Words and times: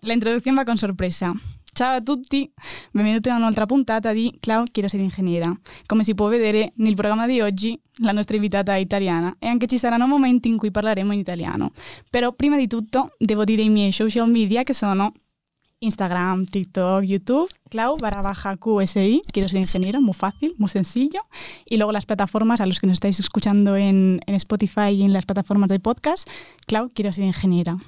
La 0.00 0.14
introducción 0.14 0.56
va 0.56 0.64
con 0.64 0.78
sorpresa. 0.78 1.32
Ciao 1.72 1.96
a 1.96 2.00
tutti, 2.00 2.50
benvenuti 2.90 3.28
a 3.28 3.36
un'altra 3.36 3.66
puntata 3.66 4.12
di 4.12 4.36
Clau 4.40 4.64
Quiero 4.70 4.86
Essere 4.86 5.02
Ingegnera. 5.02 5.56
Come 5.86 6.02
si 6.02 6.14
può 6.14 6.28
vedere 6.28 6.72
nel 6.76 6.94
programma 6.94 7.26
di 7.26 7.40
oggi 7.40 7.80
la 7.98 8.12
nostra 8.12 8.36
invitata 8.36 8.74
è 8.74 8.78
italiana 8.78 9.36
e 9.38 9.46
anche 9.46 9.66
ci 9.66 9.78
saranno 9.78 10.06
momenti 10.06 10.48
in 10.48 10.56
cui 10.56 10.70
parleremo 10.70 11.12
in 11.12 11.20
italiano. 11.20 11.72
Però 12.10 12.32
prima 12.32 12.56
di 12.56 12.66
tutto 12.66 13.14
devo 13.18 13.44
dire 13.44 13.62
i 13.62 13.68
miei 13.68 13.92
social 13.92 14.28
media 14.28 14.64
che 14.64 14.72
sono 14.72 15.12
Instagram, 15.78 16.46
TikTok, 16.46 17.04
YouTube, 17.04 17.48
Clau 17.68 17.96
barra 17.96 18.22
baja 18.22 18.56
QSI, 18.56 19.22
quiero 19.30 19.48
ser 19.48 19.60
ingeniero, 19.60 20.00
muy 20.00 20.14
fácil, 20.14 20.54
muy 20.58 20.68
sencillo. 20.68 21.20
Y 21.64 21.76
luego 21.76 21.92
las 21.92 22.06
plataformas, 22.06 22.60
a 22.60 22.66
los 22.66 22.80
que 22.80 22.86
nos 22.86 22.94
estáis 22.94 23.20
escuchando 23.20 23.76
en, 23.76 24.20
en 24.26 24.34
Spotify 24.34 24.90
y 24.90 25.02
en 25.02 25.12
las 25.12 25.24
plataformas 25.24 25.68
de 25.68 25.78
podcast, 25.78 26.28
Clau, 26.66 26.90
quiero 26.92 27.12
ser 27.12 27.24
ingeniera. 27.24 27.78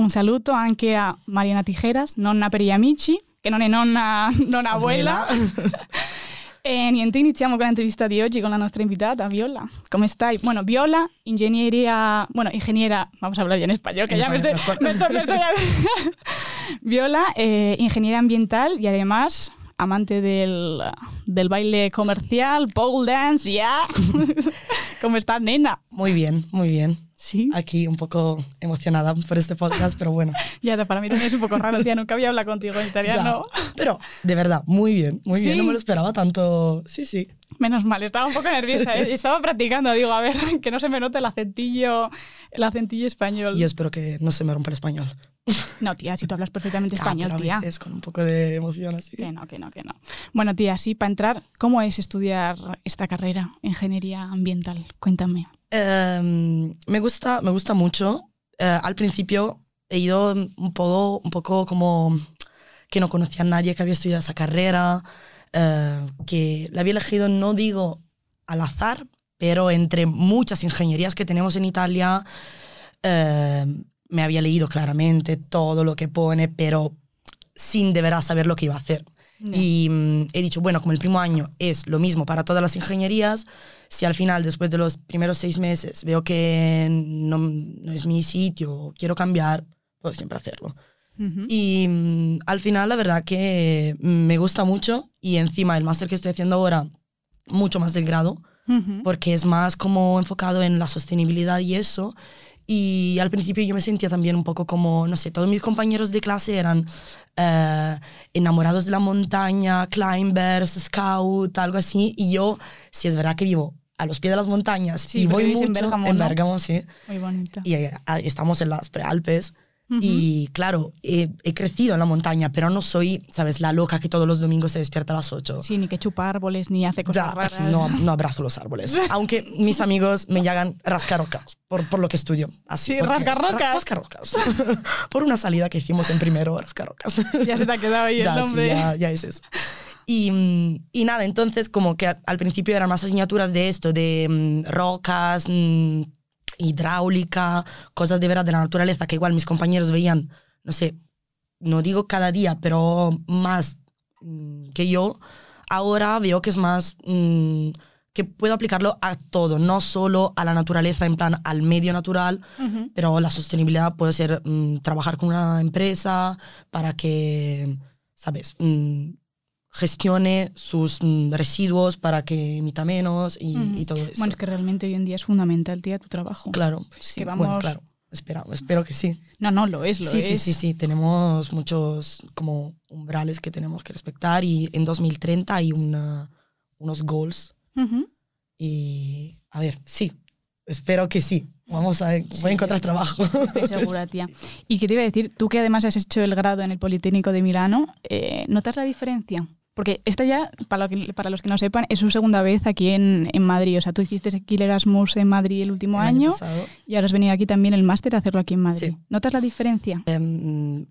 Un 0.00 0.08
saluto 0.08 0.52
anche 0.52 0.94
a 0.96 1.14
Mariana 1.26 1.62
Tijeras, 1.62 2.14
nonna 2.16 2.48
per 2.48 2.62
gli 2.62 2.70
amici, 2.70 3.20
che 3.38 3.50
non 3.50 3.60
è 3.60 3.68
nonna, 3.68 4.30
non 4.50 4.64
abuela. 4.64 5.26
e 6.62 6.90
niente, 6.90 7.18
iniziamo 7.18 7.56
con 7.58 7.66
l'intervista 7.66 8.06
di 8.06 8.18
oggi 8.22 8.40
con 8.40 8.48
la 8.48 8.56
nostra 8.56 8.80
invitata, 8.80 9.26
Viola. 9.28 9.68
¿Cómo 9.90 10.04
estáis? 10.04 10.40
Bueno, 10.40 10.64
Viola, 10.64 11.06
ingeniería, 11.24 12.26
bueno, 12.32 12.48
ingeniera, 12.50 13.10
vamos 13.20 13.38
a 13.38 13.42
hablar 13.42 13.58
ya 13.58 13.64
en 13.64 13.72
español, 13.72 14.08
que 14.08 14.16
ya 14.16 14.30
me 14.30 14.36
estoy, 14.36 14.52
español, 14.52 14.78
me 14.80 14.90
estoy- 14.92 15.12
me 15.12 15.20
estoy- 15.20 15.38
Viola, 16.80 17.24
eh, 17.36 17.76
ingeniera 17.78 18.18
ambiental 18.18 18.80
y 18.80 18.86
además 18.86 19.52
amante 19.76 20.22
del, 20.22 20.80
del 21.26 21.48
baile 21.50 21.90
comercial, 21.90 22.68
pole 22.68 23.12
dance, 23.12 23.52
ya. 23.52 23.80
¿Cómo 25.02 25.18
estás, 25.18 25.42
nena? 25.42 25.82
Muy 25.90 26.14
bien, 26.14 26.46
muy 26.52 26.68
bien. 26.68 27.09
Sí, 27.22 27.50
Aquí 27.52 27.86
un 27.86 27.96
poco 27.96 28.42
emocionada 28.60 29.14
por 29.14 29.36
este 29.36 29.54
podcast, 29.54 29.98
pero 29.98 30.10
bueno. 30.10 30.32
ya 30.62 30.82
para 30.86 31.02
mí 31.02 31.10
también 31.10 31.26
es 31.26 31.34
un 31.34 31.40
poco 31.40 31.58
raro, 31.58 31.82
tía, 31.84 31.94
nunca 31.94 32.14
había 32.14 32.28
hablado 32.30 32.46
contigo 32.46 32.80
en 32.80 32.88
italiano. 32.88 33.44
ya. 33.54 33.72
Pero 33.76 33.98
de 34.22 34.34
verdad, 34.34 34.62
muy 34.64 34.94
bien, 34.94 35.20
muy 35.26 35.42
bien. 35.42 35.58
No 35.58 35.64
me 35.64 35.72
lo 35.72 35.78
esperaba 35.78 36.14
tanto. 36.14 36.82
Sí, 36.86 37.04
sí. 37.04 37.28
Menos 37.58 37.84
mal, 37.84 38.02
estaba 38.02 38.26
un 38.26 38.32
poco 38.32 38.50
nerviosa. 38.50 38.96
¿eh? 38.96 39.12
Estaba 39.12 39.38
practicando, 39.42 39.92
digo, 39.92 40.10
a 40.10 40.22
ver, 40.22 40.34
que 40.62 40.70
no 40.70 40.80
se 40.80 40.88
me 40.88 40.98
note 40.98 41.18
el 41.18 41.26
acentillo, 41.26 42.08
el 42.52 42.62
acentillo 42.62 43.06
español. 43.06 43.52
Y 43.54 43.64
espero 43.64 43.90
que 43.90 44.16
no 44.22 44.32
se 44.32 44.44
me 44.44 44.54
rompa 44.54 44.70
el 44.70 44.74
español. 44.74 45.14
No, 45.80 45.94
tía, 45.96 46.16
si 46.16 46.26
tú 46.26 46.32
hablas 46.32 46.48
perfectamente 46.48 46.96
Ya, 46.96 47.02
español, 47.02 47.26
pero 47.32 47.38
a 47.38 47.42
tía. 47.42 47.56
veces 47.60 47.78
con 47.78 47.92
un 47.92 48.00
poco 48.00 48.24
de 48.24 48.54
emoción 48.54 48.94
así. 48.94 49.18
Que 49.18 49.30
no, 49.30 49.46
que 49.46 49.58
no, 49.58 49.70
que 49.70 49.82
no. 49.82 49.92
Bueno, 50.32 50.56
tía, 50.56 50.78
sí, 50.78 50.94
para 50.94 51.10
entrar, 51.10 51.42
¿cómo 51.58 51.82
es 51.82 51.98
estudiar 51.98 52.56
esta 52.84 53.06
carrera, 53.06 53.52
ingeniería 53.60 54.22
ambiental? 54.22 54.86
Cuéntame. 54.98 55.46
Eh, 55.70 56.20
me 56.86 57.00
gusta, 57.00 57.40
me 57.42 57.50
gusta 57.50 57.74
mucho. 57.74 58.30
Eh, 58.58 58.64
al 58.64 58.94
principio 58.94 59.64
he 59.88 59.98
ido 59.98 60.32
un 60.32 60.72
poco, 60.74 61.20
un 61.24 61.30
poco 61.30 61.66
como 61.66 62.18
que 62.90 63.00
no 63.00 63.08
conocía 63.08 63.42
a 63.42 63.44
nadie 63.44 63.74
que 63.74 63.82
había 63.82 63.92
estudiado 63.92 64.20
esa 64.20 64.34
carrera, 64.34 65.02
eh, 65.52 66.06
que 66.26 66.68
la 66.72 66.80
había 66.82 66.92
elegido, 66.92 67.28
no 67.28 67.54
digo 67.54 68.02
al 68.46 68.60
azar, 68.62 69.06
pero 69.38 69.70
entre 69.70 70.06
muchas 70.06 70.64
ingenierías 70.64 71.14
que 71.14 71.24
tenemos 71.24 71.56
en 71.56 71.64
Italia, 71.64 72.24
eh, 73.02 73.66
me 74.08 74.22
había 74.22 74.42
leído 74.42 74.68
claramente 74.68 75.36
todo 75.36 75.84
lo 75.84 75.96
que 75.96 76.08
pone, 76.08 76.48
pero 76.48 76.96
sin 77.54 77.92
de 77.92 78.02
verdad 78.02 78.22
saber 78.22 78.46
lo 78.46 78.56
que 78.56 78.66
iba 78.66 78.74
a 78.74 78.78
hacer. 78.78 79.04
Y 79.42 79.88
mm, 79.88 80.28
he 80.32 80.42
dicho, 80.42 80.60
bueno, 80.60 80.80
como 80.80 80.92
el 80.92 80.98
primo 80.98 81.18
año 81.18 81.50
es 81.58 81.86
lo 81.86 81.98
mismo 81.98 82.26
para 82.26 82.44
todas 82.44 82.62
las 82.62 82.76
ingenierías, 82.76 83.46
si 83.88 84.04
al 84.04 84.14
final, 84.14 84.42
después 84.42 84.70
de 84.70 84.78
los 84.78 84.98
primeros 84.98 85.38
seis 85.38 85.58
meses, 85.58 86.04
veo 86.04 86.22
que 86.22 86.88
no, 86.90 87.38
no 87.38 87.92
es 87.92 88.04
mi 88.04 88.22
sitio, 88.22 88.92
quiero 88.98 89.14
cambiar, 89.14 89.64
puedo 90.00 90.14
siempre 90.14 90.36
hacerlo. 90.38 90.74
Y 91.48 91.86
mm, 91.88 92.38
al 92.46 92.60
final, 92.60 92.88
la 92.88 92.96
verdad 92.96 93.24
que 93.24 93.94
me 93.98 94.38
gusta 94.38 94.64
mucho 94.64 95.10
y 95.20 95.36
encima 95.36 95.76
el 95.76 95.84
máster 95.84 96.08
que 96.08 96.14
estoy 96.14 96.30
haciendo 96.30 96.56
ahora, 96.56 96.88
mucho 97.48 97.78
más 97.78 97.92
del 97.92 98.04
grado, 98.06 98.40
Ujú. 98.68 99.02
porque 99.02 99.34
es 99.34 99.44
más 99.44 99.76
como 99.76 100.18
enfocado 100.18 100.62
en 100.62 100.78
la 100.78 100.86
sostenibilidad 100.86 101.58
y 101.58 101.74
eso. 101.74 102.14
Y 102.66 103.18
al 103.20 103.30
principio 103.30 103.64
yo 103.64 103.74
me 103.74 103.80
sentía 103.80 104.08
también 104.08 104.36
un 104.36 104.44
poco 104.44 104.66
como, 104.66 105.06
no 105.08 105.16
sé, 105.16 105.30
todos 105.30 105.48
mis 105.48 105.60
compañeros 105.60 106.12
de 106.12 106.20
clase 106.20 106.56
eran 106.56 106.86
eh, 107.36 107.98
enamorados 108.32 108.84
de 108.84 108.92
la 108.92 109.00
montaña, 109.00 109.86
climbers, 109.88 110.78
scout, 110.78 111.58
algo 111.58 111.78
así. 111.78 112.14
Y 112.16 112.32
yo, 112.32 112.58
si 112.90 113.08
es 113.08 113.16
verdad 113.16 113.34
que 113.34 113.44
vivo 113.44 113.74
a 113.98 114.06
los 114.06 114.18
pies 114.18 114.32
de 114.32 114.36
las 114.36 114.46
montañas 114.46 115.02
Sí, 115.02 115.22
y 115.22 115.26
voy 115.26 115.46
mucho 115.46 115.64
en 115.64 115.72
Bérgamo, 115.72 116.06
en 116.06 116.18
¿no? 116.18 116.24
Bérgamo, 116.24 116.58
sí. 116.58 116.82
Muy 117.08 117.18
bonita. 117.18 117.60
Y 117.64 117.74
eh, 117.74 117.92
estamos 118.22 118.60
en 118.62 118.70
las 118.70 118.88
prealpes. 118.88 119.52
Ujú. 119.90 119.98
Y 120.02 120.48
claro, 120.52 120.92
he, 121.02 121.30
he 121.42 121.52
crecido 121.52 121.94
en 121.94 121.98
la 122.00 122.06
montaña, 122.06 122.52
pero 122.52 122.70
no 122.70 122.80
soy, 122.80 123.26
¿sabes?, 123.30 123.60
la 123.60 123.72
loca 123.72 123.98
que 123.98 124.08
todos 124.08 124.26
los 124.26 124.38
domingos 124.38 124.70
se 124.72 124.78
despierta 124.78 125.12
a 125.12 125.16
las 125.16 125.32
8. 125.32 125.62
Sí, 125.64 125.78
ni 125.78 125.88
que 125.88 125.98
chupa 125.98 126.28
árboles, 126.28 126.70
ni 126.70 126.86
hace 126.86 127.02
cosas 127.02 127.26
Ya, 127.26 127.34
raras. 127.34 127.60
no, 127.72 127.88
no 127.88 128.12
abrazo 128.12 128.42
los 128.44 128.56
árboles. 128.56 128.94
Aunque 129.10 129.42
mis 129.58 129.80
amigos 129.80 130.28
me 130.28 130.42
llaman 130.42 130.76
rascarocas 130.84 131.56
por, 131.68 131.88
por 131.88 131.98
lo 131.98 132.08
que 132.08 132.16
estudio. 132.16 132.50
Así, 132.68 132.92
Sí, 132.94 133.00
rascarrocas. 133.00 133.60
ra- 133.60 133.74
Rascarocas. 133.74 134.36
por 135.10 135.24
una 135.24 135.36
salida 135.36 135.68
que 135.68 135.78
hicimos 135.78 136.08
en 136.10 136.18
primero, 136.20 136.56
rascarocas. 136.58 137.20
Ya 137.44 137.58
se 137.58 137.66
te 137.66 137.72
ha 137.72 137.78
quedado 137.78 138.04
ahí 138.06 138.22
ya, 138.22 138.30
el 138.34 138.34
sí, 138.34 138.46
nombre. 138.46 138.68
ya, 138.68 138.94
ya 138.96 139.10
es 139.10 139.24
eso. 139.24 139.40
Y, 140.06 140.30
mm, 140.30 140.86
y 140.92 141.04
nada, 141.04 141.24
entonces 141.24 141.68
como 141.68 141.96
que 141.96 142.06
al 142.26 142.38
principio 142.38 142.76
eran 142.76 142.88
más 142.88 143.02
asignaturas 143.04 143.52
de 143.52 143.68
esto, 143.68 143.92
de 143.92 144.26
mm, 144.66 144.70
rocas, 144.70 145.46
mm, 145.48 146.02
hidráulica, 146.60 147.64
cosas 147.94 148.20
de 148.20 148.28
verdad 148.28 148.44
de 148.44 148.52
la 148.52 148.60
naturaleza 148.60 149.06
que 149.06 149.16
igual 149.16 149.32
mis 149.32 149.44
compañeros 149.46 149.90
veían, 149.90 150.30
no 150.62 150.72
sé, 150.72 150.94
no 151.58 151.82
digo 151.82 152.06
cada 152.06 152.32
día, 152.32 152.58
pero 152.60 153.10
más 153.26 153.76
mm, 154.20 154.70
que 154.70 154.88
yo. 154.88 155.18
Ahora 155.68 156.18
veo 156.18 156.42
que 156.42 156.50
es 156.50 156.56
más 156.56 156.96
mm, 157.04 157.70
que 158.12 158.24
puedo 158.24 158.54
aplicarlo 158.54 158.98
a 159.02 159.16
todo, 159.16 159.58
no 159.58 159.80
solo 159.80 160.32
a 160.36 160.44
la 160.44 160.54
naturaleza, 160.54 161.06
en 161.06 161.16
plan 161.16 161.36
al 161.44 161.62
medio 161.62 161.92
natural, 161.92 162.40
Ujú. 162.58 162.90
pero 162.94 163.20
la 163.20 163.30
sostenibilidad 163.30 163.94
puede 163.96 164.12
ser 164.12 164.42
mm, 164.44 164.78
trabajar 164.78 165.16
con 165.16 165.28
una 165.28 165.60
empresa 165.60 166.36
para 166.70 166.92
que, 166.94 167.78
¿sabes? 168.14 168.56
Gestione 169.72 170.50
sus 170.56 170.98
mm, 171.00 171.32
residuos 171.32 171.96
para 171.96 172.24
que 172.24 172.58
emita 172.58 172.84
menos 172.84 173.38
y, 173.40 173.56
Ujú. 173.56 173.78
y 173.78 173.84
todo 173.86 173.98
eso. 174.04 174.14
Bueno, 174.18 174.30
es 174.30 174.36
que 174.36 174.46
realmente 174.46 174.86
hoy 174.86 174.94
en 174.94 175.04
día 175.04 175.16
es 175.16 175.24
fundamental, 175.24 175.80
tía, 175.80 175.98
tu 175.98 176.08
trabajo. 176.08 176.50
claro, 176.50 176.84
sí, 177.00 177.20
que 177.20 177.24
bueno, 177.24 177.42
vamos- 177.44 177.60
claro. 177.60 177.82
Espera, 178.12 178.44
espero 178.52 178.82
que 178.84 178.92
sí. 178.92 179.20
No, 179.38 179.52
no, 179.52 179.68
lo 179.68 179.84
es, 179.84 180.00
lo 180.00 180.10
Sí, 180.10 180.18
es. 180.18 180.24
sí, 180.24 180.36
sí, 180.36 180.52
sí. 180.52 180.74
Tenemos 180.74 181.52
muchos 181.52 182.20
como 182.34 182.74
umbrales 182.88 183.38
que 183.38 183.52
tenemos 183.52 183.84
que 183.84 183.92
respetar 183.92 184.42
y 184.44 184.68
en 184.72 184.84
2030 184.84 185.54
hay 185.54 185.70
una, 185.70 186.28
unos 186.78 187.02
goals 187.04 187.54
Ujú. 187.76 188.10
y 188.58 189.38
a 189.50 189.60
ver, 189.60 189.78
sí. 189.84 190.10
Espero 190.66 191.08
que 191.08 191.20
sí. 191.20 191.48
Vamos 191.68 192.02
a, 192.02 192.10
voy 192.10 192.26
Sí, 192.32 192.46
a 192.48 192.50
encontrar 192.50 192.80
trabajo. 192.80 193.22
Estoy 193.46 193.68
segura, 193.68 194.04
tía. 194.08 194.28
¿Y 194.66 194.80
qué 194.80 194.88
te 194.88 194.94
iba 194.94 195.02
a 195.02 195.06
decir? 195.06 195.32
Tú 195.36 195.48
que 195.48 195.60
además 195.60 195.84
has 195.84 195.94
hecho 195.96 196.20
el 196.20 196.34
grado 196.34 196.62
en 196.62 196.72
el 196.72 196.78
Politécnico 196.80 197.30
de 197.30 197.42
Milano, 197.42 197.94
eh, 198.08 198.44
¿notas 198.48 198.74
la 198.74 198.82
diferencia? 198.82 199.46
Porque 199.74 200.02
esta 200.04 200.24
ya, 200.24 200.50
para, 200.68 200.84
lo 200.84 200.88
que- 200.88 201.12
para 201.14 201.30
los 201.30 201.42
que 201.42 201.48
no 201.48 201.56
sepan, 201.56 201.86
es 201.88 202.00
su 202.00 202.10
segunda 202.10 202.42
vez 202.42 202.66
aquí 202.66 202.88
en, 202.90 203.30
en 203.32 203.42
Madrid. 203.42 203.78
O 203.78 203.80
sea, 203.80 203.92
tú 203.92 204.02
hiciste 204.02 204.28
aquí 204.36 204.56
el 204.56 204.62
Erasmus 204.62 205.16
en 205.16 205.28
Madrid 205.28 205.62
el 205.62 205.70
último 205.70 206.00
El 206.02 206.08
año, 206.08 206.30
pasado. 206.30 206.66
y 206.86 206.96
ahora 206.96 207.06
has 207.06 207.12
venido 207.12 207.32
aquí 207.32 207.46
también 207.46 207.72
el 207.74 207.82
máster 207.84 208.14
a 208.14 208.18
hacerlo 208.18 208.40
aquí 208.40 208.54
en 208.54 208.60
Madrid. 208.60 208.90
Sí. 208.90 208.96
¿Notas 209.08 209.32
la 209.32 209.40
diferencia? 209.40 210.02
Em, 210.06 210.86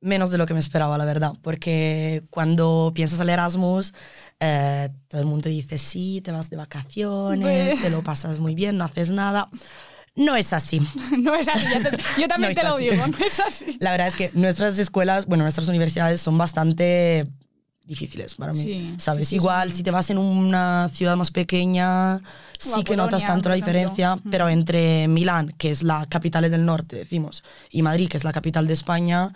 menos 0.00 0.30
de 0.30 0.38
lo 0.38 0.46
que 0.46 0.54
me 0.54 0.60
esperaba, 0.60 0.96
la 0.96 1.04
verdad, 1.04 1.32
porque 1.42 2.22
cuando 2.30 2.92
piensas 2.94 3.20
al 3.20 3.28
Erasmus, 3.28 3.92
eh, 4.38 4.88
todo 5.08 5.20
el 5.20 5.26
mundo 5.26 5.48
dice, 5.50 5.76
sí, 5.76 6.22
te 6.22 6.30
vas 6.32 6.48
de 6.48 6.56
vacaciones, 6.56 7.44
Ve. 7.74 7.78
te 7.82 7.90
lo 7.90 8.02
pasas 8.02 8.38
muy 8.38 8.54
bien, 8.54 8.78
no 8.78 8.84
haces 8.84 9.10
nada. 9.10 9.50
No 10.16 10.36
es 10.36 10.52
así. 10.52 10.80
no 11.18 11.34
es 11.34 11.48
así. 11.48 11.66
te- 11.66 12.20
yo 12.22 12.28
también 12.28 12.52
No 12.54 12.60
te 12.60 12.66
lo 12.66 12.74
así. 12.76 12.88
digo, 12.90 13.06
no 13.06 13.18
es 13.26 13.40
así. 13.40 13.76
La 13.80 13.90
verdad 13.90 14.06
es 14.06 14.16
que 14.16 14.30
nuestras 14.34 14.78
escuelas, 14.78 15.26
bueno, 15.26 15.44
nuestras 15.44 15.68
universidades 15.68 16.20
son 16.20 16.38
bastante 16.38 17.26
difíciles 17.90 18.36
para 18.36 18.52
mí. 18.52 18.62
Sí, 18.62 18.94
¿Sabes? 18.98 19.26
sí, 19.26 19.30
sí, 19.30 19.36
Igual 19.36 19.72
si 19.72 19.82
te 19.82 19.90
vas 19.90 20.08
en 20.10 20.18
una 20.18 20.88
ciudad 20.90 21.16
más 21.16 21.32
pequeña, 21.32 22.18
sí 22.56 22.84
que 22.84 22.96
notas 22.96 23.22
Polonia, 23.22 23.26
tanto 23.26 23.42
por 23.42 23.50
la 23.50 23.56
diferencia, 23.56 24.18
pero 24.30 24.48
entre 24.48 25.08
Milán, 25.08 25.52
que 25.58 25.70
es 25.70 25.82
la 25.82 26.06
capital 26.06 26.48
del 26.48 26.64
norte, 26.64 26.96
decimos, 26.96 27.42
y 27.68 27.82
Madrid, 27.82 28.08
que 28.08 28.16
es 28.16 28.22
la 28.22 28.32
capital 28.32 28.68
de 28.68 28.74
España, 28.74 29.32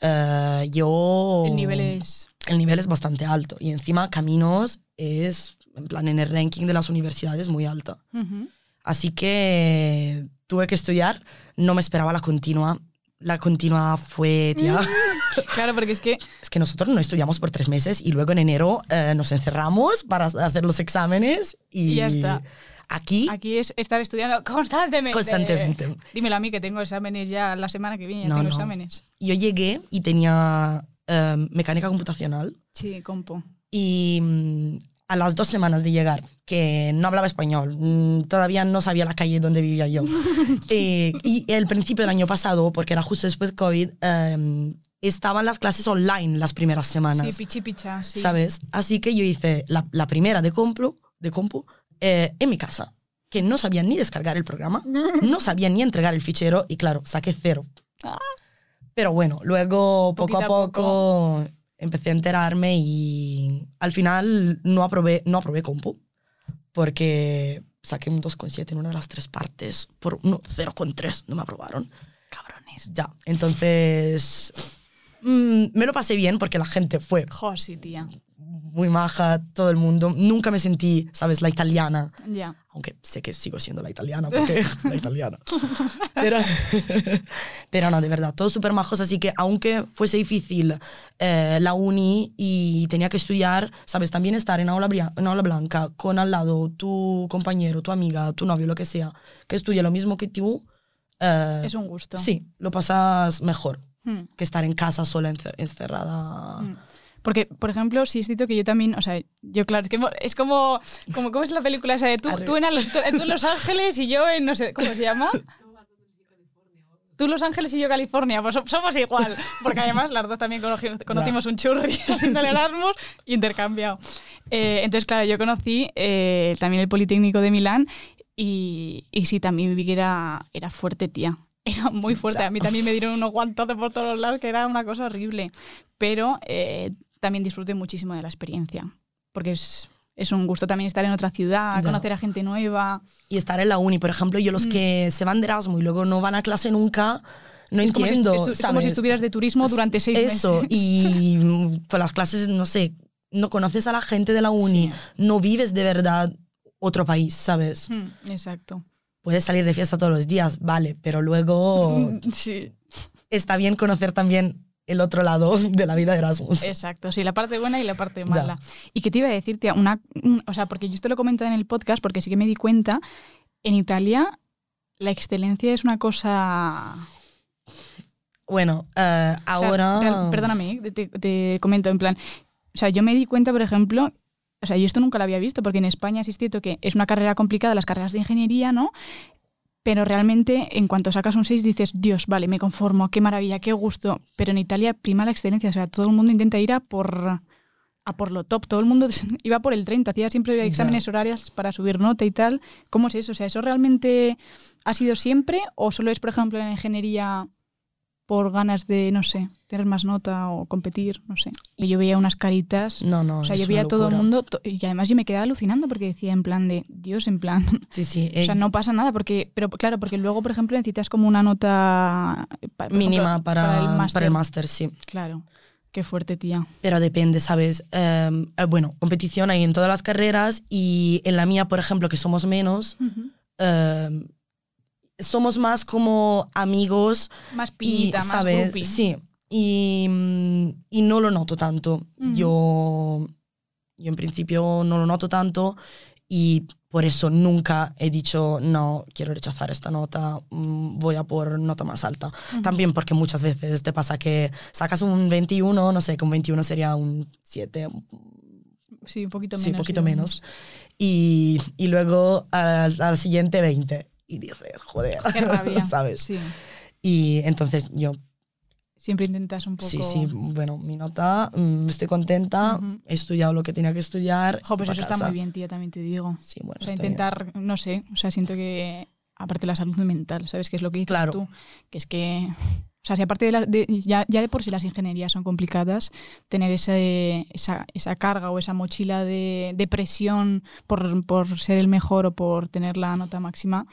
eh, 0.00 0.68
yo... 0.70 1.44
El 1.46 1.54
nivel 1.54 1.80
es... 1.80 2.28
el 2.46 2.56
nivel 2.56 2.78
es 2.78 2.86
bastante 2.86 3.26
alto. 3.26 3.56
Y 3.60 3.72
encima 3.72 4.08
Caminos 4.08 4.80
es, 4.96 5.58
en 5.76 5.86
plan, 5.86 6.08
en 6.08 6.18
el 6.18 6.30
ranking 6.30 6.66
de 6.66 6.72
las 6.72 6.88
universidades 6.88 7.48
muy 7.48 7.66
alta. 7.66 7.98
Así 8.84 9.10
que 9.10 10.24
tuve 10.46 10.66
que 10.66 10.74
estudiar. 10.74 11.22
No 11.56 11.74
me 11.74 11.82
esperaba 11.82 12.10
la 12.14 12.20
continua. 12.20 12.80
La 13.18 13.36
continua 13.36 13.98
fue, 13.98 14.54
tía. 14.56 14.80
Claro, 15.54 15.74
porque 15.74 15.92
es 15.92 16.00
que 16.00 16.18
es 16.42 16.50
que 16.50 16.58
nosotros 16.58 16.88
no 16.88 17.00
estudiamos 17.00 17.40
por 17.40 17.50
tres 17.50 17.68
meses 17.68 18.00
y 18.00 18.12
luego 18.12 18.32
en 18.32 18.38
enero 18.38 18.82
eh, 18.90 19.14
nos 19.16 19.32
encerramos 19.32 20.02
para 20.04 20.26
hacer 20.26 20.64
los 20.64 20.80
exámenes 20.80 21.56
y, 21.70 21.92
Y 21.92 21.94
ya 21.96 22.06
está. 22.08 22.42
aquí 22.88 23.28
aquí 23.30 23.58
es 23.58 23.72
estar 23.76 24.00
estudiando 24.00 24.42
constantemente. 24.50 25.12
Constantemente. 25.12 25.94
Dímelo 26.14 26.36
a 26.36 26.40
mí 26.40 26.50
que 26.50 26.60
tengo 26.60 26.80
exámenes 26.80 27.28
ya 27.28 27.56
la 27.56 27.68
semana 27.68 27.98
que 27.98 28.06
viene, 28.06 28.24
No, 28.26 28.36
tengo 28.36 28.42
no. 28.44 28.48
exámenes. 28.50 29.04
yo 29.20 29.34
llegué 29.34 29.80
y 29.90 30.00
tenía 30.00 30.84
eh, 31.06 31.36
mecánica 31.50 31.88
computacional 31.88 32.56
Sí, 32.72 33.00
compo. 33.02 33.42
y 33.70 34.20
mm, 34.22 34.78
a 35.08 35.16
las 35.16 35.34
dos 35.34 35.48
semanas 35.48 35.82
de 35.82 35.90
llegar, 35.90 36.22
que 36.44 36.90
no 36.94 37.08
hablaba 37.08 37.26
español, 37.26 37.74
mm, 37.78 38.24
todavía 38.24 38.66
no 38.66 38.82
sabía 38.82 39.06
la 39.06 39.14
calle 39.14 39.40
donde 39.40 39.60
vivía 39.62 39.88
yo. 39.88 40.02
Eh, 40.70 41.12
y 41.22 41.44
el 41.48 41.66
principio 41.66 42.02
del 42.02 42.10
año 42.10 42.26
pasado, 42.26 42.72
porque 42.72 42.92
era 42.92 43.00
justo 43.02 43.26
después 43.26 43.50
de 43.50 43.56
COVID, 43.56 43.88
eh, 44.02 44.72
estaban 45.00 45.44
las 45.44 45.58
clases 45.58 45.86
online 45.86 46.38
las 46.38 46.52
primeras 46.52 46.86
semanas, 46.86 47.26
Sí, 47.26 47.44
pichi 47.44 47.60
picha, 47.62 48.02
sí. 48.02 48.20
¿sabes? 48.20 48.60
Así 48.72 49.00
que 49.00 49.14
yo 49.14 49.24
hice 49.24 49.64
la, 49.68 49.86
la 49.92 50.06
primera 50.06 50.42
de 50.42 50.52
compu, 50.52 50.98
de 51.18 51.30
compu 51.30 51.64
eh, 52.00 52.34
en 52.38 52.50
mi 52.50 52.58
casa, 52.58 52.94
que 53.28 53.42
no 53.42 53.58
sabía 53.58 53.82
ni 53.82 53.96
descargar 53.96 54.36
el 54.36 54.44
programa, 54.44 54.82
no 55.22 55.40
sabía 55.40 55.68
ni 55.68 55.82
entregar 55.82 56.14
el 56.14 56.20
fichero 56.20 56.66
y 56.68 56.76
claro, 56.76 57.02
saqué 57.04 57.32
cero. 57.32 57.64
Ah. 58.02 58.18
Pero 58.94 59.12
bueno, 59.12 59.38
luego 59.44 60.14
poco 60.16 60.42
a 60.42 60.46
poco, 60.46 61.44
empecé 61.76 62.08
a 62.08 62.12
enterarme 62.12 62.76
y 62.76 63.68
al 63.78 63.92
final 63.92 64.60
no 64.64 64.82
aprobé, 64.82 65.22
no 65.24 65.38
aprobé 65.38 65.62
compu 65.62 66.00
porque 66.72 67.62
saqué 67.82 68.10
un 68.10 68.20
2,7 68.20 68.72
en 68.72 68.78
una 68.78 68.88
de 68.88 68.94
las 68.94 69.08
tres 69.08 69.28
partes 69.28 69.88
por 69.98 70.24
no, 70.24 70.40
0,3, 70.40 71.24
no 71.28 71.36
me 71.36 71.42
aprobaron. 71.42 71.90
Cabrones. 72.30 72.90
Ya, 72.92 73.08
entonces 73.24 74.52
mm, 75.22 75.64
me 75.74 75.86
lo 75.86 75.92
pasé 75.92 76.16
bien 76.16 76.38
porque 76.38 76.58
la 76.58 76.66
gente 76.66 77.00
fue 77.00 77.26
sí, 77.56 77.76
tía. 77.76 78.08
muy 78.36 78.88
maja, 78.88 79.42
todo 79.54 79.70
el 79.70 79.76
mundo. 79.76 80.12
Nunca 80.16 80.50
me 80.50 80.58
sentí, 80.58 81.08
¿sabes?, 81.12 81.42
la 81.42 81.48
italiana. 81.48 82.12
Ya. 82.30 82.54
Aunque 82.70 82.96
sé 83.02 83.20
que 83.22 83.32
sigo 83.34 83.58
siendo 83.58 83.82
la 83.82 83.90
italiana, 83.90 84.30
porque 84.30 84.62
la 84.84 84.94
italiana. 84.94 85.38
Pero, 86.14 86.38
pero 87.70 87.90
no, 87.90 88.00
de 88.00 88.08
verdad, 88.08 88.34
todos 88.34 88.52
súper 88.52 88.72
majos. 88.72 89.00
Así 89.00 89.18
que 89.18 89.32
aunque 89.36 89.84
fuese 89.94 90.16
difícil 90.16 90.74
eh, 91.18 91.58
la 91.60 91.74
uni 91.74 92.34
y 92.36 92.86
tenía 92.88 93.08
que 93.08 93.16
estudiar, 93.16 93.70
¿sabes? 93.84 94.10
También 94.10 94.34
estar 94.34 94.60
en 94.60 94.68
aula, 94.68 94.88
bria- 94.88 95.12
en 95.16 95.26
aula 95.26 95.42
blanca 95.42 95.88
con 95.96 96.18
al 96.18 96.30
lado 96.30 96.70
tu 96.70 97.26
compañero, 97.30 97.82
tu 97.82 97.90
amiga, 97.92 98.32
tu 98.32 98.46
novio, 98.46 98.66
lo 98.66 98.74
que 98.74 98.84
sea, 98.84 99.12
que 99.46 99.56
estudia 99.56 99.82
lo 99.82 99.90
mismo 99.90 100.16
que 100.16 100.28
tú. 100.28 100.64
eh, 101.20 101.62
Es 101.64 101.74
un 101.74 101.88
gusto. 101.88 102.18
Sí, 102.18 102.46
lo 102.58 102.70
pasas 102.70 103.42
mejor 103.42 103.80
Hmm. 104.04 104.22
que 104.36 104.44
estar 104.44 104.64
en 104.64 104.74
casa 104.74 105.04
sola 105.04 105.30
encer- 105.30 105.54
encerrada. 105.58 106.60
Mm. 106.62 106.76
Porque, 107.22 107.46
por 107.46 107.68
ejemplo, 107.68 108.06
sí 108.06 108.20
es 108.20 108.26
cierto 108.26 108.46
que 108.46 108.56
yo 108.56 108.64
también, 108.64 108.94
o 108.94 109.02
sea, 109.02 109.20
yo 109.42 109.64
claro, 109.66 109.82
es, 109.82 109.88
que 109.90 109.98
es 110.20 110.34
como, 110.34 110.80
como, 111.12 111.30
¿cómo 111.32 111.44
es 111.44 111.50
la 111.50 111.60
película 111.60 111.94
esa 111.94 112.06
de 112.06 112.16
tú, 112.16 112.30
tú, 112.46 112.56
en, 112.56 112.64
Al- 112.64 112.84
tú 112.86 112.98
en 113.04 113.28
Los 113.28 113.44
Ángeles 113.44 113.98
y 113.98 114.06
yo 114.08 114.28
en, 114.30 114.44
no 114.44 114.54
sé, 114.54 114.72
¿cómo 114.72 114.86
se 114.88 115.02
llama? 115.02 115.28
Tú 117.16 117.26
Los 117.26 117.42
Ángeles 117.42 117.74
y 117.74 117.80
yo 117.80 117.88
California, 117.88 118.40
pues 118.40 118.54
so- 118.54 118.62
somos 118.66 118.94
igual, 118.96 119.34
porque 119.64 119.80
además 119.80 120.12
las 120.12 120.28
dos 120.28 120.38
también 120.38 120.62
conoci- 120.62 121.04
conocimos 121.04 121.44
un 121.46 121.56
churri 121.56 121.92
haciendo 122.08 122.38
el 122.38 122.46
Erasmus 122.46 122.92
intercambiado. 123.26 123.98
Eh, 124.52 124.82
entonces, 124.84 125.04
claro, 125.04 125.26
yo 125.26 125.36
conocí 125.36 125.90
eh, 125.96 126.54
también 126.60 126.80
el 126.80 126.88
Politécnico 126.88 127.40
de 127.40 127.50
Milán 127.50 127.88
y, 128.36 129.06
y 129.10 129.26
sí, 129.26 129.40
también 129.40 129.74
vi 129.74 129.84
que 129.84 129.94
era, 129.94 130.46
era 130.52 130.70
fuerte, 130.70 131.08
tía. 131.08 131.36
Era 131.76 131.90
muy 131.90 132.14
fuerte. 132.14 132.42
A 132.42 132.50
mí 132.50 132.60
también 132.60 132.84
me 132.84 132.92
dieron 132.92 133.14
unos 133.14 133.30
guantazos 133.32 133.76
por 133.76 133.92
todos 133.92 134.08
los 134.12 134.18
lados, 134.18 134.40
que 134.40 134.48
era 134.48 134.66
una 134.66 134.84
cosa 134.84 135.06
horrible. 135.06 135.50
Pero 135.98 136.38
eh, 136.46 136.92
también 137.20 137.42
disfruté 137.42 137.74
muchísimo 137.74 138.14
de 138.14 138.22
la 138.22 138.28
experiencia, 138.28 138.86
porque 139.32 139.52
es, 139.52 139.88
es 140.16 140.32
un 140.32 140.46
gusto 140.46 140.66
también 140.66 140.86
estar 140.86 141.04
en 141.04 141.10
otra 141.12 141.30
ciudad, 141.30 141.76
Ya. 141.76 141.82
conocer 141.82 142.12
a 142.12 142.16
gente 142.16 142.42
nueva. 142.42 143.02
y 143.28 143.36
estar 143.36 143.58
en 143.60 143.68
la 143.68 143.78
uni. 143.78 143.98
Por 143.98 144.10
ejemplo, 144.10 144.38
yo 144.40 144.52
los 144.52 144.66
Mm. 144.66 144.70
que 144.70 145.10
se 145.10 145.24
van 145.24 145.40
de 145.40 145.46
Erasmus 145.46 145.80
y 145.80 145.82
luego 145.84 146.04
no 146.04 146.20
van 146.20 146.34
a 146.34 146.42
clase 146.42 146.70
nunca, 146.70 147.20
no 147.70 147.82
es 147.82 147.92
como 147.92 148.06
si 148.06 148.14
entiendo. 148.14 148.50
es 148.50 148.60
como 148.62 148.80
si 148.80 148.88
estuvieras 148.88 149.20
de 149.20 149.28
turismo 149.30 149.68
durante 149.68 150.00
seis 150.00 150.18
Eso, 150.18 150.62
meses. 150.62 150.68
y 150.70 151.36
mm, 151.38 151.86
con 151.88 151.98
las 152.00 152.12
clases, 152.12 152.48
no 152.48 152.64
sé, 152.64 152.94
no 153.30 153.50
conoces 153.50 153.86
a 153.86 153.92
la 153.92 154.00
gente 154.00 154.32
de 154.32 154.40
la 154.40 154.50
uni, 154.50 154.88
Sí. 154.88 154.92
no 155.18 155.38
vives 155.40 155.74
de 155.74 155.82
verdad 155.82 156.32
otro 156.78 157.04
país, 157.04 157.34
¿sabes? 157.34 157.90
Mm, 157.90 158.30
exacto. 158.30 158.82
Puedes 159.22 159.44
salir 159.44 159.64
de 159.64 159.74
fiesta 159.74 159.98
todos 159.98 160.12
los 160.12 160.26
días, 160.26 160.58
vale, 160.60 160.96
pero 161.02 161.22
luego 161.22 162.10
Sí, 162.32 162.72
está 163.30 163.56
bien 163.56 163.76
conocer 163.76 164.12
también 164.12 164.64
el 164.86 165.00
otro 165.02 165.22
lado 165.22 165.58
de 165.58 165.84
la 165.86 165.94
vida 165.94 166.12
de 166.12 166.18
Erasmus. 166.18 166.62
exacto. 166.62 167.12
Sí, 167.12 167.22
la 167.22 167.34
parte 167.34 167.58
buena 167.58 167.78
y 167.78 167.84
la 167.84 167.94
parte 167.94 168.24
mala. 168.24 168.58
Y 168.94 169.02
que 169.02 169.10
te 169.10 169.18
iba 169.18 169.28
a 169.28 169.32
decir, 169.32 169.58
tía, 169.60 169.74
una, 169.74 170.00
un- 170.22 170.42
o 170.46 170.54
sea, 170.54 170.66
porque 170.66 170.88
yo 170.88 170.94
esto 170.94 171.08
lo 171.10 171.16
comenté 171.16 171.44
en 171.44 171.52
el 171.52 171.66
podcast, 171.66 172.00
porque 172.02 172.22
sí 172.22 172.30
que 172.30 172.36
me 172.38 172.46
di 172.46 172.54
cuenta, 172.54 173.00
en 173.64 173.74
Italia 173.74 174.38
la 174.98 175.10
excelencia 175.10 175.72
es 175.74 175.84
una 175.84 175.98
cosa 175.98 176.96
Bueno, 178.48 178.86
O 178.88 178.92
sea, 178.96 179.36
ahora... 179.46 180.28
perdóname, 180.30 180.80
eh, 180.82 180.90
te, 180.90 181.08
te 181.08 181.58
comento 181.60 181.90
en 181.90 181.98
plan. 181.98 182.16
O 182.74 182.78
sea, 182.78 182.88
yo 182.88 183.02
me 183.02 183.14
di 183.14 183.26
cuenta, 183.26 183.52
por 183.52 183.60
ejemplo, 183.62 184.12
o 184.60 184.66
sea, 184.66 184.76
yo 184.76 184.86
esto 184.86 185.00
nunca 185.00 185.18
lo 185.18 185.24
había 185.24 185.38
visto, 185.38 185.62
porque 185.62 185.78
en 185.78 185.84
España 185.84 186.24
sí 186.24 186.32
es 186.32 186.38
cierto 186.38 186.60
que 186.60 186.78
es 186.80 186.94
una 186.94 187.06
carrera 187.06 187.34
complicada, 187.34 187.74
las 187.74 187.86
carreras 187.86 188.12
de 188.12 188.18
ingeniería, 188.18 188.72
¿no? 188.72 188.92
Pero 189.82 190.04
realmente, 190.04 190.68
en 190.76 190.88
cuanto 190.88 191.12
sacas 191.12 191.36
un 191.36 191.44
6, 191.44 191.62
dices, 191.62 191.92
Dios, 191.94 192.26
vale, 192.26 192.48
me 192.48 192.58
conformo, 192.58 193.08
qué 193.08 193.20
maravilla, 193.20 193.60
qué 193.60 193.72
gusto. 193.72 194.20
Pero 194.36 194.50
en 194.50 194.58
Italia 194.58 194.92
prima 194.94 195.24
la 195.24 195.30
excelencia, 195.30 195.70
o 195.70 195.72
sea, 195.72 195.86
todo 195.86 196.06
el 196.06 196.12
mundo 196.12 196.32
intenta 196.32 196.58
ir 196.58 196.72
a 196.72 196.80
por, 196.80 197.40
a 198.04 198.16
por 198.16 198.30
lo 198.32 198.44
top, 198.44 198.66
todo 198.66 198.80
el 198.80 198.86
mundo 198.86 199.08
iba 199.44 199.60
por 199.60 199.72
el 199.72 199.84
30, 199.84 200.10
hacía 200.10 200.30
siempre 200.30 200.66
exámenes 200.66 201.06
horarios 201.08 201.50
para 201.50 201.72
subir 201.72 202.00
nota 202.00 202.24
y 202.24 202.32
tal. 202.32 202.60
¿Cómo 202.90 203.08
es 203.08 203.14
eso? 203.14 203.32
O 203.32 203.34
sea, 203.34 203.46
¿eso 203.46 203.62
realmente 203.62 204.36
ha 204.84 204.94
sido 204.94 205.14
siempre 205.14 205.60
o 205.76 205.92
solo 205.92 206.10
es, 206.10 206.20
por 206.20 206.30
ejemplo, 206.30 206.58
en 206.58 206.66
la 206.66 206.72
ingeniería 206.72 207.48
por 208.28 208.52
ganas 208.52 208.86
de, 208.86 209.10
no 209.10 209.22
sé, 209.22 209.48
tener 209.68 209.86
más 209.86 210.04
nota 210.04 210.50
o 210.50 210.66
competir, 210.66 211.22
no 211.28 211.38
sé. 211.38 211.50
Y 211.78 211.88
yo 211.88 211.98
veía 211.98 212.18
unas 212.18 212.36
caritas, 212.36 213.00
No, 213.00 213.24
no, 213.24 213.40
o 213.40 213.44
sea, 213.46 213.54
es 213.54 213.62
yo 213.62 213.66
veía 213.66 213.80
a 213.80 213.88
todo 213.88 214.08
el 214.08 214.16
mundo, 214.16 214.42
to- 214.42 214.60
y 214.64 214.84
además 214.84 215.08
yo 215.08 215.16
me 215.16 215.24
quedaba 215.24 215.44
alucinando 215.44 215.88
porque 215.88 216.04
decía 216.08 216.34
en 216.34 216.42
plan 216.42 216.68
de, 216.68 216.84
Dios, 216.88 217.26
en 217.26 217.40
plan, 217.40 217.64
Sí, 217.90 218.04
sí. 218.04 218.28
o 218.28 218.44
sea, 218.44 218.52
eh, 218.52 218.58
no 218.58 218.70
pasa 218.70 218.92
nada, 218.92 219.12
porque, 219.12 219.50
pero 219.54 219.70
claro, 219.70 219.98
porque 219.98 220.18
luego, 220.18 220.42
por 220.42 220.50
ejemplo, 220.50 220.76
necesitas 220.76 221.08
como 221.08 221.26
una 221.26 221.42
nota 221.42 222.46
pa- 222.76 222.90
mínima 222.90 223.30
ejemplo, 223.30 223.44
para, 223.44 223.78
el 223.80 223.88
máster. 223.96 224.12
para 224.12 224.26
el 224.26 224.32
máster, 224.32 224.68
sí. 224.68 224.90
Claro, 225.06 225.42
qué 225.90 226.04
fuerte, 226.04 226.36
tía. 226.36 226.66
Pero 226.82 227.00
depende, 227.00 227.40
¿sabes? 227.40 227.82
Eh, 227.92 228.46
eh, 228.58 228.64
bueno, 228.66 228.92
competición 228.98 229.48
hay 229.48 229.62
en 229.64 229.72
todas 229.72 229.88
las 229.88 230.02
carreras 230.02 230.64
y 230.68 231.22
en 231.24 231.36
la 231.36 231.46
mía, 231.46 231.64
por 231.64 231.78
ejemplo, 231.78 232.10
que 232.10 232.18
somos 232.18 232.44
menos, 232.44 232.98
eh, 233.58 234.10
somos 235.18 235.58
más 235.58 235.84
como 235.84 236.50
amigos 236.54 237.30
Más 237.54 237.72
y, 237.80 238.10
más 238.12 238.26
¿sabes? 238.26 238.62
groupie. 238.64 238.84
Sí. 238.84 239.16
Y, 239.50 240.06
mm, 240.08 240.68
y 240.90 241.02
no 241.02 241.20
lo 241.20 241.30
noto 241.30 241.56
tanto. 241.56 242.06
Ujú. 242.18 242.34
yo, 242.34 243.26
yo 243.96 244.08
en 244.08 244.16
principio 244.16 244.82
no 244.84 244.98
lo 244.98 245.06
noto 245.06 245.28
tanto 245.28 245.76
y 246.28 246.66
por 246.90 247.04
eso 247.04 247.28
nunca 247.30 247.94
he 247.98 248.10
dicho, 248.10 248.58
no, 248.62 249.04
quiero 249.12 249.34
rechazar 249.34 249.70
esta 249.70 249.90
nota, 249.90 250.38
mm, 250.50 250.98
voy 250.98 251.16
a 251.16 251.24
por 251.24 251.58
nota 251.58 251.84
más 251.84 252.04
alta. 252.04 252.32
También 252.62 252.92
porque 252.94 253.12
muchas 253.14 253.42
veces 253.42 253.82
te 253.82 253.92
pasa 253.92 254.18
que 254.18 254.50
sacas 254.72 255.02
un 255.02 255.28
21, 255.28 255.92
no 255.92 256.00
sé, 256.00 256.16
un 256.22 256.30
21 256.30 256.62
sería 256.64 256.94
un 256.96 257.28
7, 257.42 257.88
Sí, 259.06 259.24
un 259.24 259.30
poquito 259.30 259.56
menos. 259.56 259.64
sí, 259.64 259.70
un 259.70 259.76
poquito 259.76 260.02
digamos. 260.02 260.40
menos. 260.40 260.42
Y, 260.98 261.60
y 261.78 261.86
luego 261.88 262.46
al, 262.50 263.00
al 263.00 263.16
siguiente 263.16 263.60
20. 263.62 264.06
Y 264.28 264.38
dices, 264.38 264.80
joder, 264.84 265.18
Qué 265.32 265.40
rabia. 265.40 265.84
¿sabes? 265.86 266.20
Sí. 266.22 266.38
Y 267.02 267.40
entonces 267.44 267.90
yo, 267.92 268.12
Siempre 268.96 269.26
intentas 269.26 269.66
un 269.68 269.76
poco... 269.76 269.88
sí, 269.88 270.02
sí, 270.02 270.26
bueno, 270.30 270.76
mi 270.76 270.96
nota, 270.96 271.52
mm, 271.54 271.88
estoy 271.88 272.08
contenta, 272.08 272.76
Ujú. 272.76 273.00
he 273.06 273.14
estudiado 273.14 273.52
lo 273.52 273.62
que 273.62 273.72
tenía 273.72 273.92
que 273.92 274.00
estudiar. 274.00 274.60
Jo, 274.64 274.76
pues 274.76 274.88
eso 274.90 275.00
está 275.00 275.14
casa. 275.14 275.24
muy 275.26 275.34
bien, 275.34 275.52
tía, 275.52 275.68
también 275.68 275.90
te 275.92 276.00
digo. 276.00 276.36
Sí, 276.42 276.60
bueno, 276.64 276.78
O 276.80 276.84
sea, 276.84 276.94
está 276.94 277.02
bien. 277.02 277.12
intentar, 277.12 277.52
no 277.56 277.76
sé, 277.76 278.04
o 278.12 278.16
sea, 278.16 278.30
siento 278.32 278.54
que, 278.54 279.08
aparte 279.36 279.62
de 279.62 279.66
la 279.68 279.76
salud 279.76 279.96
mental, 279.98 280.48
¿sabes 280.48 280.68
qué 280.68 280.74
es 280.76 280.82
lo 280.82 280.90
que 280.90 280.98
dices 280.98 281.06
Claro. 281.08 281.30
tú? 281.32 281.48
Que 281.90 281.98
es 281.98 282.06
que 282.06 282.48
O 282.50 283.06
sea, 283.08 283.14
si 283.16 283.22
aparte 283.22 283.44
de, 283.46 283.52
la- 283.52 283.64
de- 283.66 283.86
ya, 284.04 284.26
ya 284.28 284.40
de 284.40 284.48
por 284.48 284.62
sí 284.64 284.70
las 284.72 284.84
ingenierías 284.84 285.30
son 285.32 285.44
complicadas, 285.44 286.10
tener 286.48 286.70
ese, 286.72 287.46
esa, 287.50 287.86
esa 287.94 288.16
carga 288.16 288.50
o 288.50 288.58
esa 288.58 288.74
mochila 288.74 289.24
de, 289.24 289.72
de 289.76 289.86
presión 289.86 290.64
por, 290.88 291.24
por 291.24 291.58
ser 291.60 291.78
el 291.78 291.86
mejor 291.88 292.26
o 292.26 292.32
por 292.34 292.68
tener 292.68 292.96
la 292.96 293.16
nota 293.16 293.38
máxima, 293.40 293.86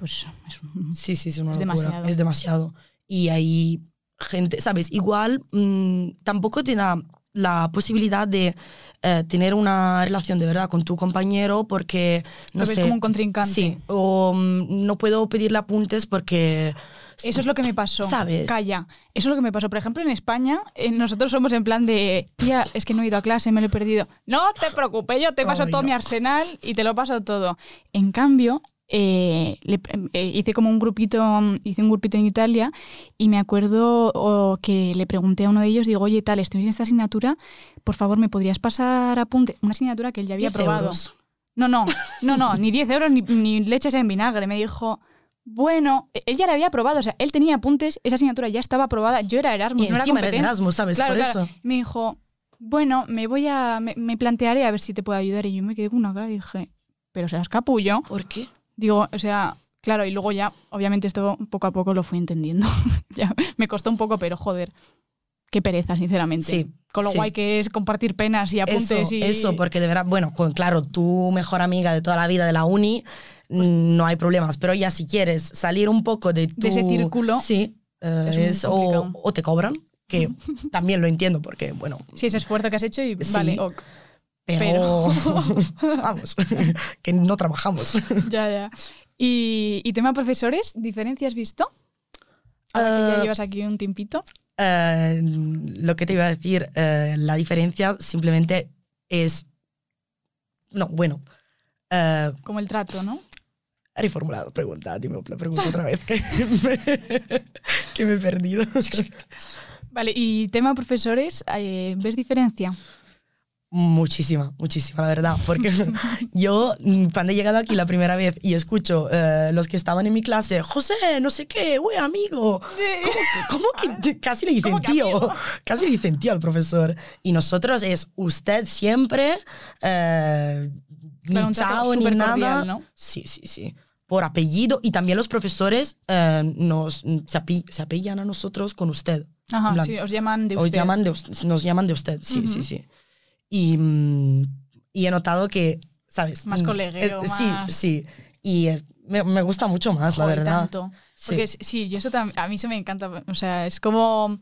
pues 0.00 0.26
es 0.48 0.62
un- 0.62 0.94
Sí, 0.94 1.14
sí, 1.14 1.28
es 1.28 1.38
una 1.38 1.52
Es 1.52 1.58
demasiado. 1.58 2.04
Es 2.06 2.16
demasiado. 2.16 2.74
Y 3.06 3.28
hay 3.28 3.80
gente, 4.18 4.60
¿sabes? 4.60 4.90
Igual 4.90 5.42
mm, 5.52 6.22
tampoco 6.24 6.64
te 6.64 6.74
da 6.74 6.96
la 7.32 7.70
posibilidad 7.72 8.26
de 8.26 8.56
eh, 9.02 9.24
tener 9.28 9.54
una 9.54 10.04
relación 10.04 10.38
de 10.38 10.46
verdad 10.46 10.68
con 10.68 10.84
tu 10.84 10.96
compañero 10.96 11.64
porque, 11.64 12.24
no 12.54 12.66
sé... 12.66 12.80
como 12.80 12.94
un 12.94 13.00
contrincante. 13.00 13.52
Sí, 13.52 13.78
o 13.86 14.32
mm, 14.34 14.86
no 14.86 14.96
puedo 14.96 15.28
pedirle 15.28 15.58
apuntes 15.58 16.06
porque... 16.06 16.74
Eso 17.22 17.40
es 17.40 17.46
lo 17.46 17.54
que 17.54 17.62
me 17.62 17.74
pasó. 17.74 18.08
¿Sabes? 18.08 18.48
Calla. 18.48 18.86
Eso 19.12 19.28
es 19.28 19.30
lo 19.30 19.34
que 19.34 19.42
me 19.42 19.52
pasó. 19.52 19.68
Por 19.68 19.78
ejemplo, 19.78 20.02
en 20.02 20.08
España, 20.08 20.62
eh, 20.74 20.90
nosotros 20.90 21.30
somos 21.30 21.52
en 21.52 21.64
plan 21.64 21.84
de, 21.84 22.30
tía, 22.36 22.66
es 22.72 22.86
que 22.86 22.94
no 22.94 23.02
he 23.02 23.08
ido 23.08 23.18
a 23.18 23.22
clase, 23.22 23.52
me 23.52 23.60
lo 23.60 23.66
he 23.66 23.70
perdido. 23.70 24.08
No 24.24 24.40
te 24.58 24.74
preocupes, 24.74 25.22
yo 25.22 25.34
te 25.34 25.44
paso 25.46 25.64
Ay, 25.64 25.70
todo 25.70 25.82
no. 25.82 25.86
mi 25.86 25.92
arsenal 25.92 26.46
y 26.62 26.72
te 26.72 26.82
lo 26.82 26.94
paso 26.94 27.20
todo. 27.20 27.58
En 27.92 28.10
cambio, 28.10 28.62
eh, 28.92 29.58
le- 29.62 29.80
eh, 30.12 30.32
hice 30.34 30.52
como 30.52 30.68
un 30.68 30.78
grupito, 30.78 31.22
hice 31.64 31.82
un 31.82 31.88
grupito 31.88 32.16
en 32.18 32.26
Italia 32.26 32.72
y 33.16 33.28
me 33.28 33.38
acuerdo 33.38 34.58
que 34.62 34.92
le 34.94 35.06
pregunté 35.06 35.44
a 35.44 35.50
uno 35.50 35.60
de 35.60 35.68
ellos, 35.68 35.86
digo, 35.86 36.02
oye, 36.02 36.22
tal, 36.22 36.38
estoy 36.40 36.62
en 36.62 36.68
esta 36.68 36.82
asignatura, 36.82 37.36
por 37.84 37.94
favor, 37.94 38.18
¿me 38.18 38.28
podrías 38.28 38.58
pasar 38.58 39.18
apunte? 39.18 39.56
Una 39.62 39.70
asignatura 39.72 40.12
que 40.12 40.20
él 40.20 40.26
ya 40.26 40.34
había 40.34 40.48
10 40.48 40.52
probado. 40.54 40.80
euros. 40.82 41.14
No, 41.56 41.68
no, 41.68 41.84
no, 42.22 42.36
no, 42.36 42.54
ni 42.56 42.70
10 42.70 42.88
euros 42.90 43.10
ni, 43.10 43.22
ni 43.22 43.60
leches 43.64 43.94
en 43.94 44.08
vinagre. 44.08 44.46
Me 44.46 44.56
dijo, 44.56 45.00
bueno, 45.44 46.08
él 46.26 46.36
ya 46.36 46.46
la 46.46 46.54
había 46.54 46.68
aprobado, 46.68 46.98
o 47.00 47.02
sea, 47.02 47.14
él 47.18 47.32
tenía 47.32 47.56
apuntes, 47.56 48.00
esa 48.04 48.14
asignatura 48.16 48.48
ya 48.48 48.60
estaba 48.60 48.84
aprobada, 48.84 49.20
yo 49.20 49.38
era 49.38 49.54
Erasmus, 49.54 49.86
Y 49.86 49.88
no 49.90 49.96
era 49.96 50.04
encima 50.04 50.20
era 50.20 50.26
competente. 50.28 50.46
Erasmus, 50.46 50.74
¿sabes? 50.74 50.96
Claro, 50.96 51.10
Por 51.14 51.18
claro. 51.22 51.40
eso. 51.44 51.48
Me 51.62 51.74
dijo, 51.74 52.18
bueno, 52.58 53.04
me 53.08 53.26
voy 53.26 53.46
a, 53.46 53.78
me, 53.80 53.94
me 53.96 54.16
plantearé 54.16 54.64
a 54.64 54.70
ver 54.70 54.80
si 54.80 54.94
te 54.94 55.02
puedo 55.02 55.18
ayudar. 55.18 55.46
Y 55.46 55.54
yo 55.56 55.62
me 55.62 55.74
quedé 55.74 55.90
con 55.90 55.98
una 55.98 56.14
cara 56.14 56.28
y 56.30 56.34
dije, 56.34 56.70
pero 57.12 57.28
serás 57.28 57.48
capullo. 57.48 58.02
¿Por 58.08 58.26
qué? 58.26 58.48
Digo, 58.80 59.06
o 59.12 59.18
sea, 59.18 59.58
claro, 59.82 60.06
y 60.06 60.10
luego 60.10 60.32
ya, 60.32 60.54
obviamente 60.70 61.06
esto 61.06 61.36
poco 61.50 61.66
a 61.66 61.70
poco 61.70 61.92
lo 61.92 62.02
fui 62.02 62.16
entendiendo. 62.16 62.66
ya, 63.14 63.34
me 63.58 63.68
costó 63.68 63.90
un 63.90 63.98
poco, 63.98 64.18
pero 64.18 64.38
joder, 64.38 64.72
qué 65.50 65.60
pereza, 65.60 65.96
sinceramente. 65.96 66.50
Sí, 66.50 66.66
Con 66.90 67.04
lo 67.04 67.10
sí. 67.10 67.18
guay 67.18 67.30
que 67.30 67.60
es 67.60 67.68
compartir 67.68 68.16
penas 68.16 68.54
y 68.54 68.60
apuntes 68.60 68.90
Eso, 68.90 69.14
y... 69.14 69.22
eso, 69.22 69.54
porque 69.54 69.80
de 69.80 69.86
verdad, 69.86 70.06
bueno, 70.06 70.32
con, 70.32 70.52
claro, 70.52 70.80
tu 70.80 71.30
mejor 71.30 71.60
amiga 71.60 71.92
de 71.92 72.00
toda 72.00 72.16
la 72.16 72.26
vida 72.26 72.46
de 72.46 72.54
la 72.54 72.64
uni, 72.64 73.04
mm, 73.50 73.96
no 73.96 74.06
hay 74.06 74.16
problemas, 74.16 74.56
pero 74.56 74.72
ya 74.72 74.90
si 74.90 75.06
quieres 75.06 75.42
salir 75.42 75.90
un 75.90 76.02
poco 76.02 76.32
de, 76.32 76.46
tu, 76.48 76.54
De 76.56 76.68
ese 76.68 76.88
círculo, 76.88 77.38
sí, 77.38 77.76
eh, 78.00 78.26
es 78.30 78.36
es 78.38 78.64
o, 78.64 79.10
o 79.12 79.32
te 79.34 79.42
cobran, 79.42 79.74
que 80.06 80.30
también 80.72 81.02
lo 81.02 81.06
entiendo 81.06 81.42
porque, 81.42 81.72
bueno, 81.72 81.98
Sí, 82.14 82.28
ese 82.28 82.38
esfuerzo 82.38 82.70
que 82.70 82.76
has 82.76 82.82
hecho 82.82 83.02
y 83.02 83.14
Sí. 83.22 83.32
vale, 83.34 83.60
ok. 83.60 83.82
Pero, 84.58 85.08
vamos, 85.82 86.36
que 87.02 87.12
no 87.12 87.36
trabajamos. 87.36 87.94
Ya, 88.28 88.48
ya. 88.50 88.70
¿Y, 89.18 89.82
y 89.84 89.92
tema 89.92 90.12
profesores, 90.12 90.72
diferencias 90.74 91.34
visto? 91.34 91.70
Ahora 92.72 92.88
que 92.88 93.12
ya 93.12 93.18
Eh, 93.18 93.22
llevas 93.22 93.40
aquí 93.40 93.62
un 93.62 93.78
tiempito. 93.78 94.24
Eh, 94.62 95.20
lo 95.22 95.96
que 95.96 96.04
te 96.04 96.12
iba 96.12 96.26
a 96.26 96.28
decir, 96.28 96.68
eh, 96.74 97.14
la 97.16 97.34
diferencia 97.34 97.96
simplemente 97.98 98.68
es, 99.08 99.46
no, 100.70 100.86
bueno, 100.88 101.22
eh, 101.88 102.32
Como 102.42 102.58
el 102.58 102.68
trato, 102.68 103.02
¿no? 103.02 103.20
reformulado 103.94 104.50
pregunta, 104.50 104.98
dime 104.98 105.20
la 105.26 105.36
pregunta 105.36 105.68
otra 105.68 105.84
vez, 105.84 106.00
que 106.04 106.14
me, 106.62 106.78
que 107.94 108.06
me 108.06 108.14
he 108.14 108.18
perdido. 108.18 108.64
Vale, 109.90 110.12
y 110.14 110.48
tema 110.48 110.74
profesores, 110.74 111.44
¿ves 111.96 112.16
diferencia? 112.16 112.72
Muchísima, 113.72 114.52
muchísima, 114.58 115.02
la 115.02 115.08
verdad. 115.08 115.36
Porque 115.46 115.70
yo, 116.32 116.74
mm, 116.80 117.06
cuando 117.14 117.32
he 117.32 117.36
llegado 117.36 117.56
aquí 117.58 117.76
la 117.76 117.86
primera 117.86 118.16
vez 118.16 118.34
y 118.42 118.54
escucho 118.54 119.08
eh, 119.12 119.52
los 119.54 119.68
que 119.68 119.76
estaban 119.76 120.06
en 120.08 120.12
mi 120.12 120.22
clase, 120.22 120.60
José, 120.60 120.94
no 121.22 121.30
sé 121.30 121.46
qué, 121.46 121.78
güey, 121.78 121.96
amigo. 121.96 122.60
¿Cómo, 122.60 123.64
que- 123.68 123.68
cómo 123.84 124.00
que 124.02 124.18
casi 124.20 124.46
le 124.46 124.52
dicen 124.52 124.72
¿Cómo 124.72 124.82
tío? 124.82 125.30
Casi 125.64 125.84
le 125.84 125.92
dicen 125.92 126.18
tío 126.18 126.32
al 126.32 126.40
profesor. 126.40 126.96
Y 127.22 127.30
nosotros 127.30 127.84
es 127.84 128.08
usted 128.16 128.66
siempre, 128.66 129.34
eh, 129.82 130.68
ni 131.24 131.34
Claro, 131.36 131.50
chao, 131.52 131.94
ni 131.94 132.04
nada. 132.10 132.30
cordial, 132.32 132.66
¿no? 132.66 132.82
Sí, 132.96 133.22
sí, 133.26 133.42
sí. 133.44 133.76
Por 134.06 134.24
apellido. 134.24 134.80
Y 134.82 134.90
también 134.90 135.16
los 135.16 135.28
profesores 135.28 135.96
eh, 136.08 136.42
nos, 136.56 136.96
se, 137.02 137.38
api- 137.38 137.64
se 137.70 137.82
apellan 137.82 138.18
a 138.18 138.24
nosotros 138.24 138.74
con 138.74 138.90
usted. 138.90 139.26
Ajá, 139.52 139.84
sí, 139.84 139.96
os 139.98 140.10
llaman 140.10 140.48
de 140.48 140.56
os 140.56 140.64
usted. 140.64 140.76
llaman 140.76 141.04
de 141.04 141.10
nos 141.44 141.62
llaman 141.62 141.86
de 141.86 141.92
usted, 141.92 142.20
sí, 142.22 142.46
sí, 142.46 142.54
Ujú. 142.58 142.62
sí. 142.62 142.84
Y, 143.50 143.76
mm, 143.76 144.42
y 144.92 145.06
he 145.06 145.10
notado 145.10 145.48
que, 145.48 145.80
¿sabes? 146.08 146.46
Más 146.46 146.62
Mm, 146.62 146.66
colegueo, 146.66 147.22
más- 147.24 147.38
Sí, 147.72 147.72
sí. 147.72 148.06
Y 148.42 148.68
eh, 148.68 148.82
me, 149.06 149.22
me 149.24 149.42
gusta 149.42 149.66
mucho 149.66 149.92
más, 149.92 150.16
la 150.16 150.24
verdad. 150.26 150.60
tanto. 150.60 150.90
Sí. 151.14 151.30
Porque 151.32 151.42
es- 151.42 151.58
sí, 151.60 151.88
yo 151.88 151.98
eso 151.98 152.10
a 152.36 152.48
mí 152.48 152.54
eso 152.54 152.68
me 152.68 152.76
encanta. 152.76 153.10
O 153.26 153.34
sea, 153.34 153.66
es 153.66 153.80
como... 153.80 154.38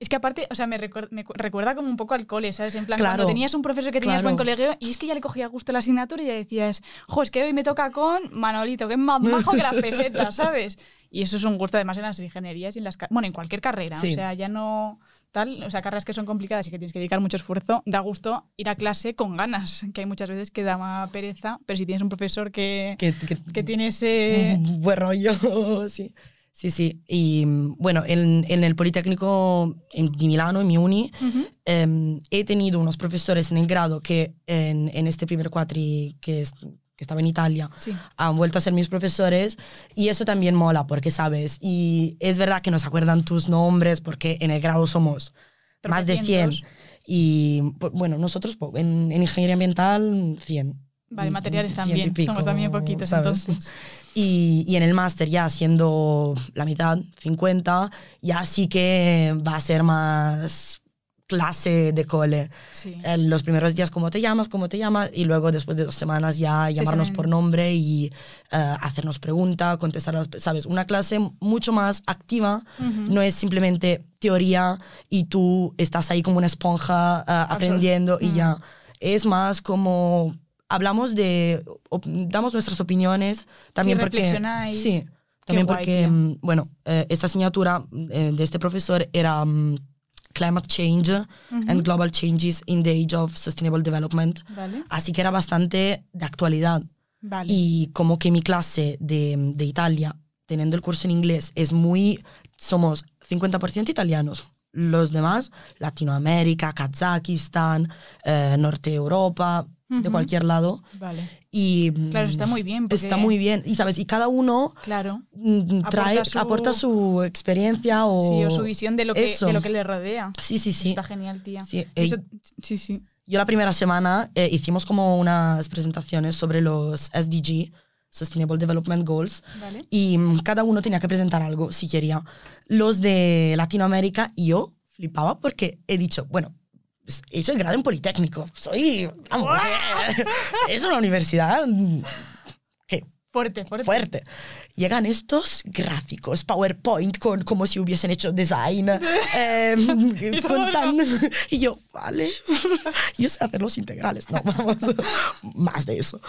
Es 0.00 0.08
que 0.08 0.16
aparte, 0.16 0.46
o 0.50 0.54
sea, 0.54 0.66
me, 0.66 0.76
recuer- 0.76 1.08
me 1.12 1.24
cu- 1.24 1.32
recuerda 1.34 1.74
como 1.74 1.88
un 1.88 1.96
poco 1.96 2.14
al 2.14 2.26
cole, 2.26 2.52
¿sabes? 2.52 2.74
En 2.74 2.84
plan, 2.84 2.98
Claro. 2.98 3.14
cuando 3.16 3.26
tenías 3.26 3.54
un 3.54 3.62
profesor 3.62 3.92
que 3.92 4.00
tenías 4.00 4.22
Claro. 4.22 4.34
buen 4.34 4.36
colegio 4.36 4.76
y 4.80 4.90
es 4.90 4.96
que 4.98 5.06
ya 5.06 5.14
le 5.14 5.20
cogía 5.20 5.46
gusto 5.46 5.72
la 5.72 5.78
asignatura 5.78 6.22
y 6.22 6.26
ya 6.26 6.32
decías, 6.34 6.82
jo, 7.06 7.22
es 7.22 7.30
que 7.30 7.42
hoy 7.44 7.52
me 7.52 7.62
toca 7.62 7.90
con 7.92 8.22
Manolito, 8.32 8.88
que 8.88 8.94
es 8.94 8.98
más 9.00 9.22
bajo 9.22 9.52
que 9.52 9.58
las 9.62 9.74
pesetas, 9.80 10.36
¿sabes? 10.36 10.78
Y 11.10 11.22
eso 11.22 11.36
es 11.36 11.44
un 11.44 11.56
gusto 11.58 11.76
además 11.76 11.96
en 11.98 12.02
las 12.02 12.18
ingenierías 12.18 12.74
y 12.74 12.80
en 12.80 12.84
las... 12.84 12.98
Bueno, 13.08 13.26
en 13.26 13.32
cualquier 13.32 13.60
carrera, 13.60 13.94
Sí. 13.96 14.10
o 14.12 14.14
sea, 14.14 14.34
ya 14.34 14.48
no 14.48 14.98
tal, 15.30 15.62
o 15.64 15.70
sea, 15.70 15.80
carreras 15.82 16.04
que 16.04 16.12
son 16.12 16.26
complicadas 16.26 16.66
y 16.68 16.70
que 16.70 16.78
tienes 16.78 16.92
que 16.92 16.98
dedicar 17.00 17.18
mucho 17.20 17.36
esfuerzo, 17.36 17.82
da 17.86 17.98
gusto 18.00 18.44
ir 18.56 18.68
a 18.68 18.74
clase 18.76 19.14
con 19.16 19.36
ganas, 19.36 19.84
que 19.92 20.00
hay 20.02 20.06
muchas 20.06 20.28
veces 20.28 20.50
que 20.52 20.62
da 20.64 20.76
más 20.78 21.10
pereza, 21.10 21.58
pero 21.66 21.76
si 21.76 21.86
tienes 21.86 22.02
un 22.02 22.08
profesor 22.08 22.52
que, 22.52 22.94
Que, 22.98 23.12
que, 23.14 23.36
que 23.52 23.62
tiene 23.64 23.88
ese... 23.88 24.58
buen 24.60 24.96
rollo, 24.96 25.32
sí. 25.88 26.14
Sí, 26.56 26.70
sí. 26.70 27.02
Y 27.08 27.44
bueno, 27.78 28.04
en, 28.06 28.44
en 28.48 28.62
el 28.62 28.76
Politécnico 28.76 29.74
de 29.92 30.26
Milano, 30.26 30.60
en 30.60 30.66
mi 30.68 30.78
uni, 30.78 31.10
Ujú. 31.20 31.46
em, 31.64 32.20
he 32.30 32.44
tenido 32.44 32.78
unos 32.78 32.96
profesores 32.96 33.50
en 33.50 33.58
el 33.58 33.66
grado 33.66 34.00
que 34.00 34.34
en, 34.46 34.88
en 34.94 35.08
este 35.08 35.26
primer 35.26 35.50
cuatri 35.50 36.16
que, 36.20 36.42
es- 36.42 36.52
que 36.96 37.02
estaba 37.02 37.20
en 37.20 37.26
Italia 37.26 37.68
Sí. 37.76 37.92
han 38.16 38.36
vuelto 38.36 38.58
a 38.58 38.60
ser 38.60 38.72
mis 38.72 38.88
profesores 38.88 39.58
y 39.96 40.08
eso 40.10 40.24
también 40.24 40.54
mola 40.54 40.86
porque 40.86 41.10
sabes 41.10 41.58
y 41.60 42.16
es 42.20 42.38
verdad 42.38 42.62
que 42.62 42.70
nos 42.70 42.86
acuerdan 42.86 43.24
tus 43.24 43.48
nombres 43.48 44.00
porque 44.00 44.38
en 44.40 44.52
el 44.52 44.60
grado 44.60 44.86
somos 44.86 45.34
más 45.88 46.06
de 46.06 46.14
100 46.22 46.50
Tropecientos. 46.50 46.62
y 47.04 47.62
bueno 47.92 48.16
nosotros 48.16 48.56
en, 48.76 49.10
en 49.10 49.22
ingeniería 49.22 49.54
ambiental 49.54 50.38
100 50.40 50.78
Vale, 51.10 51.30
materiales 51.32 51.74
también. 51.74 52.12
pico, 52.14 52.32
Somos 52.32 52.44
también 52.44 52.70
poquitos, 52.72 53.08
¿sabes? 53.08 53.48
entonces. 53.48 53.72
y, 54.14 54.64
y 54.68 54.76
en 54.76 54.82
el 54.82 54.94
máster 54.94 55.28
ya 55.28 55.48
siendo 55.48 56.34
la 56.54 56.64
mitad 56.64 56.98
50 57.18 57.90
ya 58.22 58.44
sí 58.46 58.68
que 58.68 59.34
va 59.46 59.56
a 59.56 59.60
ser 59.60 59.82
más 59.82 60.80
clase 61.26 61.92
de 61.92 62.04
cole 62.04 62.50
Sí. 62.72 62.94
eh, 63.02 63.16
los 63.16 63.42
primeros 63.42 63.74
días 63.74 63.90
cómo 63.90 64.10
te 64.10 64.20
llamas, 64.20 64.48
cómo 64.48 64.68
te 64.68 64.76
llamas, 64.76 65.10
y 65.14 65.24
luego 65.24 65.50
después 65.50 65.76
de 65.76 65.84
dos 65.86 65.94
semanas 65.94 66.36
ya 66.38 66.66
Sí, 66.68 66.74
llamarnos 66.74 67.08
saben. 67.08 67.16
por 67.16 67.28
nombre 67.28 67.74
y 67.74 68.06
eh, 68.06 68.76
hacernos 68.80 69.18
preguntas, 69.18 69.78
contestar, 69.78 70.28
¿sabes? 70.38 70.66
Una 70.66 70.84
clase 70.84 71.18
mucho 71.40 71.72
más 71.72 72.02
activa, 72.06 72.62
Ujú. 72.78 73.12
no 73.14 73.22
es 73.22 73.34
simplemente 73.34 74.04
teoría 74.20 74.78
y 75.08 75.24
tú 75.24 75.74
estás 75.78 76.10
ahí 76.10 76.20
como 76.22 76.36
una 76.38 76.46
esponja 76.46 77.24
eh, 77.26 77.46
aprendiendo 77.48 78.18
y 78.20 78.28
Mm. 78.28 78.34
ya. 78.34 78.58
Es 79.00 79.24
más 79.26 79.62
como 79.62 80.34
hablamos 80.74 81.14
de, 81.14 81.64
damos 82.04 82.52
nuestras 82.52 82.80
opiniones, 82.80 83.46
también 83.72 83.98
porque... 83.98 84.18
reflexionáis. 84.18 84.80
Sí, 84.82 85.04
también 85.44 85.66
guay, 85.66 85.78
porque, 85.78 85.98
tía. 85.98 86.08
mm, 86.08 86.38
bueno, 86.40 86.68
eh, 86.84 87.06
esta 87.08 87.26
asignatura 87.26 87.84
eh, 88.10 88.32
de 88.34 88.44
este 88.44 88.58
profesor 88.58 89.08
era 89.12 89.44
mm, 89.44 89.76
Climate 90.32 90.66
Change 90.66 91.12
and 91.68 91.82
Global 91.82 92.10
Changes 92.10 92.62
in 92.66 92.82
the 92.82 92.90
Age 92.90 93.16
of 93.16 93.36
Sustainable 93.36 93.82
Development. 93.82 94.40
Vale. 94.50 94.84
Así 94.88 95.12
que 95.12 95.20
era 95.20 95.30
bastante 95.30 96.04
de 96.12 96.24
actualidad. 96.24 96.82
Vale. 97.20 97.46
Y 97.52 97.90
como 97.92 98.18
que 98.18 98.30
mi 98.30 98.42
clase 98.42 98.98
de, 99.00 99.36
de 99.54 99.64
Italia, 99.64 100.16
teniendo 100.46 100.76
el 100.76 100.82
curso 100.82 101.06
en 101.06 101.12
inglés, 101.12 101.52
es 101.54 101.72
muy... 101.72 102.22
Somos 102.56 103.04
50% 103.28 103.88
italianos. 103.88 104.48
Los 104.76 105.12
demás, 105.12 105.50
Latinoamérica, 105.78 106.72
Kazajistán, 106.72 107.88
eh, 108.24 108.56
Norte 108.58 108.92
Europa, 108.92 109.66
de 109.88 110.10
cualquier 110.10 110.42
lado. 110.44 110.82
Vale. 110.98 111.28
Y, 111.52 111.92
Claro, 112.10 112.28
está 112.28 112.46
muy 112.46 112.64
bien. 112.64 112.88
Porque, 112.88 112.96
Está 113.04 113.16
muy 113.16 113.38
bien. 113.38 113.62
Y 113.64 113.76
sabes, 113.76 113.96
y 113.98 114.06
cada 114.06 114.26
uno 114.26 114.74
Claro. 114.82 115.22
mm, 115.32 115.82
trae, 115.88 116.14
Aporta 116.18 116.24
su- 116.30 116.38
aporta 116.40 116.72
su 116.72 117.22
experiencia 117.22 118.04
o... 118.06 118.22
Sí, 118.28 118.44
o 118.44 118.50
su 118.50 118.62
visión 118.62 118.96
de 118.96 119.04
lo, 119.04 119.14
que, 119.14 119.36
de 119.40 119.52
lo 119.52 119.60
que 119.60 119.68
le 119.70 119.84
rodea. 119.84 120.32
Sí, 120.40 120.58
sí, 120.58 120.72
sí. 120.72 120.88
Está 120.88 121.04
genial, 121.04 121.42
tía. 121.44 121.64
Sí, 121.64 121.86
Eso- 121.94 122.16
sí, 122.60 122.76
sí. 122.76 123.02
Yo 123.26 123.38
la 123.38 123.46
primera 123.46 123.72
semana 123.72 124.30
eh, 124.34 124.48
hicimos 124.50 124.84
como 124.84 125.16
unas 125.16 125.68
presentaciones 125.68 126.34
sobre 126.34 126.60
los 126.60 127.10
SDG, 127.14 127.70
Sustainable 128.14 128.58
Development 128.58 129.04
Goals, 129.04 129.42
Vale. 129.60 129.84
y 129.90 130.16
mm, 130.16 130.38
cada 130.40 130.62
uno 130.62 130.80
tenía 130.80 131.00
que 131.00 131.08
presentar 131.08 131.42
algo 131.42 131.72
si 131.72 131.88
quería. 131.88 132.22
Los 132.66 133.00
de 133.00 133.54
Latinoamérica, 133.56 134.32
yo 134.36 134.72
flipaba 134.92 135.40
porque 135.40 135.80
he 135.88 135.98
dicho, 135.98 136.24
bueno, 136.30 136.54
pues, 137.04 137.22
he 137.32 137.40
hecho 137.40 137.50
el 137.50 137.58
grado 137.58 137.74
en 137.74 137.82
Politécnico, 137.82 138.46
soy, 138.54 139.10
vamos, 139.28 139.60
es 140.68 140.84
una 140.84 140.96
universidad 140.96 141.66
mm, 141.66 142.02
Fuerte, 143.34 143.64
fuerte. 143.64 143.84
fuerte. 143.84 144.22
Llegan 144.76 145.06
estos 145.06 145.62
gráficos, 145.64 146.44
PowerPoint, 146.44 147.18
con 147.18 147.42
como 147.42 147.66
si 147.66 147.80
hubiesen 147.80 148.12
hecho 148.12 148.30
design, 148.30 148.88
eh, 149.36 149.74
con 150.46 150.70
tan- 150.70 150.96
y 151.50 151.58
yo, 151.58 151.80
vale, 151.92 152.28
yo 153.18 153.28
sé 153.28 153.44
hacer 153.44 153.60
los 153.60 153.76
integrales, 153.76 154.30
no, 154.30 154.40
vamos, 154.44 154.76
más 155.42 155.84
de 155.84 155.98
eso. 155.98 156.20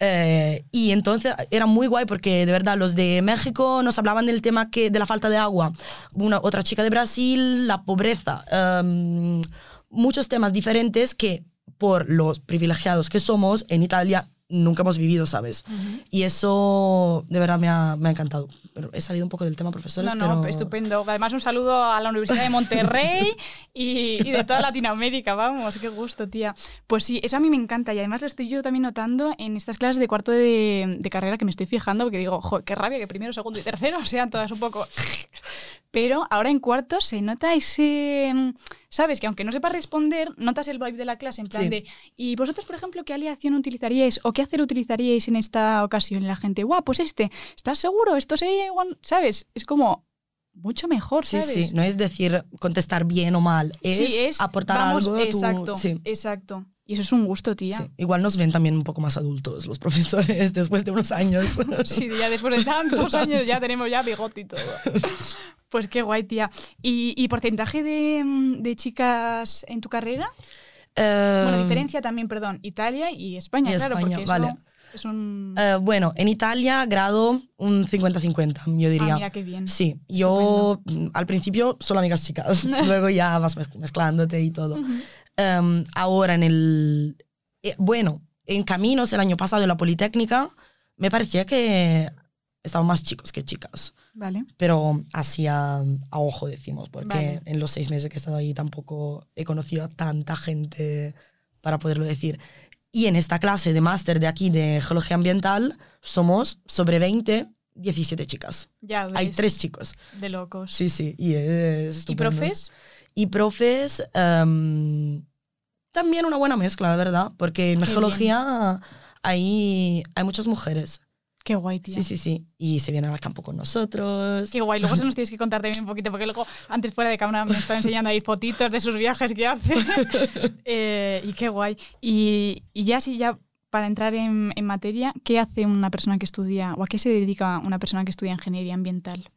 Eh, 0.00 0.62
y 0.70 0.90
entonces 0.92 1.32
era 1.50 1.64
muy 1.64 1.86
guay 1.86 2.04
porque 2.04 2.44
de 2.44 2.52
verdad 2.52 2.76
los 2.76 2.94
de 2.94 3.22
México 3.22 3.82
nos 3.82 3.98
hablaban 3.98 4.26
del 4.26 4.42
tema 4.42 4.70
que, 4.70 4.90
de 4.90 4.98
la 4.98 5.06
falta 5.06 5.30
de 5.30 5.38
agua, 5.38 5.72
una 6.12 6.40
otra 6.42 6.62
chica 6.62 6.82
de 6.82 6.90
Brasil, 6.90 7.66
la 7.68 7.84
pobreza, 7.84 8.44
em, 8.50 9.40
muchos 9.88 10.28
temas 10.28 10.52
diferentes 10.52 11.14
que 11.14 11.42
por 11.78 12.10
los 12.10 12.38
privilegiados 12.38 13.08
que 13.08 13.18
somos 13.18 13.64
en 13.68 13.82
Italia 13.82 14.28
nunca 14.50 14.82
hemos 14.82 14.98
vivido, 14.98 15.26
¿sabes? 15.26 15.64
Y 16.10 16.22
eso 16.24 17.24
de 17.28 17.38
verdad 17.38 17.58
me 17.58 17.68
ha, 17.68 17.96
me 17.96 18.08
ha 18.08 18.12
encantado. 18.12 18.48
Pero 18.74 18.90
he 18.92 19.00
salido 19.00 19.24
un 19.24 19.30
poco 19.30 19.44
del 19.44 19.56
tema, 19.56 19.70
profesores, 19.70 20.14
No, 20.14 20.28
no, 20.28 20.40
pero... 20.40 20.50
estupendo. 20.50 21.04
Además, 21.06 21.32
un 21.32 21.40
saludo 21.40 21.84
a 21.84 22.00
la 22.00 22.10
Universidad 22.10 22.42
de 22.42 22.50
Monterrey 22.50 23.32
y, 23.74 24.26
y 24.26 24.30
de 24.30 24.44
toda 24.44 24.60
Latinoamérica, 24.60 25.34
vamos, 25.34 25.78
qué 25.78 25.88
gusto, 25.88 26.28
tía. 26.28 26.54
Pues 26.86 27.04
sí, 27.04 27.20
eso 27.22 27.36
a 27.36 27.40
mí 27.40 27.50
me 27.50 27.56
encanta 27.56 27.94
y 27.94 27.98
además 27.98 28.20
lo 28.20 28.26
estoy 28.26 28.48
yo 28.48 28.62
también 28.62 28.82
notando 28.82 29.34
en 29.38 29.56
estas 29.56 29.78
clases 29.78 29.98
de 29.98 30.08
cuarto 30.08 30.32
de, 30.32 30.96
de 30.98 31.10
carrera 31.10 31.38
que 31.38 31.44
me 31.44 31.50
estoy 31.50 31.66
fijando 31.66 32.04
porque 32.04 32.18
digo, 32.18 32.40
jo, 32.40 32.62
qué 32.64 32.74
rabia 32.74 32.98
que 32.98 33.08
primero, 33.08 33.32
segundo 33.32 33.58
y 33.58 33.62
tercero 33.62 34.04
sean 34.04 34.30
todas 34.30 34.50
un 34.50 34.60
poco... 34.60 34.86
Pero 35.92 36.26
ahora 36.30 36.50
en 36.50 36.60
cuarto 36.60 37.00
se 37.00 37.20
nota 37.20 37.52
ese... 37.54 38.32
¿Sabes? 38.90 39.18
Que 39.20 39.26
aunque 39.26 39.42
no 39.44 39.50
sepas 39.52 39.72
responder, 39.72 40.28
notas 40.36 40.68
el 40.68 40.78
vibe 40.78 40.92
de 40.96 41.04
la 41.04 41.16
clase 41.18 41.40
en 41.40 41.48
plan 41.48 41.64
Sí. 41.64 41.68
de... 41.68 41.84
¿Y 42.16 42.36
vosotros, 42.36 42.64
por 42.64 42.76
ejemplo, 42.76 43.04
qué 43.04 43.12
aleación 43.14 43.54
utilizaríais 43.54 44.20
o 44.22 44.32
qué 44.32 44.42
hacer 44.42 44.62
utilizaríais 44.62 45.26
en 45.28 45.36
esta 45.36 45.82
ocasión? 45.84 46.26
La 46.26 46.36
gente, 46.36 46.62
guau, 46.62 46.84
pues 46.84 47.00
este, 47.00 47.30
¿estás 47.56 47.78
seguro? 47.78 48.16
Esto 48.16 48.36
sería 48.36 48.66
igual, 48.66 48.98
¿sabes? 49.02 49.48
Es 49.54 49.64
como 49.64 50.06
mucho 50.52 50.86
mejor, 50.88 51.24
Sí, 51.24 51.40
¿sabes? 51.40 51.54
sí, 51.68 51.74
no 51.74 51.82
es 51.82 51.96
decir 51.96 52.44
contestar 52.60 53.04
bien 53.04 53.34
o 53.34 53.40
mal, 53.40 53.72
es, 53.82 53.98
Sí, 53.98 54.16
es 54.18 54.40
aportar 54.40 54.78
vamos, 54.78 55.06
algo. 55.06 55.18
Exacto, 55.18 55.76
sí, 55.76 56.00
exacto. 56.04 56.66
Y 56.84 56.94
eso 56.94 57.02
es 57.02 57.12
un 57.12 57.24
gusto, 57.24 57.54
tía. 57.54 57.76
sí. 57.78 57.84
Igual 57.98 58.20
nos 58.20 58.36
ven 58.36 58.50
también 58.50 58.76
un 58.76 58.82
poco 58.82 59.00
más 59.00 59.16
adultos 59.16 59.66
los 59.66 59.78
profesores 59.78 60.52
después 60.52 60.84
de 60.84 60.90
unos 60.90 61.12
años. 61.12 61.56
Sí, 61.84 62.08
ya 62.18 62.28
después 62.28 62.56
de 62.58 62.64
tantos 62.64 63.14
años 63.14 63.46
ya 63.48 63.60
tenemos 63.60 63.88
ya 63.90 64.02
bigote 64.02 64.40
y 64.40 64.44
todo. 64.44 64.60
Pues 65.70 65.88
qué 65.88 66.02
guay, 66.02 66.24
tía. 66.24 66.50
¿Y, 66.82 67.14
y 67.16 67.28
porcentaje 67.28 67.82
de, 67.82 68.22
mm, 68.24 68.62
de 68.62 68.76
chicas 68.76 69.64
en 69.68 69.80
tu 69.80 69.88
carrera? 69.88 70.26
Bueno, 70.96 71.54
Eh, 71.56 71.62
diferencia 71.62 72.02
también, 72.02 72.28
perdón, 72.28 72.58
Italia 72.62 73.10
y 73.12 73.36
España, 73.36 73.72
y 73.72 73.76
claro, 73.76 73.94
España, 73.96 74.16
porque 74.16 74.24
eso 74.24 74.32
vale. 74.32 74.54
es 74.92 75.04
un... 75.04 75.54
eh, 75.56 75.78
bueno, 75.80 76.12
en 76.16 76.26
Italia 76.28 76.84
grado 76.86 77.40
un 77.56 77.86
50-50, 77.86 78.62
yo 78.76 78.90
diría. 78.90 79.12
ah, 79.12 79.16
mira 79.16 79.30
qué 79.30 79.42
bien. 79.44 79.68
Sí, 79.68 80.00
yo 80.08 80.82
mm, 80.84 81.06
al 81.14 81.26
principio 81.26 81.76
solo 81.80 82.00
amigas 82.00 82.24
chicas, 82.26 82.64
luego 82.86 83.08
ya 83.08 83.38
vas 83.38 83.56
mez- 83.56 83.74
mezclándote 83.78 84.42
y 84.42 84.50
todo. 84.50 84.78
Em, 85.36 85.84
ahora 85.94 86.34
en 86.34 86.42
el... 86.42 87.16
eh, 87.62 87.74
bueno, 87.78 88.20
en 88.44 88.64
Caminos 88.64 89.12
el 89.12 89.20
año 89.20 89.36
pasado 89.36 89.62
en 89.62 89.68
la 89.68 89.76
Politécnica 89.76 90.50
me 90.96 91.08
parecía 91.10 91.46
que 91.46 92.08
estaban 92.62 92.86
más 92.86 93.02
chicos 93.02 93.32
que 93.32 93.44
chicas, 93.44 93.94
Vale. 94.14 94.44
pero 94.56 95.02
así 95.12 95.46
a, 95.46 95.78
a 95.78 96.18
ojo 96.18 96.46
decimos, 96.46 96.88
porque 96.90 97.08
Vale. 97.14 97.42
en 97.44 97.58
los 97.60 97.70
seis 97.70 97.90
meses 97.90 98.08
que 98.10 98.16
he 98.16 98.18
estado 98.18 98.36
ahí 98.36 98.52
tampoco 98.54 99.26
he 99.34 99.44
conocido 99.44 99.84
a 99.84 99.88
tanta 99.88 100.36
gente 100.36 101.14
para 101.60 101.78
poderlo 101.78 102.04
decir. 102.04 102.38
Y 102.92 103.06
en 103.06 103.16
esta 103.16 103.38
clase 103.38 103.72
de 103.72 103.80
máster 103.80 104.18
de 104.20 104.26
aquí 104.26 104.50
de 104.50 104.80
Geología 104.80 105.14
Ambiental 105.14 105.78
somos 106.02 106.60
sobre 106.66 106.98
20, 106.98 107.48
17 107.74 108.26
chicas. 108.26 108.68
Ya 108.80 109.06
ves. 109.06 109.14
Hay 109.16 109.30
tres 109.30 109.58
chicos. 109.58 109.94
De 110.20 110.28
locos. 110.28 110.72
Sí, 110.72 110.88
sí, 110.88 111.14
y 111.16 111.34
es 111.34 112.04
¿Y 112.08 112.16
profes? 112.16 112.70
Y 113.14 113.26
profes, 113.26 114.02
em, 114.12 115.24
también 115.92 116.26
una 116.26 116.36
buena 116.36 116.56
mezcla, 116.56 116.88
la 116.90 116.96
verdad, 116.96 117.32
porque 117.36 117.72
en 117.72 117.80
Qué 117.80 117.86
geología 117.86 118.80
hay, 119.22 120.02
hay 120.14 120.24
muchas 120.24 120.46
mujeres. 120.46 121.00
Qué 121.44 121.54
guay, 121.54 121.80
tía. 121.80 121.94
Sí, 121.94 122.02
sí, 122.02 122.16
sí. 122.16 122.46
Y 122.58 122.80
se 122.80 122.92
vienen 122.92 123.10
al 123.10 123.20
campo 123.20 123.42
con 123.42 123.56
nosotros. 123.56 124.50
Qué 124.50 124.60
guay. 124.60 124.80
Luego 124.80 124.96
se 124.96 125.04
nos 125.04 125.14
tienes 125.16 125.30
que 125.30 125.38
contar 125.38 125.62
también 125.62 125.80
un 125.80 125.86
poquito, 125.88 126.10
porque 126.10 126.26
luego, 126.26 126.46
antes 126.68 126.92
fuera 126.92 127.10
de 127.10 127.18
cámara, 127.18 127.44
me 127.44 127.52
está 127.52 127.76
enseñando 127.76 128.10
ahí 128.10 128.20
fotitos 128.20 128.70
de 128.70 128.80
sus 128.80 128.94
viajes 128.96 129.32
que 129.34 129.46
hace. 129.46 129.74
Eh, 130.64 131.22
y 131.24 131.32
qué 131.32 131.48
guay. 131.48 131.76
Y, 132.00 132.62
y 132.72 132.84
ya, 132.84 133.00
sí, 133.00 133.18
ya 133.18 133.38
para 133.70 133.86
entrar 133.86 134.14
en, 134.14 134.52
en 134.54 134.64
materia, 134.64 135.14
¿qué 135.24 135.38
hace 135.38 135.64
una 135.66 135.90
persona 135.90 136.18
que 136.18 136.24
estudia, 136.24 136.74
o 136.74 136.82
a 136.82 136.86
qué 136.86 136.98
se 136.98 137.08
dedica 137.08 137.58
una 137.58 137.78
persona 137.78 138.04
que 138.04 138.10
estudia 138.10 138.32
ingeniería 138.32 138.74
ambiental? 138.74 139.30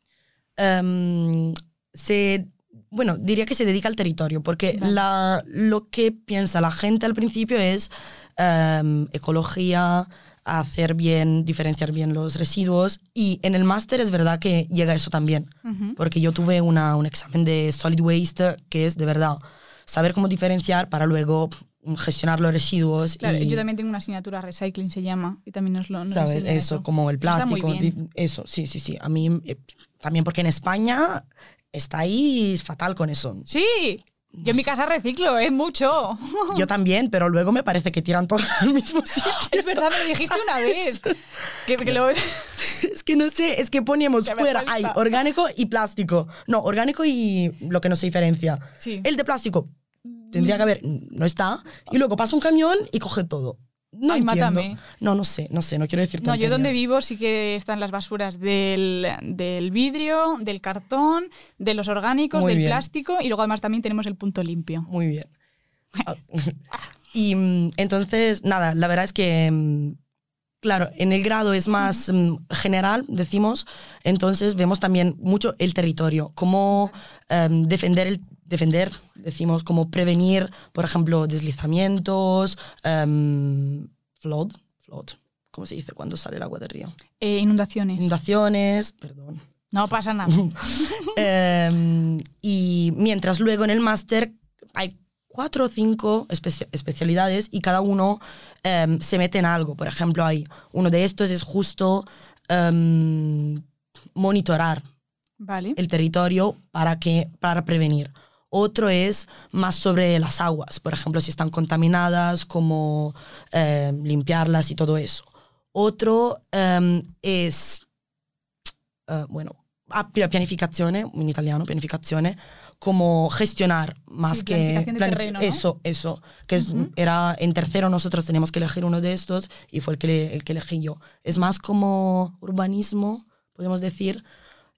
Em, 0.57 1.53
se, 1.93 2.47
bueno, 2.89 3.17
diría 3.17 3.45
que 3.45 3.55
se 3.55 3.65
dedica 3.65 3.87
al 3.87 3.95
territorio, 3.95 4.41
porque 4.41 4.77
Vale. 4.79 4.93
la, 4.93 5.43
lo 5.47 5.89
que 5.89 6.11
piensa 6.11 6.61
la 6.61 6.71
gente 6.71 7.05
al 7.05 7.13
principio 7.13 7.57
es 7.57 7.89
em, 8.37 9.07
ecología, 9.13 10.07
hacer 10.45 10.93
bien, 10.93 11.45
diferenciar 11.45 11.91
bien 11.91 12.13
los 12.13 12.35
residuos. 12.35 12.99
Y 13.13 13.39
en 13.43 13.55
el 13.55 13.63
máster 13.63 14.01
es 14.01 14.11
verdad 14.11 14.39
que 14.39 14.67
llega 14.69 14.93
eso 14.95 15.09
también. 15.09 15.47
Ujú. 15.63 15.95
porque 15.95 16.19
yo 16.21 16.31
tuve 16.31 16.59
una, 16.61 16.95
un 16.95 17.05
examen 17.05 17.45
de 17.45 17.71
solid 17.71 18.01
waste 18.01 18.57
que 18.69 18.85
es 18.85 18.97
de 18.97 19.05
verdad 19.05 19.37
saber 19.85 20.13
cómo 20.13 20.27
diferenciar 20.27 20.89
para 20.89 21.05
luego 21.05 21.49
gestionar 21.97 22.39
los 22.39 22.53
residuos 22.53 23.17
Claro, 23.17 23.37
y 23.37 23.47
yo 23.47 23.57
también 23.57 23.75
tengo 23.75 23.89
una 23.89 23.97
asignatura 23.97 24.39
recycling, 24.41 24.89
se 24.89 25.01
llama, 25.01 25.39
y 25.45 25.51
también 25.51 25.73
nos 25.73 25.89
lo 25.89 26.03
nos 26.05 26.13
sabes 26.13 26.35
enseña 26.35 26.53
eso, 26.53 26.81
como 26.83 27.09
el 27.09 27.17
Eso 27.17 27.27
está 27.29 27.45
plástico 27.45 27.73
di- 27.73 27.93
eso 28.15 28.43
sí 28.47 28.67
sí 28.67 28.79
sí 28.79 28.97
a 29.01 29.09
mí 29.09 29.29
eh, 29.45 29.57
también 29.99 30.23
porque 30.23 30.39
en 30.41 30.47
España 30.47 31.25
estáis 31.73 32.63
fatal 32.63 32.95
con 32.95 33.09
eso 33.09 33.41
Sí, 33.45 33.65
yo 34.33 34.51
en 34.51 34.57
mi 34.57 34.63
casa 34.63 34.85
reciclo, 34.85 35.37
es 35.37 35.51
mucho. 35.51 36.17
yo 36.57 36.67
también 36.67 37.09
pero 37.09 37.29
luego 37.29 37.51
me 37.51 37.63
parece 37.63 37.91
que 37.91 38.01
tiran 38.01 38.27
todo 38.27 38.39
al 38.61 38.73
mismo 38.73 39.01
sitio 39.05 39.31
es 39.51 39.63
verdad, 39.63 39.89
me 39.91 39.99
lo 39.99 40.05
dijiste 40.05 40.35
una 40.43 40.57
vez. 40.59 41.01
Que, 41.65 41.77
que 41.77 41.93
lo- 41.93 42.09
es 42.09 43.03
que 43.05 43.15
no 43.15 43.29
sé 43.29 43.61
es 43.61 43.69
que 43.69 43.81
poníamos 43.81 44.29
fuera 44.37 44.63
hay 44.67 44.83
orgánico 44.95 45.45
y 45.55 45.67
plástico 45.67 46.27
no 46.47 46.59
orgánico 46.63 47.05
y 47.05 47.51
lo 47.61 47.79
que 47.81 47.89
no 47.89 47.95
se 47.95 48.05
diferencia 48.07 48.59
Sí. 48.79 48.99
El 49.03 49.15
de 49.15 49.23
plástico 49.23 49.69
tendría 50.31 50.57
que 50.57 50.63
haber, 50.63 50.81
no 50.83 51.25
está, 51.25 51.63
y 51.91 51.97
luego 51.99 52.15
pasa 52.15 52.35
un 52.35 52.41
camión 52.41 52.75
y 52.91 52.97
coge 52.99 53.23
todo. 53.23 53.59
No 54.03 54.13
Ay, 54.13 54.19
entiendo. 54.19 54.45
mátame. 54.61 54.77
No, 54.99 55.15
no 55.15 55.23
sé, 55.23 55.47
no 55.49 55.61
sé, 55.61 55.79
no 55.79 55.87
quiero 55.87 56.01
decir 56.01 56.21
No, 56.23 56.35
yo 56.35 56.49
donde 56.49 56.71
vivo 56.71 56.99
sí 57.01 57.15
que 57.17 57.55
están 57.55 57.79
las 57.79 57.89
basuras 57.89 58.37
del, 58.37 59.07
del 59.21 59.71
vidrio, 59.71 60.37
del 60.41 60.59
cartón, 60.59 61.29
de 61.57 61.73
los 61.73 61.87
orgánicos, 61.87 62.41
Muy 62.41 62.51
del 62.51 62.57
bien. 62.57 62.69
plástico 62.69 63.17
y 63.21 63.29
luego 63.29 63.43
además 63.43 63.61
también 63.61 63.81
tenemos 63.81 64.05
el 64.05 64.15
punto 64.15 64.43
limpio. 64.43 64.81
Muy 64.83 65.07
bien. 65.07 65.25
Ah, 66.05 66.15
y 67.13 67.35
mm, 67.35 67.71
entonces, 67.77 68.43
nada, 68.43 68.73
la 68.73 68.87
verdad 68.87 69.05
es 69.05 69.13
que, 69.13 69.49
mm, 69.51 69.91
claro, 70.59 70.89
en 70.95 71.13
el 71.13 71.23
grado 71.23 71.53
es 71.53 71.67
más 71.67 72.11
mm, 72.11 72.37
general, 72.49 73.05
decimos, 73.07 73.65
entonces 74.03 74.55
vemos 74.55 74.79
también 74.79 75.15
mucho 75.19 75.55
el 75.59 75.73
territorio, 75.75 76.31
cómo 76.35 76.91
em, 77.29 77.63
defender 77.63 78.07
el 78.07 78.21
defender, 78.45 78.91
decimos, 79.15 79.63
cómo 79.63 79.89
prevenir, 79.89 80.49
por 80.73 80.85
ejemplo, 80.85 81.27
deslizamientos, 81.27 82.57
em, 82.83 83.87
flood, 84.23 84.51
flood, 84.79 85.07
¿cómo 85.51 85.67
se 85.67 85.75
dice 85.75 85.91
cuando 85.91 86.15
sale 86.15 86.37
el 86.37 86.43
agua 86.43 86.59
del 86.59 86.69
río? 86.69 86.93
Eh, 87.19 87.39
inundaciones. 87.39 87.97
Inundaciones, 87.97 88.93
perdón. 88.93 89.41
No 89.69 89.87
pasa 89.89 90.13
nada. 90.13 90.33
Em, 91.17 92.19
y 92.41 92.93
mientras 92.95 93.39
luego 93.39 93.63
en 93.65 93.69
el 93.69 93.79
máster 93.81 94.31
hay 94.73 94.97
cuatro 95.27 95.65
o 95.65 95.67
cinco 95.67 96.25
espe- 96.29 96.67
especialidades 96.71 97.49
y 97.51 97.59
cada 97.61 97.81
uno 97.81 98.19
em, 98.63 98.99
se 99.01 99.17
mete 99.17 99.39
en 99.39 99.45
algo. 99.45 99.75
Por 99.75 99.87
ejemplo, 99.87 100.23
hay 100.25 100.45
uno 100.71 100.89
de 100.89 101.03
estos 101.03 101.29
es 101.31 101.43
justo 101.43 102.05
em, 102.47 103.61
monitorar 104.13 104.83
Vale. 105.37 105.73
el 105.75 105.87
territorio 105.87 106.55
para, 106.71 106.99
que, 106.99 107.29
para 107.39 107.65
prevenir. 107.65 108.11
Otro 108.55 108.87
es 108.89 109.27
más 109.51 109.75
sobre 109.75 110.19
las 110.19 110.39
aguas, 110.39 110.79
por 110.79 110.93
ejemplo, 110.93 111.19
si 111.21 111.31
están 111.31 111.49
contaminadas, 111.49 112.45
cómo 112.45 113.15
em, 113.51 114.03
limpiarlas 114.03 114.69
y 114.69 114.75
todo 114.75 114.97
eso. 114.97 115.23
Otro 115.71 116.37
em, 116.51 117.01
es, 117.23 117.81
eh, 119.07 119.25
bueno, 119.29 119.55
ah, 119.89 120.09
pi- 120.11 120.27
pianificazione, 120.27 120.99
in 121.13 121.29
italiano, 121.29 121.65
pianificazione, 121.65 122.37
como 122.79 123.29
gestionar 123.31 123.95
más 124.05 124.37
Sí, 124.39 124.43
que 124.43 124.85
terreno, 124.97 125.39
¿no? 125.39 125.45
eso 125.45 125.79
eso 125.83 126.21
que 126.47 126.57
es- 126.57 126.73
era 126.95 127.35
en 127.39 127.53
tercero 127.53 127.89
nosotros 127.89 128.25
teníamos 128.25 128.51
que 128.51 128.59
elegir 128.59 128.85
uno 128.85 129.01
de 129.01 129.13
estos 129.13 129.49
y 129.71 129.79
fue 129.81 129.93
el 129.93 129.97
que 129.97 130.07
le- 130.07 130.33
el 130.35 130.43
que 130.43 130.51
elegí 130.53 130.79
yo 130.79 130.97
es 131.23 131.37
más 131.37 131.59
como 131.59 132.37
urbanismo 132.41 133.25
podemos 133.53 133.81
decir 133.81 134.23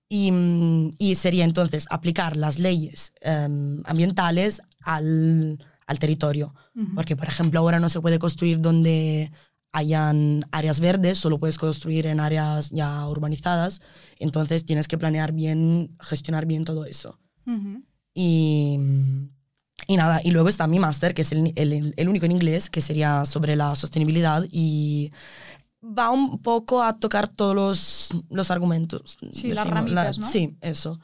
y, 0.09 0.31
mm, 0.31 0.91
y 0.99 1.15
sería 1.15 1.43
entonces 1.45 1.85
aplicar 1.89 2.35
las 2.37 2.59
leyes 2.59 3.13
em, 3.21 3.81
ambientales 3.85 4.61
al, 4.81 5.57
al 5.87 5.99
territorio 5.99 6.53
Ujú. 6.75 6.93
porque 6.95 7.15
por 7.15 7.27
ejemplo 7.27 7.59
ahora 7.59 7.79
no 7.79 7.89
se 7.89 8.01
puede 8.01 8.19
construir 8.19 8.61
donde 8.61 9.31
hayan 9.71 10.41
áreas 10.51 10.79
verdes, 10.79 11.17
solo 11.17 11.37
puedes 11.39 11.57
construir 11.57 12.05
en 12.07 12.19
áreas 12.19 12.69
ya 12.69 13.05
urbanizadas, 13.07 13.81
entonces 14.19 14.65
tienes 14.65 14.87
que 14.87 14.97
planear 14.97 15.33
bien, 15.33 15.95
gestionar 15.99 16.45
bien 16.45 16.63
todo 16.65 16.85
eso. 16.85 17.19
Ujú. 17.45 17.83
Y, 18.13 18.79
y 19.87 19.97
nada, 19.97 20.21
y 20.23 20.31
luego 20.31 20.47
está 20.49 20.65
mi 20.67 20.79
máster, 20.79 21.13
que 21.13 21.23
es 21.23 21.31
el, 21.33 21.51
el- 21.57 21.93
el 21.97 22.09
único 22.09 22.25
en 22.25 22.31
inglés, 22.31 22.69
que 22.69 22.79
sería 22.79 23.25
sobre 23.25 23.55
la 23.57 23.75
sostenibilidad 23.75 24.45
y 24.49 25.11
va 25.85 26.09
un 26.09 26.39
poco 26.41 26.81
a 26.81 26.97
tocar 26.97 27.27
todos 27.27 27.55
los, 27.55 28.09
los 28.29 28.51
argumentos. 28.51 29.17
Sí, 29.31 29.51
las 29.51 29.67
ramitas, 29.67 30.17
¿no? 30.17 30.27
Sí, 30.27 30.55
eso. 30.61 30.99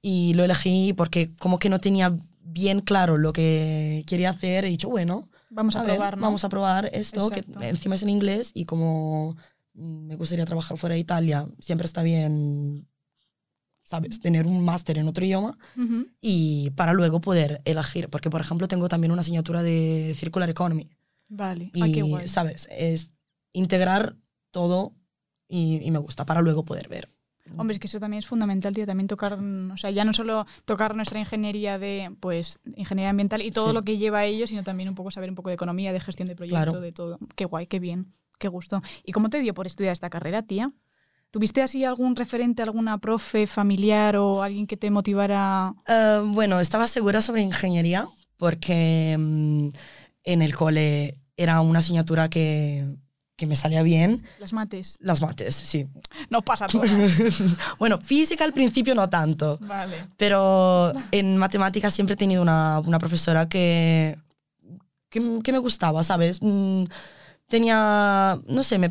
Y 0.00 0.34
lo 0.34 0.44
elegí 0.44 0.92
porque 0.92 1.34
como 1.36 1.58
que 1.58 1.68
no 1.68 1.80
tenía 1.80 2.16
bien 2.44 2.80
claro 2.80 3.18
lo 3.18 3.32
que 3.32 4.04
quería 4.06 4.30
hacer, 4.30 4.64
he 4.64 4.68
dicho, 4.68 4.88
bueno, 4.88 5.28
Vamos 5.50 5.76
a, 5.76 5.84
probar, 5.84 6.16
¿no? 6.16 6.22
vamos 6.22 6.44
a 6.44 6.48
probar 6.48 6.88
esto, 6.92 7.28
Exacto. 7.28 7.60
que 7.60 7.68
encima 7.68 7.94
es 7.94 8.02
en 8.02 8.08
inglés 8.08 8.52
y 8.54 8.64
como 8.64 9.36
me 9.74 10.16
gustaría 10.16 10.46
trabajar 10.46 10.78
fuera 10.78 10.94
de 10.94 11.00
Italia, 11.00 11.46
siempre 11.58 11.84
está 11.84 12.02
bien, 12.02 12.88
¿sabes? 13.82 14.20
Tener 14.20 14.46
un 14.46 14.64
máster 14.64 14.96
en 14.98 15.08
otro 15.08 15.24
idioma 15.24 15.58
y 16.20 16.70
para 16.70 16.94
luego 16.94 17.20
poder 17.20 17.60
elegir, 17.64 18.08
porque 18.08 18.30
por 18.30 18.40
ejemplo 18.40 18.66
tengo 18.66 18.88
también 18.88 19.12
una 19.12 19.20
asignatura 19.20 19.62
de 19.62 20.14
Circular 20.18 20.48
Economy 20.48 20.90
Vale. 21.28 21.70
y, 21.74 21.82
ah, 21.82 21.86
qué 21.92 22.02
guay. 22.02 22.28
¿sabes? 22.28 22.68
Es 22.70 23.11
integrar 23.52 24.16
todo 24.50 24.94
y, 25.48 25.80
y 25.82 25.90
me 25.90 25.98
gusta 25.98 26.24
para 26.26 26.40
luego 26.42 26.64
poder 26.64 26.88
ver. 26.88 27.10
Hombre, 27.58 27.74
es 27.74 27.80
que 27.80 27.86
eso 27.88 27.98
también 28.00 28.18
es 28.20 28.26
fundamental, 28.26 28.72
tío, 28.72 28.86
también 28.86 29.08
tocar, 29.08 29.34
o 29.34 29.76
sea, 29.76 29.90
ya 29.90 30.04
no 30.04 30.12
solo 30.12 30.46
tocar 30.64 30.94
nuestra 30.94 31.18
ingeniería 31.18 31.76
de, 31.78 32.14
pues, 32.20 32.60
ingeniería 32.76 33.10
ambiental 33.10 33.42
y 33.42 33.50
todo 33.50 33.68
Sí. 33.68 33.74
lo 33.74 33.82
que 33.82 33.98
lleva 33.98 34.20
a 34.20 34.24
ello, 34.24 34.46
sino 34.46 34.62
también 34.62 34.88
un 34.88 34.94
poco 34.94 35.10
saber 35.10 35.28
un 35.28 35.34
poco 35.34 35.50
de 35.50 35.54
economía, 35.56 35.92
de 35.92 36.00
gestión 36.00 36.28
de 36.28 36.36
proyecto, 36.36 36.56
Claro. 36.70 36.80
de 36.80 36.92
todo. 36.92 37.18
Qué 37.34 37.44
guay, 37.44 37.66
qué 37.66 37.80
bien, 37.80 38.14
qué 38.38 38.48
gusto. 38.48 38.80
¿Y 39.04 39.12
cómo 39.12 39.28
te 39.28 39.40
dio 39.40 39.54
por 39.54 39.66
estudiar 39.66 39.92
esta 39.92 40.08
carrera, 40.08 40.42
tía? 40.46 40.72
¿Tuviste 41.30 41.62
así 41.62 41.84
algún 41.84 42.14
referente, 42.14 42.62
alguna 42.62 42.98
profe 42.98 43.46
familiar 43.46 44.16
o 44.16 44.42
alguien 44.42 44.66
que 44.66 44.76
te 44.76 44.90
motivara? 44.90 45.74
Eh, 45.88 46.22
bueno, 46.26 46.60
estaba 46.60 46.86
segura 46.86 47.20
sobre 47.22 47.42
ingeniería 47.42 48.06
porque 48.36 49.16
mm, 49.18 49.68
en 50.24 50.42
el 50.42 50.54
cole 50.54 51.18
era 51.36 51.60
una 51.60 51.80
asignatura 51.80 52.30
que, 52.30 52.86
que 53.42 53.46
me 53.48 53.56
salía 53.56 53.82
bien. 53.82 54.22
Las 54.38 54.52
mates. 54.52 54.96
Las 55.00 55.20
mates, 55.20 55.56
sí. 55.56 55.88
No 56.30 56.42
pasa 56.42 56.68
todo. 56.68 56.82
bueno, 57.80 57.98
física 57.98 58.44
al 58.44 58.52
principio 58.52 58.94
no 58.94 59.08
tanto, 59.08 59.58
vale. 59.62 59.96
pero 60.16 60.92
en 61.10 61.36
matemáticas 61.36 61.92
siempre 61.92 62.14
he 62.14 62.16
tenido 62.16 62.40
una, 62.40 62.78
una 62.78 63.00
profesora 63.00 63.48
que, 63.48 64.16
que, 65.10 65.40
que 65.42 65.50
me 65.52 65.58
gustaba, 65.58 66.04
¿sabes? 66.04 66.38
Mm, 66.40 66.84
Tenía, 67.48 68.40
no 68.46 68.62
sé, 68.62 68.78
me, 68.78 68.88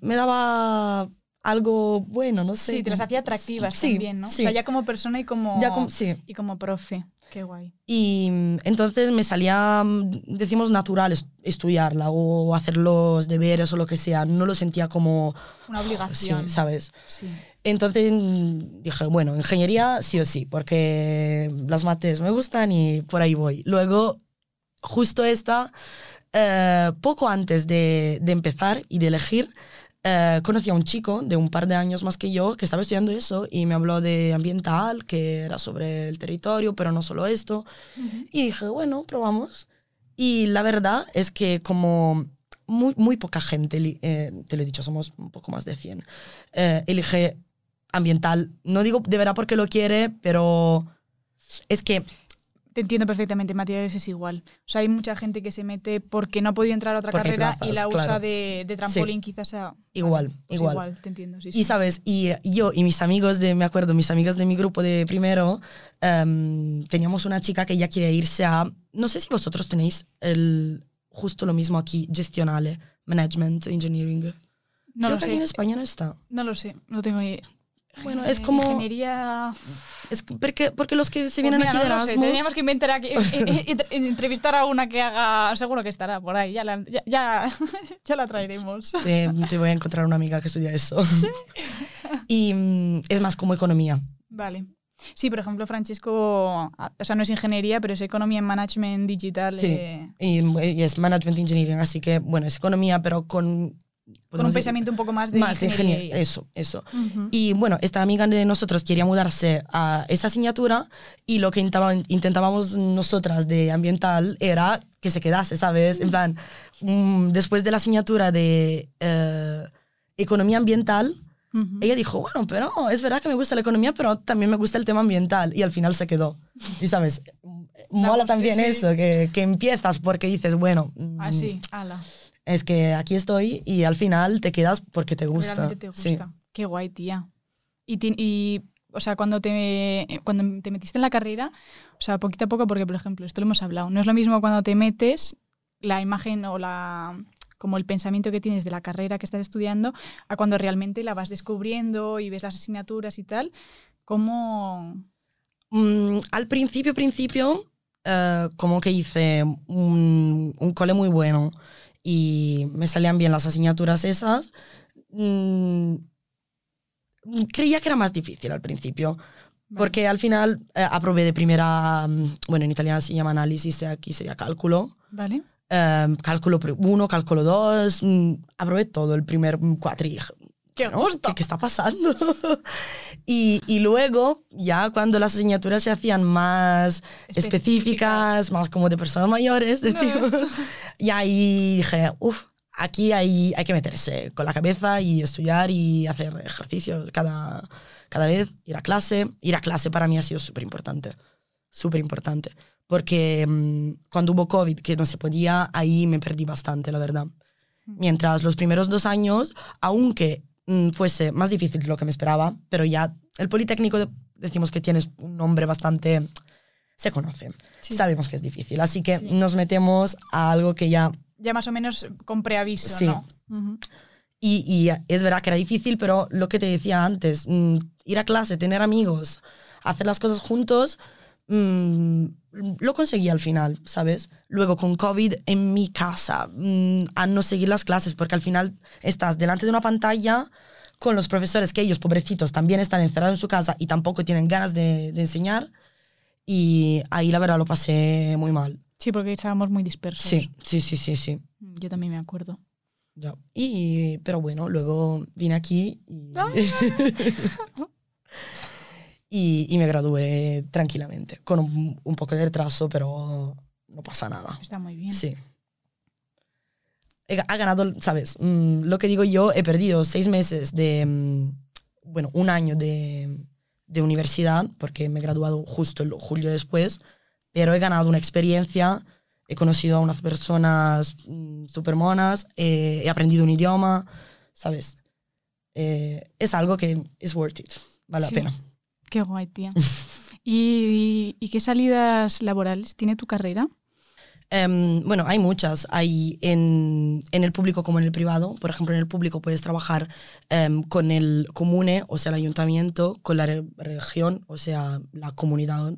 me 0.00 0.16
daba 0.16 1.08
algo 1.42 2.00
bueno, 2.00 2.42
no 2.42 2.56
sé. 2.56 2.72
Sí, 2.78 2.82
te 2.82 2.90
las 2.90 3.00
hacía 3.02 3.20
atractivas 3.20 3.74
Sí, 3.76 3.92
también, 3.92 4.20
¿no? 4.20 4.26
sí. 4.26 4.42
O 4.42 4.44
sea, 4.46 4.50
ya 4.52 4.64
como 4.64 4.84
persona 4.84 5.20
y 5.20 5.24
como, 5.24 5.60
Ya 5.60 5.70
como- 5.70 5.90
sí. 5.90 6.16
y 6.26 6.32
como 6.34 6.58
profe. 6.58 7.04
Qué 7.30 7.42
guay. 7.44 7.72
Y 7.86 8.28
mm, 8.30 8.56
entonces 8.64 9.10
me 9.12 9.24
salía, 9.24 9.82
mm, 9.84 10.22
decimos, 10.26 10.70
natural 10.70 11.12
est- 11.12 11.28
estudiarla 11.42 12.10
o 12.10 12.54
hacer 12.54 12.76
los 12.76 13.28
deberes 13.28 13.72
o 13.72 13.76
lo 13.76 13.86
que 13.86 13.96
sea. 13.96 14.24
No 14.24 14.46
lo 14.46 14.54
sentía 14.54 14.88
como, 14.88 15.34
Una 15.68 15.80
sí, 15.80 15.86
obligación. 15.88 16.48
¿sabes? 16.48 16.92
Sí. 17.08 17.28
Entonces 17.64 18.10
mm, 18.12 18.82
dije, 18.82 19.06
bueno, 19.06 19.36
ingeniería 19.36 20.02
sí 20.02 20.18
o 20.20 20.24
sí, 20.24 20.44
porque 20.46 21.50
las 21.68 21.84
mates 21.84 22.20
me 22.20 22.30
gustan 22.30 22.72
y 22.72 23.02
por 23.02 23.22
ahí 23.22 23.34
voy. 23.34 23.62
Luego, 23.66 24.20
justo 24.82 25.24
esta, 25.24 25.72
eh, 26.32 26.90
poco 27.00 27.28
antes 27.28 27.66
de, 27.66 28.18
de 28.22 28.32
empezar 28.32 28.82
y 28.88 28.98
de 28.98 29.08
elegir, 29.08 29.50
eh, 30.02 30.40
conocí 30.42 30.70
a 30.70 30.74
un 30.74 30.82
chico 30.82 31.20
de 31.22 31.36
un 31.36 31.50
par 31.50 31.66
de 31.66 31.74
años 31.74 32.02
más 32.02 32.16
que 32.16 32.32
yo 32.32 32.56
que 32.56 32.64
estaba 32.64 32.80
estudiando 32.80 33.12
eso 33.12 33.46
y 33.50 33.66
me 33.66 33.74
habló 33.74 34.00
de 34.00 34.32
ambiental, 34.32 35.04
que 35.04 35.40
era 35.40 35.58
sobre 35.58 36.08
el 36.08 36.18
territorio, 36.18 36.74
pero 36.74 36.90
no 36.92 37.02
solo 37.02 37.26
esto. 37.26 37.66
Y 38.32 38.46
dije, 38.46 38.68
bueno, 38.68 39.04
probamos. 39.04 39.68
Y 40.16 40.46
la 40.46 40.62
verdad 40.62 41.06
es 41.12 41.30
que 41.30 41.60
como 41.62 42.26
muy, 42.66 42.94
muy 42.96 43.16
poca 43.16 43.40
gente, 43.40 43.98
eh, 44.00 44.32
te 44.48 44.56
lo 44.56 44.62
he 44.62 44.66
dicho, 44.66 44.82
somos 44.82 45.12
un 45.18 45.30
poco 45.30 45.50
más 45.50 45.64
de 45.64 45.76
100, 45.76 46.02
eh, 46.52 46.84
elige 46.86 47.36
ambiental. 47.92 48.52
No 48.64 48.82
digo 48.82 49.02
de 49.06 49.18
verdad 49.18 49.34
porque 49.34 49.56
lo 49.56 49.66
quiere, 49.66 50.08
pero 50.08 50.86
es 51.68 51.82
que 51.82 52.04
Te 52.80 52.84
entiendo 52.84 53.04
perfectamente, 53.04 53.52
Matías, 53.52 53.94
es 53.94 54.08
igual. 54.08 54.42
O 54.46 54.62
sea, 54.64 54.80
hay 54.80 54.88
mucha 54.88 55.14
gente 55.14 55.42
que 55.42 55.52
se 55.52 55.64
mete 55.64 56.00
porque 56.00 56.40
no 56.40 56.48
ha 56.48 56.54
podido 56.54 56.72
entrar 56.72 56.96
a 56.96 57.00
otra 57.00 57.12
Porque 57.12 57.24
carrera 57.28 57.56
y 57.56 57.58
plazas, 57.66 57.74
la 57.74 57.88
usa 57.88 58.04
claro. 58.04 58.20
de, 58.20 58.64
de 58.66 58.76
trampolín 58.78 59.20
quizás 59.20 59.52
a... 59.52 59.74
Igual, 59.92 60.32
Pues 60.46 60.58
igual. 60.60 60.98
te 61.02 61.10
entiendo, 61.10 61.38
sí, 61.42 61.50
Y 61.50 61.52
sí. 61.52 61.64
sabes, 61.64 62.00
y 62.06 62.30
yo 62.42 62.72
y 62.74 62.82
mis 62.82 63.02
amigos 63.02 63.38
de, 63.38 63.54
me 63.54 63.66
acuerdo, 63.66 63.92
mis 63.92 64.10
amigos 64.10 64.36
de 64.36 64.46
mi 64.46 64.56
grupo 64.56 64.82
de 64.82 65.04
primero, 65.06 65.60
em, 66.00 66.84
teníamos 66.84 67.26
una 67.26 67.40
chica 67.42 67.66
que 67.66 67.76
ya 67.76 67.88
quiere 67.88 68.12
irse 68.14 68.46
a, 68.46 68.64
no 68.94 69.08
sé 69.08 69.20
si 69.20 69.28
vosotros 69.28 69.68
tenéis 69.68 70.06
el, 70.20 70.82
justo 71.10 71.44
lo 71.44 71.52
mismo 71.52 71.76
aquí, 71.76 72.08
gestionale, 72.10 72.80
management, 73.04 73.66
engineering. 73.66 74.20
No 74.94 75.08
Creo 75.08 75.10
lo 75.10 75.18
que 75.18 75.24
aquí 75.26 75.34
en 75.34 75.40
sé, 75.40 75.44
España 75.44 75.76
no 75.76 75.82
está. 75.82 76.16
no 76.30 76.44
lo 76.44 76.54
sé, 76.54 76.76
no 76.88 77.02
tengo 77.02 77.20
ni... 77.20 77.38
Bueno, 78.04 78.24
es 78.24 78.38
Eh, 78.38 78.42
como- 78.42 78.62
Ingeniería... 78.62 79.52
Es 80.10 80.22
que- 80.22 80.34
porque, 80.36 80.70
porque 80.72 80.96
los 80.96 81.10
que 81.10 81.28
se 81.28 81.40
Pues 81.40 81.42
vienen 81.42 81.60
mira, 81.60 81.70
aquí 81.70 81.78
de 81.78 81.88
no 81.88 81.94
sé, 81.96 82.02
Erasmus... 82.12 82.26
Teníamos 82.26 82.54
que 82.54 82.60
inventar 82.60 82.90
aquí, 82.90 83.08
eh, 83.08 83.14
eh, 83.32 83.64
eh, 83.68 83.86
entrevistar 83.90 84.54
a 84.54 84.64
una 84.64 84.88
que 84.88 85.00
haga... 85.00 85.54
Seguro 85.56 85.82
que 85.82 85.88
estará 85.88 86.20
por 86.20 86.36
ahí, 86.36 86.52
ya 86.52 86.64
la, 86.64 86.84
ya, 86.90 87.02
ya, 87.06 87.48
ya 88.04 88.16
la 88.16 88.26
traeremos. 88.26 88.92
te, 89.02 89.28
te 89.48 89.58
voy 89.58 89.68
a 89.68 89.72
encontrar 89.72 90.04
una 90.06 90.16
amiga 90.16 90.40
que 90.40 90.48
estudia 90.48 90.72
eso. 90.72 91.02
y 92.28 92.52
mm, 92.54 93.02
es 93.08 93.20
más 93.20 93.36
como 93.36 93.54
economía. 93.54 94.00
Vale. 94.28 94.66
Sí, 95.14 95.30
por 95.30 95.38
ejemplo, 95.38 95.66
Francesco, 95.66 96.70
ah, 96.76 96.92
o 96.98 97.04
sea, 97.04 97.16
no 97.16 97.22
es 97.22 97.30
ingeniería, 97.30 97.80
pero 97.80 97.94
es 97.94 98.00
economía 98.02 98.38
en 98.38 98.44
management 98.44 99.08
digital. 99.08 99.58
Sí. 99.58 99.66
eh, 99.68 100.10
Y, 100.18 100.40
y 100.40 100.82
es 100.82 100.98
management 100.98 101.38
engineering, 101.38 101.78
así 101.78 102.00
que, 102.00 102.18
bueno, 102.18 102.46
es 102.46 102.56
economía, 102.56 103.00
pero 103.00 103.26
con... 103.26 103.78
con 104.28 104.44
un 104.44 104.52
pensamiento 104.52 104.90
un 104.90 104.96
poco 104.96 105.12
más 105.12 105.30
de 105.30 105.38
Más 105.38 105.60
de 105.60 105.66
ingeniería. 105.66 106.04
ingeniería. 106.04 106.22
Eso, 106.22 106.46
eso. 106.54 106.84
Y 107.30 107.52
bueno, 107.52 107.78
esta 107.80 108.02
amiga 108.02 108.26
de 108.26 108.44
nosotros 108.44 108.82
quería 108.84 109.04
mudarse 109.04 109.62
a 109.72 110.04
esa 110.08 110.26
asignatura 110.28 110.88
y 111.26 111.38
lo 111.38 111.50
que 111.50 111.60
intentábamos 111.60 112.76
nosotras 112.76 113.46
de 113.46 113.70
ambiental 113.70 114.36
era 114.40 114.80
que 115.00 115.10
se 115.10 115.20
quedase, 115.20 115.56
¿sabes? 115.56 116.00
En 116.00 116.10
plan, 116.10 116.36
mm, 116.80 117.28
después 117.28 117.64
de 117.64 117.70
la 117.70 117.76
asignatura 117.78 118.32
de 118.32 118.88
eh, 119.00 119.64
economía 120.16 120.58
ambiental, 120.58 121.14
ella 121.80 121.96
dijo, 121.96 122.20
bueno, 122.20 122.46
pero 122.46 122.90
es 122.90 123.02
verdad 123.02 123.20
que 123.20 123.28
me 123.28 123.34
gusta 123.34 123.56
la 123.56 123.60
economía, 123.62 123.92
pero 123.92 124.18
también 124.18 124.50
me 124.50 124.56
gusta 124.56 124.78
el 124.78 124.84
tema 124.84 125.00
ambiental. 125.00 125.52
Y 125.56 125.62
al 125.62 125.72
final 125.72 125.96
se 125.96 126.06
quedó. 126.06 126.36
Y 126.80 126.86
sabes, 126.86 127.22
mola 127.90 128.24
también 128.24 128.54
sí. 128.56 128.62
eso, 128.66 128.90
que, 128.94 129.30
que 129.32 129.42
empiezas 129.42 129.98
porque 129.98 130.28
dices, 130.28 130.54
bueno, 130.54 130.92
mm, 130.94 131.20
Así, 131.20 131.60
ala. 131.72 132.00
Es 132.54 132.64
que 132.64 132.94
aquí 132.94 133.14
estoy 133.14 133.62
y 133.64 133.84
al 133.84 133.94
final 133.94 134.40
te 134.40 134.52
quedas 134.52 134.80
porque 134.80 135.16
te 135.16 135.26
gusta. 135.26 135.54
Realmente 135.54 135.86
te 135.88 135.92
Sí. 135.92 136.10
gusta. 136.10 136.32
Qué 136.52 136.64
guay, 136.64 136.88
tía. 136.90 137.28
Y, 137.86 137.98
y, 138.22 138.62
o 138.92 139.00
sea, 139.00 139.16
cuando 139.16 139.40
te, 139.40 140.06
cuando 140.24 140.60
te 140.62 140.70
metiste 140.70 140.98
en 140.98 141.02
la 141.02 141.10
carrera, 141.10 141.52
o 141.92 142.00
sea, 142.00 142.18
poquito 142.18 142.44
a 142.44 142.48
poco, 142.48 142.66
porque, 142.66 142.86
por 142.86 142.96
ejemplo, 142.96 143.24
esto 143.26 143.40
lo 143.40 143.46
hemos 143.46 143.62
hablado, 143.62 143.90
no 143.90 144.00
es 144.00 144.06
lo 144.06 144.14
mismo 144.14 144.40
cuando 144.40 144.62
te 144.62 144.74
metes 144.74 145.36
la 145.80 146.00
imagen 146.00 146.44
o 146.44 146.58
la 146.58 147.24
como 147.58 147.76
el 147.76 147.84
pensamiento 147.84 148.30
que 148.30 148.40
tienes 148.40 148.64
de 148.64 148.70
la 148.70 148.80
carrera 148.80 149.18
que 149.18 149.26
estás 149.26 149.40
estudiando 149.42 149.92
a 150.28 150.36
cuando 150.36 150.56
realmente 150.56 151.02
la 151.02 151.12
vas 151.12 151.28
descubriendo 151.28 152.18
y 152.18 152.30
ves 152.30 152.42
las 152.42 152.54
asignaturas 152.54 153.18
y 153.18 153.24
tal. 153.24 153.52
¿Cómo...? 154.06 154.96
Mm, 155.70 156.18
al 156.32 156.48
principio, 156.48 156.94
principio, 156.94 157.70
eh, 158.04 158.48
como 158.56 158.80
que 158.80 158.90
hice 158.90 159.44
un, 159.66 160.54
un 160.58 160.72
cole 160.74 160.94
muy 160.94 161.08
bueno 161.10 161.50
y 162.02 162.68
me 162.72 162.86
salían 162.86 163.18
bien 163.18 163.32
las 163.32 163.46
asignaturas 163.46 164.04
esas. 164.04 164.52
Mm, 165.10 165.96
creía 167.52 167.80
que 167.80 167.88
era 167.88 167.96
más 167.96 168.12
difícil 168.12 168.52
al 168.52 168.60
principio, 168.60 169.18
porque 169.76 170.08
al 170.08 170.18
final 170.18 170.66
eh, 170.74 170.86
aprobé 170.90 171.24
de 171.24 171.32
primera, 171.32 172.06
mm, 172.08 172.34
bueno, 172.48 172.64
en 172.64 172.70
italiano 172.70 173.00
se 173.00 173.14
llama 173.14 173.30
análisis, 173.30 173.82
aquí 173.82 174.12
sería 174.12 174.34
cálculo. 174.34 174.96
¿Vale? 175.10 175.42
Eh, 175.68 176.16
cálculo 176.22 176.58
1, 176.78 177.08
cálculo 177.08 177.44
2, 177.44 178.02
aprobé 178.58 178.84
todo 178.86 179.14
el 179.14 179.24
primer 179.24 179.58
cuatri. 179.78 180.18
¡Qué 180.80 180.88
¿no? 180.88 181.00
gusto! 181.00 181.28
¿Qué, 181.28 181.34
qué 181.34 181.42
está 181.42 181.58
pasando? 181.58 182.14
y, 183.26 183.60
y 183.66 183.80
luego, 183.80 184.44
ya 184.50 184.90
cuando 184.90 185.18
las 185.18 185.34
asignaturas 185.34 185.82
se 185.82 185.90
hacían 185.90 186.22
más 186.22 187.02
específicas, 187.28 188.50
más 188.50 188.70
como 188.70 188.88
de 188.88 188.96
personas 188.96 189.28
mayores, 189.28 189.82
decimos, 189.82 190.30
y 190.98 191.10
ahí 191.10 191.76
dije, 191.76 192.12
uff, 192.18 192.44
aquí 192.72 193.12
hay, 193.12 193.52
hay 193.56 193.64
que 193.64 193.74
meterse 193.74 194.32
con 194.34 194.46
la 194.46 194.54
cabeza 194.54 195.02
y 195.02 195.22
estudiar 195.22 195.70
y 195.70 196.06
hacer 196.06 196.32
ejercicios 196.44 197.10
cada, 197.12 197.62
cada 198.08 198.26
vez, 198.26 198.54
ir 198.64 198.76
a 198.76 198.80
clase. 198.80 199.28
Ir 199.42 199.56
a 199.56 199.60
clase 199.60 199.90
para 199.90 200.08
mí 200.08 200.16
ha 200.16 200.22
sido 200.22 200.40
súper 200.40 200.62
importante, 200.62 201.12
súper 201.70 202.00
importante. 202.00 202.52
Porque 202.86 203.46
mm, 203.46 204.08
cuando 204.10 204.32
hubo 204.32 204.48
COVID, 204.48 204.80
que 204.80 204.96
no 204.96 205.04
se 205.04 205.18
podía, 205.18 205.68
ahí 205.74 206.06
me 206.06 206.20
perdí 206.20 206.46
bastante, 206.46 206.90
la 206.90 206.98
verdad. 206.98 207.26
Mientras 207.86 208.42
los 208.42 208.56
primeros 208.56 208.88
dos 208.88 209.04
años, 209.04 209.54
aunque 209.80 210.42
mm, 210.42 210.49
fuese 210.94 211.32
más 211.32 211.50
difícil 211.50 211.80
de 211.80 211.86
lo 211.88 211.96
que 211.96 212.04
me 212.04 212.10
esperaba, 212.10 212.54
pero 212.68 212.84
ya 212.84 213.14
el 213.38 213.48
Politécnico 213.48 213.98
de- 213.98 214.08
decimos 214.34 214.70
que 214.70 214.80
tienes 214.80 215.10
un 215.18 215.36
nombre 215.36 215.66
bastante... 215.66 216.26
Se 216.96 217.10
conoce, 217.10 217.50
Sí. 217.80 217.94
sabemos 217.96 218.28
que 218.28 218.36
es 218.36 218.42
difícil, 218.42 218.78
así 218.80 219.02
que 219.02 219.18
Sí. 219.20 219.28
nos 219.32 219.54
metemos 219.54 220.16
a 220.32 220.50
algo 220.52 220.74
que 220.74 220.90
ya 220.90 221.10
Ya 221.38 221.54
más 221.54 221.66
o 221.66 221.72
menos 221.72 222.06
con 222.26 222.42
preaviso, 222.42 222.94
Sí. 222.98 223.10
Y, 224.42 224.64
y 224.66 224.90
es 225.08 225.22
verdad 225.22 225.42
que 225.42 225.50
era 225.50 225.56
difícil, 225.56 225.98
pero 225.98 226.26
lo 226.30 226.48
que 226.48 226.58
te 226.58 226.66
decía 226.66 227.04
antes, 227.04 227.44
mm, 227.46 227.76
ir 228.04 228.18
a 228.18 228.24
clase, 228.24 228.56
tener 228.56 228.80
amigos, 228.82 229.40
hacer 229.82 230.06
las 230.06 230.18
cosas 230.20 230.38
juntos, 230.40 230.98
mm, 231.50 232.24
lo 232.80 232.94
conseguí 232.94 233.28
al 233.28 233.40
final, 233.40 233.80
¿sabes? 233.84 234.30
Luego 234.48 234.76
con 234.76 234.96
COVID 234.96 235.34
en 235.46 235.74
mi 235.74 235.88
casa, 235.88 236.48
mm, 236.52 237.00
a 237.14 237.26
no 237.26 237.42
seguir 237.42 237.68
las 237.68 237.84
clases, 237.84 238.14
porque 238.14 238.34
al 238.34 238.40
final 238.40 238.76
estás 239.02 239.38
delante 239.38 239.66
de 239.66 239.70
una 239.70 239.80
pantalla 239.80 240.50
con 240.98 241.16
los 241.16 241.28
profesores 241.28 241.72
que 241.72 241.80
ellos, 241.80 241.98
pobrecitos, 241.98 242.52
también 242.52 242.80
están 242.80 243.00
encerrados 243.00 243.38
en 243.38 243.40
su 243.40 243.48
casa 243.48 243.76
y 243.78 243.86
tampoco 243.86 244.24
tienen 244.24 244.48
ganas 244.48 244.74
de, 244.74 245.12
de 245.12 245.20
enseñar. 245.20 245.70
Y 246.46 247.02
ahí 247.10 247.30
la 247.30 247.38
verdad 247.38 247.58
lo 247.58 247.64
pasé 247.64 248.34
muy 248.38 248.52
mal. 248.52 248.80
Sí, 248.98 249.12
porque 249.12 249.32
estábamos 249.32 249.70
muy 249.70 249.82
dispersos. 249.82 250.28
Sí, 250.28 250.50
sí, 250.62 250.80
sí, 250.80 250.96
sí, 250.96 251.16
sí. 251.16 251.40
Yo 251.58 251.88
también 251.88 252.12
me 252.12 252.18
acuerdo. 252.18 252.58
Ya. 253.14 253.34
Y, 253.54 254.18
pero 254.18 254.40
bueno, 254.40 254.68
luego 254.68 255.26
vine 255.34 255.54
aquí 255.54 256.00
y, 256.06 256.34
y, 259.30 259.66
y 259.70 259.78
me 259.78 259.86
gradué 259.86 260.64
tranquilamente, 260.70 261.40
con 261.44 261.60
un, 261.60 261.98
un 262.02 262.16
poco 262.16 262.34
de 262.34 262.44
retraso, 262.44 262.88
pero 262.88 263.56
no 263.88 264.02
pasa 264.02 264.28
nada. 264.28 264.58
Está 264.60 264.78
muy 264.78 264.96
bien. 264.96 265.12
Sí. 265.14 265.34
He 267.28 267.40
ha 267.46 267.56
ganado, 267.56 267.92
¿sabes? 268.00 268.36
Mm, 268.40 268.82
lo 268.84 268.98
que 268.98 269.06
digo 269.06 269.22
yo, 269.24 269.52
he 269.52 269.62
perdido 269.62 270.04
seis 270.04 270.26
meses 270.26 270.74
de, 270.74 271.06
mm, 271.06 271.52
bueno, 272.10 272.30
un 272.32 272.50
año 272.50 272.74
de, 272.74 273.38
de 273.86 274.02
universidad, 274.02 274.66
porque 274.78 275.08
me 275.08 275.20
he 275.20 275.22
graduado 275.22 275.64
justo 275.64 276.02
el 276.02 276.10
julio 276.12 276.50
después, 276.50 276.98
pero 277.52 277.72
he 277.72 277.78
ganado 277.78 278.08
una 278.08 278.18
experiencia, 278.18 279.00
he 279.46 279.54
conocido 279.54 279.96
a 279.98 280.00
unas 280.00 280.20
personas 280.22 281.16
súper 281.68 281.94
monas, 281.94 282.46
eh, 282.56 283.02
he 283.04 283.10
aprendido 283.10 283.44
un 283.44 283.50
idioma, 283.50 284.06
¿sabes? 284.52 284.96
Eh, 285.74 286.32
es 286.40 286.52
algo 286.54 286.76
que 286.76 287.00
es 287.20 287.34
worth 287.36 287.60
it, 287.60 287.72
vale 288.08 288.26
Sí. 288.26 288.34
la 288.34 288.40
pena. 288.40 288.54
Qué 289.10 289.20
guay, 289.22 289.46
tía. 289.48 289.76
¿Y, 290.44 291.36
y 291.40 291.50
qué 291.50 291.60
salidas 291.60 292.42
laborales 292.42 292.96
tiene 292.96 293.16
tu 293.16 293.26
carrera? 293.26 293.68
Em, 294.52 295.04
bueno, 295.04 295.24
hay 295.28 295.38
muchas. 295.38 295.86
Hay 295.90 296.38
en, 296.42 297.22
en 297.32 297.44
el 297.44 297.52
público 297.52 297.82
como 297.84 297.98
en 298.00 298.04
el 298.06 298.12
privado. 298.12 298.56
Por 298.56 298.70
ejemplo, 298.70 298.94
en 298.94 299.00
el 299.00 299.06
público 299.08 299.40
puedes 299.40 299.60
trabajar 299.62 300.08
em, 300.48 300.82
con 300.82 301.10
el 301.12 301.46
comune, 301.54 302.04
o 302.08 302.18
sea, 302.18 302.30
el 302.30 302.36
ayuntamiento, 302.36 303.18
con 303.22 303.36
la 303.36 303.46
re- 303.46 303.64
región, 303.76 304.44
o 304.48 304.58
sea, 304.58 305.00
la 305.12 305.32
comunidad, 305.32 305.94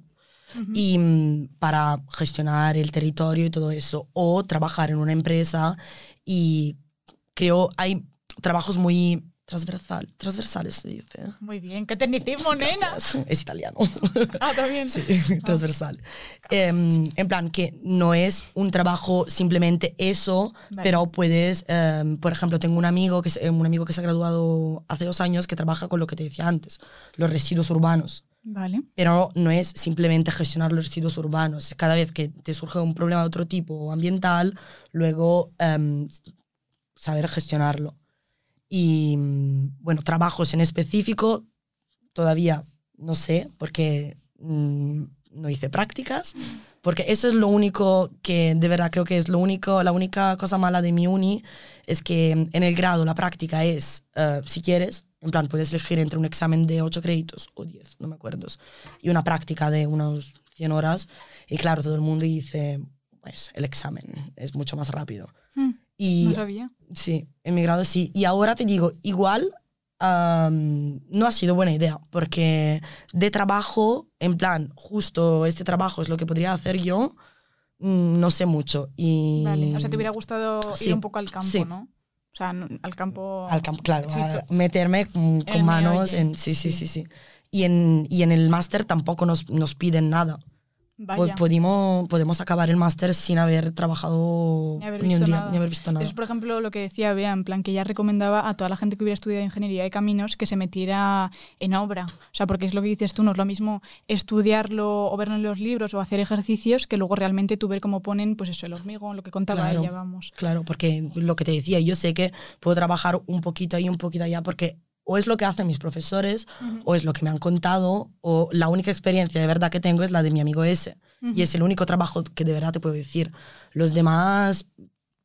y 0.72 0.98
mm, 0.98 1.48
para 1.61 2.03
gestionar 2.16 2.77
el 2.77 2.92
territorio 2.92 3.46
y 3.46 3.51
todo 3.51 3.70
eso. 3.72 4.09
O 4.14 4.42
trabajar 4.44 4.90
en 4.90 4.98
una 4.98 5.12
empresa 5.12 5.77
y 6.25 6.79
creo 7.35 7.70
hay 7.77 8.05
trabajos 8.42 8.79
muy 8.79 9.25
transversal, 9.44 10.09
transversales, 10.16 10.74
se 10.74 10.88
dice. 10.88 11.24
Muy 11.40 11.61
bien, 11.61 11.87
qué 11.87 11.96
tecnicismo, 11.96 12.55
nena. 12.55 12.96
Es 13.26 13.42
italiano. 13.42 13.78
Ah, 14.40 14.52
también. 14.55 14.88
Sí, 14.88 15.02
transversal. 15.44 16.00
Em, 16.50 17.11
en 17.16 17.28
plan, 17.28 17.50
que 17.50 17.78
no 17.83 18.14
es 18.14 18.44
un 18.55 18.70
trabajo 18.70 19.26
simplemente 19.28 19.94
eso, 19.98 20.55
Vale. 20.70 20.83
pero 20.83 21.07
puedes, 21.07 21.64
em, 21.68 22.16
por 22.18 22.33
ejemplo, 22.33 22.59
tengo 22.59 22.78
un 22.78 22.85
amigo, 22.85 23.22
que 23.22 23.31
se, 23.31 23.50
un 23.50 23.66
amigo 23.66 23.85
que 23.85 23.92
se 23.92 24.00
ha 24.00 24.05
graduado 24.05 24.85
hace 24.88 25.05
dos 25.05 25.20
años 25.20 25.46
que 25.46 25.57
trabaja 25.57 25.88
con 25.88 26.00
lo 26.00 26.07
que 26.07 26.16
te 26.16 26.24
decía 26.24 26.46
antes, 26.46 26.78
los 27.16 27.31
residuos 27.31 27.70
urbanos. 27.70 28.24
Vale. 28.44 28.83
Pero 28.94 29.31
no 29.35 29.50
es 29.50 29.68
simplemente 29.68 30.33
gestionar 30.33 30.72
los 30.72 30.87
residuos 30.87 31.16
urbanos. 31.16 31.74
Cada 31.76 31.94
vez 31.94 32.11
que 32.11 32.28
te 32.28 32.55
surge 32.55 32.81
un 32.81 32.94
problema 32.94 33.20
de 33.20 33.28
otro 33.28 33.46
tipo 33.46 33.92
ambiental, 33.92 34.59
luego 34.90 35.52
em, 35.59 36.09
saber 36.96 37.28
gestionarlo. 37.28 37.96
Y 38.75 39.19
mm, 39.19 39.81
bueno, 39.81 40.01
trabajos 40.01 40.55
en 40.55 40.63
específico, 40.63 41.45
todavía 42.15 42.65
no 42.97 43.15
sé, 43.15 43.51
porque 43.59 44.17
mm, 44.39 45.03
no 45.33 45.51
hice 45.51 45.69
prácticas, 45.69 46.35
porque 46.81 47.05
eso 47.09 47.29
es 47.29 47.35
lo 47.35 47.49
único 47.49 48.11
que 48.23 48.55
de 48.57 48.69
verdad 48.69 48.91
creo 48.91 49.05
que 49.05 49.19
es 49.19 49.29
lo 49.29 49.41
único, 49.41 49.83
la 49.83 49.93
única 49.93 50.39
cosa 50.39 50.57
mala 50.57 50.81
de 50.81 50.93
mi 50.93 51.07
uni 51.07 51.45
es 51.87 52.03
que 52.03 52.35
mm, 52.35 52.57
en 52.57 52.63
el 52.63 52.75
grado 52.75 53.05
la 53.05 53.15
práctica 53.15 53.63
es, 53.63 54.05
eh, 54.15 54.41
si 54.47 54.63
quieres, 54.63 55.05
en 55.21 55.31
plan, 55.31 55.49
puedes 55.49 55.69
elegir 55.75 55.99
entre 55.99 56.19
un 56.19 56.25
examen 56.25 56.67
de 56.67 56.81
8 56.81 57.03
créditos 57.03 57.51
o 57.53 57.67
10, 57.67 58.01
no 58.01 58.09
me 58.09 58.15
acuerdo, 58.15 58.47
y 59.03 59.11
una 59.11 59.23
práctica 59.23 59.71
de 59.71 59.87
unos 59.87 60.33
100 60.55 60.73
horas, 60.73 61.09
y 61.47 61.59
claro, 61.59 61.83
todo 61.83 61.95
el 61.95 62.01
mundo 62.01 62.25
dice, 62.25 62.81
pues 63.21 63.51
el 63.55 63.67
examen 63.67 64.33
es 64.35 64.55
mucho 64.55 64.79
más 64.79 64.89
rápido. 64.89 65.29
Mm, 65.57 65.73
Y 66.05 66.25
no 66.31 66.35
sabía. 66.35 66.71
Sí, 66.95 67.29
en 67.45 67.55
mi 67.55 67.62
grado 67.62 67.85
sí. 67.85 68.11
Y 68.15 68.25
ahora 68.25 68.55
te 68.55 68.65
digo, 68.65 68.93
igual 69.03 69.53
am, 70.01 71.01
no 71.09 71.27
ha 71.27 71.33
sido 71.33 71.55
buena 71.55 71.73
idea, 71.73 72.01
porque 72.11 72.81
de 73.12 73.31
trabajo, 73.31 74.09
en 74.19 74.37
plan, 74.37 74.73
justo 74.75 75.47
este 75.47 75.62
trabajo 75.62 76.03
es 76.03 76.09
lo 76.09 76.17
que 76.17 76.27
podría 76.27 76.53
hacer 76.53 76.79
yo, 76.79 77.15
mm, 77.79 78.19
no 78.19 78.31
sé 78.31 78.47
mucho. 78.47 78.91
Y 78.97 79.43
Vale. 79.45 79.77
O 79.77 79.81
sea, 79.81 79.88
te 79.88 79.97
hubiera 79.97 80.11
gustado 80.11 80.75
Sí, 80.75 80.88
ir 80.88 80.95
un 80.95 81.01
poco 81.01 81.21
al 81.21 81.31
campo, 81.31 81.49
sí. 81.49 81.65
¿no? 81.65 81.88
O 82.33 82.37
sea, 82.37 82.51
al 82.51 82.97
campo. 82.97 83.47
Al 83.49 83.62
campo, 83.62 83.83
claro, 83.83 84.09
Sí, 84.11 84.19
a 84.19 84.45
meterme 84.49 85.03
el 85.03 85.45
con 85.45 85.65
manos 85.65 86.15
en... 86.15 86.37
Sí, 86.37 86.55
sí, 86.55 86.73
sí. 86.73 86.87
sí, 86.87 87.03
sí. 87.03 87.07
Y 87.51 87.65
en, 87.65 88.07
y 88.09 88.23
en 88.23 88.33
el 88.33 88.49
máster 88.49 88.85
tampoco 88.85 89.27
nos, 89.27 89.51
nos 89.51 89.75
piden 89.75 90.09
nada. 90.09 90.38
Vaya. 90.98 91.35
Podemos, 91.35 92.07
podemos 92.09 92.40
acabar 92.40 92.70
el 92.70 92.76
máster 92.76 93.14
sin 93.14 93.38
haber 93.38 93.72
trabajado 93.72 94.76
Ni 94.78 94.87
haber 94.87 95.02
ni 95.02 95.14
un 95.14 95.24
día, 95.24 95.48
ni 95.50 95.57
haber 95.57 95.70
visto 95.70 95.90
nada. 95.90 96.05
Es, 96.05 96.12
por 96.12 96.24
ejemplo, 96.24 96.61
lo 96.61 96.70
que 96.70 96.81
decía 96.81 97.12
Bea, 97.14 97.33
en 97.33 97.44
plan 97.44 97.62
que 97.62 97.70
ella 97.70 97.83
recomendaba 97.83 98.48
a 98.48 98.57
toda 98.57 98.68
la 98.68 98.76
gente 98.76 98.96
que 98.96 99.05
hubiera 99.05 99.14
estudiado 99.14 99.42
ingeniería 99.42 99.83
de 99.83 99.90
caminos 99.90 100.37
que 100.37 100.46
se 100.46 100.55
metiera 100.57 101.33
en 101.59 101.74
obra. 101.74 102.07
O 102.07 102.35
sea, 102.35 102.46
porque 102.46 102.66
es 102.66 102.74
lo 102.74 102.83
que 102.83 102.88
dices 102.88 103.14
tú, 103.14 103.22
no 103.22 103.33
es 103.33 103.38
lo 103.38 103.44
mismo 103.44 103.83
estudiarlo 104.07 105.11
o 105.11 105.16
verlo 105.16 105.35
en 105.35 105.42
los 105.42 105.59
libros 105.59 105.94
o 105.94 106.00
hacer 106.00 106.20
ejercicios 106.20 106.87
que 106.87 106.96
luego 106.96 107.16
realmente 107.16 107.57
tú 107.57 107.68
ver 107.68 107.81
cómo 107.81 108.00
ponen, 108.02 108.37
pues 108.37 108.50
eso, 108.50 108.66
el 108.66 108.74
hormigón, 108.74 109.16
lo 109.16 109.22
que 109.22 109.31
contaba 109.31 109.62
Claro. 109.62 109.81
ella, 109.81 109.90
vamos. 109.90 110.31
Claro, 110.37 110.62
porque 110.64 111.09
lo 111.16 111.37
que 111.37 111.44
te 111.44 111.52
decía, 111.52 111.81
yo 111.81 111.94
sé 111.94 112.14
que 112.14 112.33
puedo 112.61 112.74
trabajar 112.74 113.22
un 113.26 113.40
poquito 113.40 113.76
ahí, 113.76 113.88
un 113.88 113.98
poquito 113.98 114.24
allá, 114.24 114.42
porque 114.42 114.76
o 115.05 115.19
es 115.19 115.27
lo 115.27 115.37
que 115.37 115.45
hacen 115.45 115.67
mis 115.67 115.79
profesores, 115.79 116.47
o 116.85 116.95
es 116.95 117.05
lo 117.05 117.12
que 117.12 117.25
me 117.25 117.31
han 117.31 117.38
contado, 117.38 118.11
o 118.21 118.49
la 118.53 118.69
única 118.69 118.91
experiencia 118.91 119.41
de 119.41 119.47
verdad 119.47 119.71
que 119.71 119.81
tengo 119.81 120.03
es 120.03 120.11
la 120.11 120.23
de 120.23 120.31
mi 120.31 120.41
amigo 120.41 120.65
ese. 120.65 120.97
Y 121.21 121.43
es 121.43 121.55
el 121.55 121.62
único 121.62 121.87
trabajo 121.87 122.25
que 122.25 122.45
de 122.45 122.53
verdad 122.53 122.73
te 122.73 122.81
puedo 122.81 122.95
decir. 122.95 123.33
Los 123.73 123.95
demás, 123.95 124.67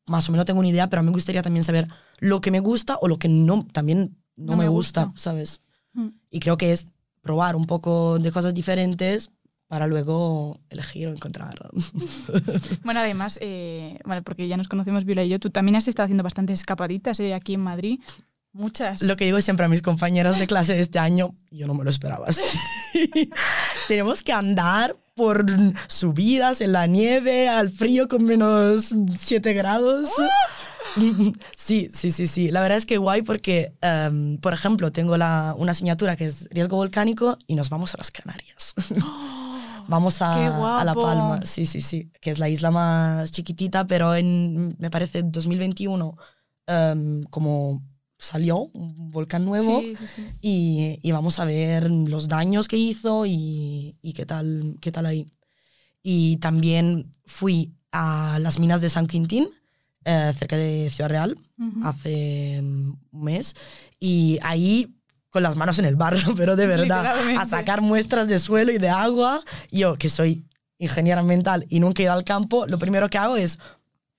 más 0.06 0.28
o 0.28 0.32
menos 0.32 0.46
tengo 0.46 0.60
una 0.60 0.68
idea, 0.68 0.88
pero 0.88 1.00
a 1.00 1.02
mí 1.02 1.06
me 1.06 1.12
gustaría 1.14 1.42
también 1.42 1.64
saber 1.64 1.88
lo 2.18 2.40
que 2.40 2.50
me 2.50 2.60
gusta 2.60 2.98
o 3.00 3.08
lo 3.08 3.18
que 3.18 3.28
no, 3.28 3.66
también 3.72 4.16
no, 4.36 4.52
No 4.52 4.56
me, 4.58 4.64
me 4.64 4.68
gusta, 4.68 5.06
gusta. 5.06 5.20
¿sabes? 5.20 5.60
Y 6.30 6.38
creo 6.40 6.56
que 6.56 6.72
es 6.72 6.86
probar 7.22 7.56
un 7.56 7.66
poco 7.66 8.18
de 8.20 8.30
cosas 8.30 8.54
diferentes 8.54 9.30
para 9.66 9.86
luego 9.86 10.60
elegir 10.70 11.08
o 11.08 11.12
encontrar. 11.12 11.58
Bueno, 12.84 13.00
además, 13.00 13.38
eh, 13.42 13.98
bueno, 14.04 14.22
porque 14.22 14.48
ya 14.48 14.56
nos 14.56 14.68
conocemos 14.68 15.04
Viola 15.04 15.24
y 15.24 15.28
yo, 15.28 15.38
tú 15.38 15.50
también 15.50 15.76
has 15.76 15.88
estado 15.88 16.04
haciendo 16.04 16.22
bastantes 16.24 16.60
escapaditas 16.60 17.20
eh, 17.20 17.34
aquí 17.34 17.54
en 17.54 17.60
Madrid. 17.60 18.00
Muchas. 18.52 19.02
Lo 19.02 19.16
que 19.16 19.24
digo 19.24 19.40
siempre 19.40 19.66
a 19.66 19.68
mis 19.68 19.82
compañeras 19.82 20.38
de 20.38 20.46
clase 20.46 20.74
de 20.74 20.80
este 20.80 20.98
año, 20.98 21.36
yo 21.50 21.66
no 21.66 21.74
me 21.74 21.84
lo 21.84 21.90
esperaba 21.90 22.26
así. 22.28 22.42
Tenemos 23.88 24.22
que 24.22 24.32
andar 24.32 24.96
por 25.14 25.44
subidas 25.88 26.60
en 26.60 26.72
la 26.72 26.86
nieve, 26.86 27.48
al 27.48 27.70
frío 27.70 28.08
con 28.08 28.24
menos 28.24 28.94
7 29.18 29.52
grados. 29.52 30.10
Sí, 31.56 31.90
sí, 31.92 32.10
sí, 32.10 32.26
sí. 32.26 32.50
La 32.50 32.60
verdad 32.60 32.78
es 32.78 32.86
que 32.86 32.96
guay 32.98 33.22
porque, 33.22 33.74
em, 33.80 34.38
por 34.38 34.52
ejemplo, 34.52 34.90
tengo 34.92 35.16
la, 35.16 35.54
una 35.56 35.72
asignatura 35.72 36.16
que 36.16 36.26
es 36.26 36.48
riesgo 36.50 36.76
volcánico 36.76 37.38
y 37.46 37.54
nos 37.54 37.68
vamos 37.68 37.94
a 37.94 37.98
las 37.98 38.10
Canarias. 38.10 38.74
Vamos 39.88 40.18
¡Qué 40.18 40.24
a, 40.24 40.80
a 40.80 40.84
La! 40.84 40.92
Palma, 40.92 41.40
sí, 41.46 41.64
sí, 41.64 41.80
sí, 41.80 42.10
que 42.20 42.30
es 42.30 42.38
la 42.38 42.50
isla 42.50 42.70
más 42.70 43.32
chiquitita, 43.32 43.86
pero 43.86 44.14
en, 44.14 44.76
me 44.78 44.90
parece, 44.90 45.22
2021, 45.22 46.14
em, 46.66 47.22
como 47.24 47.82
salió 48.18 48.58
un 48.72 49.10
volcán 49.10 49.44
nuevo 49.44 49.80
Sí, 49.80 49.94
sí, 49.96 50.04
sí. 50.16 50.26
y, 50.40 50.98
y 51.02 51.12
vamos 51.12 51.38
a 51.38 51.44
ver 51.44 51.90
los 51.90 52.28
daños 52.28 52.66
que 52.68 52.76
hizo 52.76 53.26
y, 53.26 53.96
y 54.02 54.12
qué, 54.12 54.26
tal, 54.26 54.76
qué 54.80 54.90
tal 54.92 55.06
ahí. 55.06 55.26
Y 56.02 56.36
también 56.38 57.12
fui 57.26 57.72
a 57.92 58.38
las 58.40 58.58
minas 58.58 58.80
de 58.80 58.88
San 58.88 59.06
Quintín, 59.06 59.48
eh, 60.04 60.32
cerca 60.38 60.56
de 60.56 60.90
Ciudad 60.92 61.10
Real, 61.10 61.36
Ujú. 61.58 61.80
hace 61.86 62.60
mm, 62.62 62.92
un 63.12 63.22
mes, 63.24 63.54
y 64.00 64.38
ahí 64.42 64.94
con 65.30 65.42
las 65.42 65.56
manos 65.56 65.78
en 65.78 65.84
el 65.84 65.96
barro, 65.96 66.18
pero 66.36 66.56
de 66.56 66.66
verdad, 66.66 67.14
a 67.38 67.46
sacar 67.46 67.80
muestras 67.82 68.28
de 68.28 68.38
suelo 68.38 68.72
y 68.72 68.78
de 68.78 68.88
agua. 68.88 69.40
Yo, 69.70 69.96
que 69.96 70.08
soy 70.08 70.44
ingeniera 70.78 71.20
ambiental 71.20 71.66
y 71.68 71.80
nunca 71.80 72.02
he 72.02 72.04
ido 72.04 72.12
al 72.12 72.24
campo, 72.24 72.66
lo 72.66 72.78
primero 72.78 73.08
que 73.10 73.18
hago 73.18 73.36
es 73.36 73.58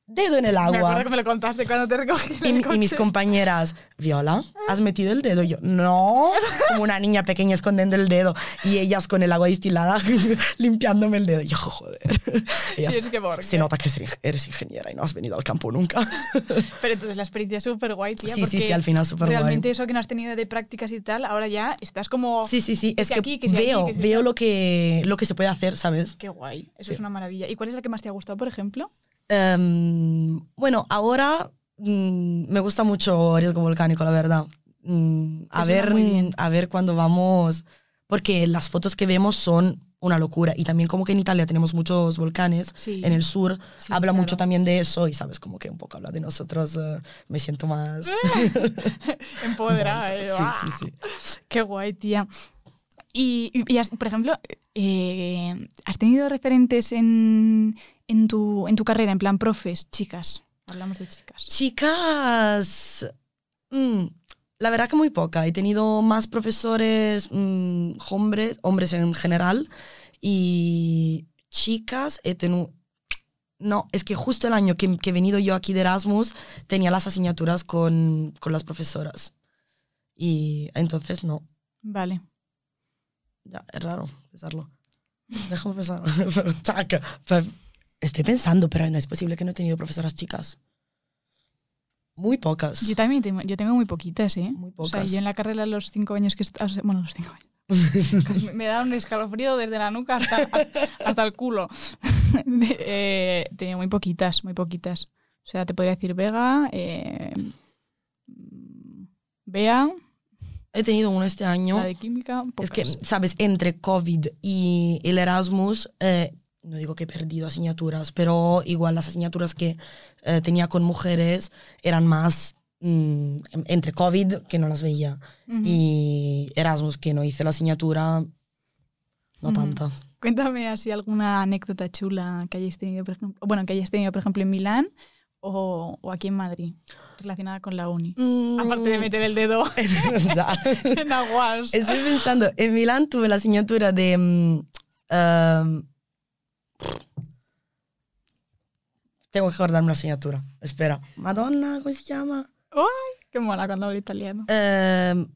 dedo 0.09 0.37
en 0.37 0.45
el 0.45 0.53
Me 0.55 0.59
agua. 0.59 0.77
acuerdo 0.79 1.03
que 1.03 1.09
me 1.09 1.17
lo 1.17 1.23
contaste 1.23 1.65
cuando 1.65 1.87
te 1.87 1.97
recogí 1.97 2.33
Y, 2.43 2.49
y 2.75 2.77
mis 2.77 2.93
compañeras, 2.93 3.75
Viola, 3.97 4.43
¿has 4.67 4.81
metido 4.81 5.11
el 5.11 5.21
dedo? 5.21 5.43
Y 5.43 5.49
yo, 5.49 5.57
no, 5.61 6.29
como 6.69 6.83
una 6.83 6.99
niña 6.99 7.23
pequeña 7.23 7.53
escondiendo 7.55 7.95
el 7.95 8.07
dedo. 8.09 8.33
Y 8.63 8.79
ellas 8.79 9.07
con 9.07 9.23
el 9.23 9.31
agua 9.31 9.47
distilada 9.47 9.97
limpiándome 10.57 11.17
el 11.17 11.25
dedo. 11.25 11.41
Y 11.41 11.47
yo, 11.47 11.57
joder. 11.57 11.99
Ellas, 12.77 12.95
es 12.95 13.09
que 13.09 13.21
¿por 13.21 13.43
se 13.43 13.57
nota 13.57 13.77
que 13.77 13.89
eres- 14.23 14.47
ingeniera 14.47 14.91
y 14.91 14.95
no 14.95 15.03
has 15.03 15.13
venido 15.13 15.35
al 15.35 15.43
campo 15.43 15.71
nunca. 15.71 16.07
Pero 16.81 16.93
entonces 16.93 17.17
la 17.17 17.23
experiencia 17.23 17.57
es 17.57 17.63
súper 17.63 17.93
guay, 17.95 18.15
tía. 18.15 18.33
Sí, 18.33 18.45
sí, 18.45 18.59
sí, 18.59 18.71
al 18.71 18.83
final 18.83 19.05
súper 19.05 19.27
guay. 19.27 19.37
Realmente 19.37 19.69
eso 19.69 19.85
que 19.85 19.93
no 19.93 19.99
has 19.99 20.07
tenido 20.07 20.35
de 20.35 20.45
prácticas 20.45 20.91
y 20.91 21.01
tal, 21.01 21.25
ahora 21.25 21.47
ya 21.47 21.75
estás 21.81 22.09
como... 22.09 22.47
Sí, 22.47 22.61
sí, 22.61 22.75
sí. 22.75 22.93
Es 22.97 23.09
que 23.09 23.19
aquí, 23.19 23.39
que 23.39 23.49
si 23.49 23.55
aquí, 23.55 23.65
veo, 23.65 23.85
que 23.87 23.93
veo 23.93 24.21
lo 24.21 24.33
que, 24.35 25.01
lo 25.05 25.17
que 25.17 25.25
se 25.25 25.35
puede 25.35 25.49
hacer, 25.49 25.77
¿sabes? 25.77 26.15
Qué 26.15 26.29
guay. 26.29 26.71
Eso 26.77 26.89
Sí. 26.89 26.93
es 26.93 26.99
una 26.99 27.09
maravilla. 27.09 27.47
¿Y 27.47 27.55
cuál 27.55 27.69
es 27.69 27.75
la 27.75 27.81
que 27.81 27.89
más 27.89 28.01
te 28.01 28.09
ha 28.09 28.11
gustado, 28.11 28.37
por 28.37 28.47
ejemplo? 28.47 28.91
Em, 29.29 30.39
bueno, 30.55 30.85
ahora 30.89 31.51
mm, 31.77 32.51
me 32.51 32.59
gusta 32.59 32.83
mucho 32.83 33.37
riesgo 33.37 33.61
volcánico, 33.61 34.03
la 34.03 34.11
verdad. 34.11 34.45
Mm, 34.83 35.43
a, 35.49 35.63
ver, 35.65 35.93
a 36.37 36.49
ver 36.49 36.67
cuándo 36.69 36.95
vamos, 36.95 37.63
porque 38.07 38.47
las 38.47 38.69
fotos 38.69 38.95
que 38.95 39.05
vemos 39.05 39.35
son 39.35 39.81
una 40.01 40.17
locura. 40.17 40.53
Y 40.55 40.63
también 40.63 40.87
como 40.87 41.03
que 41.05 41.11
en 41.11 41.19
Italia 41.19 41.45
tenemos 41.45 41.73
muchos 41.73 42.17
volcanes, 42.17 42.71
Sí. 42.75 43.01
en 43.03 43.11
el 43.13 43.21
sur 43.23 43.59
Sí, 43.77 43.87
habla 43.93 44.11
claro. 44.11 44.13
mucho 44.13 44.37
también 44.37 44.63
de 44.63 44.79
eso 44.79 45.07
y 45.09 45.13
sabes, 45.13 45.39
como 45.39 45.59
que 45.59 45.69
un 45.69 45.77
poco 45.77 45.97
habla 45.97 46.09
de 46.09 46.21
nosotros, 46.21 46.75
eh, 46.77 46.97
me 47.27 47.37
siento 47.37 47.67
más... 47.67 48.07
Empoderada, 49.43 50.15
¿eh? 50.15 50.29
sí, 50.29 50.43
sí, 50.71 50.85
sí. 50.85 50.93
Qué 51.49 51.61
guay, 51.61 51.93
tía. 51.93 52.27
Y, 53.11 53.51
y- 53.53 53.63
por 53.97 54.07
ejemplo, 54.07 54.39
eh, 54.73 55.67
¿has 55.85 55.97
tenido 55.97 56.29
referentes 56.29 56.91
en, 56.93 57.75
en, 58.09 58.27
tu, 58.27 58.67
en 58.67 58.75
tu 58.75 58.83
carrera, 58.83 59.11
en 59.11 59.19
plan 59.19 59.37
profes, 59.37 59.89
chicas? 59.91 60.43
Hablamos 60.67 60.97
de 60.99 61.07
chicas. 61.07 61.45
Chicas, 61.47 63.09
mm, 63.69 64.05
la 64.57 64.69
verdad 64.69 64.89
que 64.89 64.95
muy 64.95 65.11
poca. 65.11 65.45
He 65.45 65.51
tenido 65.51 66.01
más 66.01 66.27
profesores 66.27 67.29
mm, 67.31 67.93
hombres, 68.09 68.59
hombres 68.63 68.93
en 68.93 69.13
general, 69.13 69.69
y 70.19 71.27
chicas 71.49 72.19
he 72.23 72.35
tenido... 72.35 72.73
No, 73.59 73.87
es 73.91 74.03
que 74.03 74.15
justo 74.15 74.47
el 74.47 74.53
año 74.53 74.75
que, 74.75 74.97
que 74.97 75.09
he 75.09 75.13
venido 75.13 75.37
yo 75.37 75.53
aquí 75.53 75.73
de 75.73 75.81
Erasmus 75.81 76.33
tenía 76.67 76.91
las 76.91 77.07
asignaturas 77.07 77.63
con, 77.63 78.33
con 78.39 78.53
las 78.53 78.63
profesoras. 78.63 79.33
Y 80.15 80.69
entonces 80.73 81.23
no, 81.23 81.47
Vale. 81.81 82.21
ya, 83.43 83.65
es 83.71 83.83
raro 83.83 84.07
pensarlo. 84.31 84.71
Déjame 85.49 85.75
pensar. 85.75 86.01
Pero, 86.33 86.53
chaca, 86.63 87.01
estoy 88.01 88.23
pensando, 88.23 88.69
pero 88.69 88.89
no 88.89 88.97
es 88.97 89.07
posible 89.07 89.35
que 89.35 89.43
no 89.45 89.51
he 89.51 89.53
tenido 89.53 89.77
profesoras 89.77 90.15
chicas. 90.15 90.57
Muy 92.15 92.37
pocas. 92.37 92.85
Yo 92.85 92.95
también 92.95 93.21
tengo, 93.21 93.41
yo 93.41 93.55
tengo 93.55 93.73
muy 93.75 93.85
poquitas, 93.85 94.35
¿eh? 94.37 94.51
Muy 94.53 94.73
O 94.75 94.87
sea, 94.87 94.99
pocas. 94.99 95.11
yo 95.11 95.17
en 95.19 95.23
la 95.23 95.33
carrera 95.33 95.65
los 95.65 95.89
cinco 95.91 96.15
años 96.15 96.35
que. 96.35 96.43
Bueno, 96.83 97.01
los 97.01 97.13
cinco 97.13 97.29
años. 97.31 97.45
Me- 98.53 98.65
da 98.65 98.81
un 98.81 98.93
escalofrío 98.93 99.55
desde 99.55 99.77
la 99.77 99.91
nuca 99.91 100.15
hasta, 100.17 100.47
hasta 101.05 101.23
el 101.23 101.33
culo. 101.33 101.69
eh, 102.79 103.45
tenía 103.55 103.77
muy 103.77 103.87
poquitas, 103.87 104.43
muy 104.43 104.53
poquitas. 104.53 105.05
O 105.45 105.51
sea, 105.51 105.65
te 105.65 105.73
podría 105.73 105.95
decir 105.95 106.13
Vega, 106.13 106.67
eh, 106.71 107.31
Bea, 109.45 109.89
He 110.73 110.83
tenido 110.83 111.09
uno 111.09 111.23
este 111.25 111.45
año. 111.45 111.77
la 111.77 111.85
de 111.85 111.95
química. 111.95 112.43
Es 112.61 112.69
que, 112.69 112.85
pocas. 112.85 113.07
sabes, 113.07 113.35
entre 113.39 113.79
COVID 113.79 114.27
y 114.41 114.99
el 115.03 115.17
Erasmus, 115.17 115.89
eh, 115.99 116.35
no 116.61 116.77
digo 116.77 116.95
que 116.95 117.05
he 117.05 117.07
perdido 117.07 117.47
asignaturas, 117.47 118.11
pero 118.11 118.61
igual 118.65 118.95
las 118.95 119.07
asignaturas 119.07 119.55
que 119.55 119.77
eh, 120.23 120.41
tenía 120.41 120.67
con 120.67 120.83
mujeres 120.83 121.51
eran 121.81 122.05
más 122.05 122.55
mm, 122.81 123.37
entre 123.65 123.91
COVID, 123.93 124.35
que 124.49 124.59
no 124.59 124.67
las 124.67 124.81
veía, 124.81 125.19
Ujú. 125.47 125.61
y 125.63 126.51
Erasmus, 126.55 126.97
que 126.97 127.13
no 127.13 127.23
hice 127.23 127.43
la 127.43 127.51
asignatura, 127.51 128.19
no 129.41 129.49
Ujú. 129.49 129.53
tanta. 129.53 129.89
Cuéntame 130.21 130.67
así 130.67 130.91
alguna 130.91 131.41
anécdota 131.41 131.89
chula 131.89 132.45
que 132.49 132.57
hayáis 132.57 132.77
tenido, 132.77 133.05
por 133.05 133.15
ejemplo, 133.15 133.39
bueno, 133.47 133.65
que 133.65 133.71
hayáis 133.73 133.89
tenido, 133.89 134.11
por 134.11 134.19
ejemplo, 134.19 134.43
en 134.43 134.49
Milán 134.49 134.89
o, 135.39 135.97
o 136.01 136.11
aquí 136.11 136.27
en 136.27 136.33
Madrid, 136.35 136.73
relacionada 137.19 137.61
con 137.61 137.77
la 137.77 137.87
uni. 137.87 138.15
Aparte 138.59 138.89
de 138.89 138.99
meter 138.99 139.21
el 139.21 139.33
dedo 139.35 139.63
en 139.77 141.11
aguas. 141.13 141.73
Estoy 141.73 141.99
pensando, 142.03 142.51
en 142.57 142.73
Milán 142.73 143.07
tuve 143.07 143.29
la 143.29 143.35
asignatura 143.35 143.93
de... 143.93 144.17
mm, 144.17 144.59
um, 145.15 145.83
tengo 149.31 149.47
que 149.49 149.53
acordarme 149.55 149.87
la 149.87 149.93
asignatura. 149.93 150.43
Espera. 150.61 150.99
Madonna, 151.15 151.79
¿cómo 151.83 151.93
se 151.93 152.03
llama? 152.03 152.49
Qué 153.31 153.39
mola 153.39 153.67
cuando 153.67 153.85
hablo 153.85 153.97
italiano. 153.97 154.45
Ehm, 154.47 155.27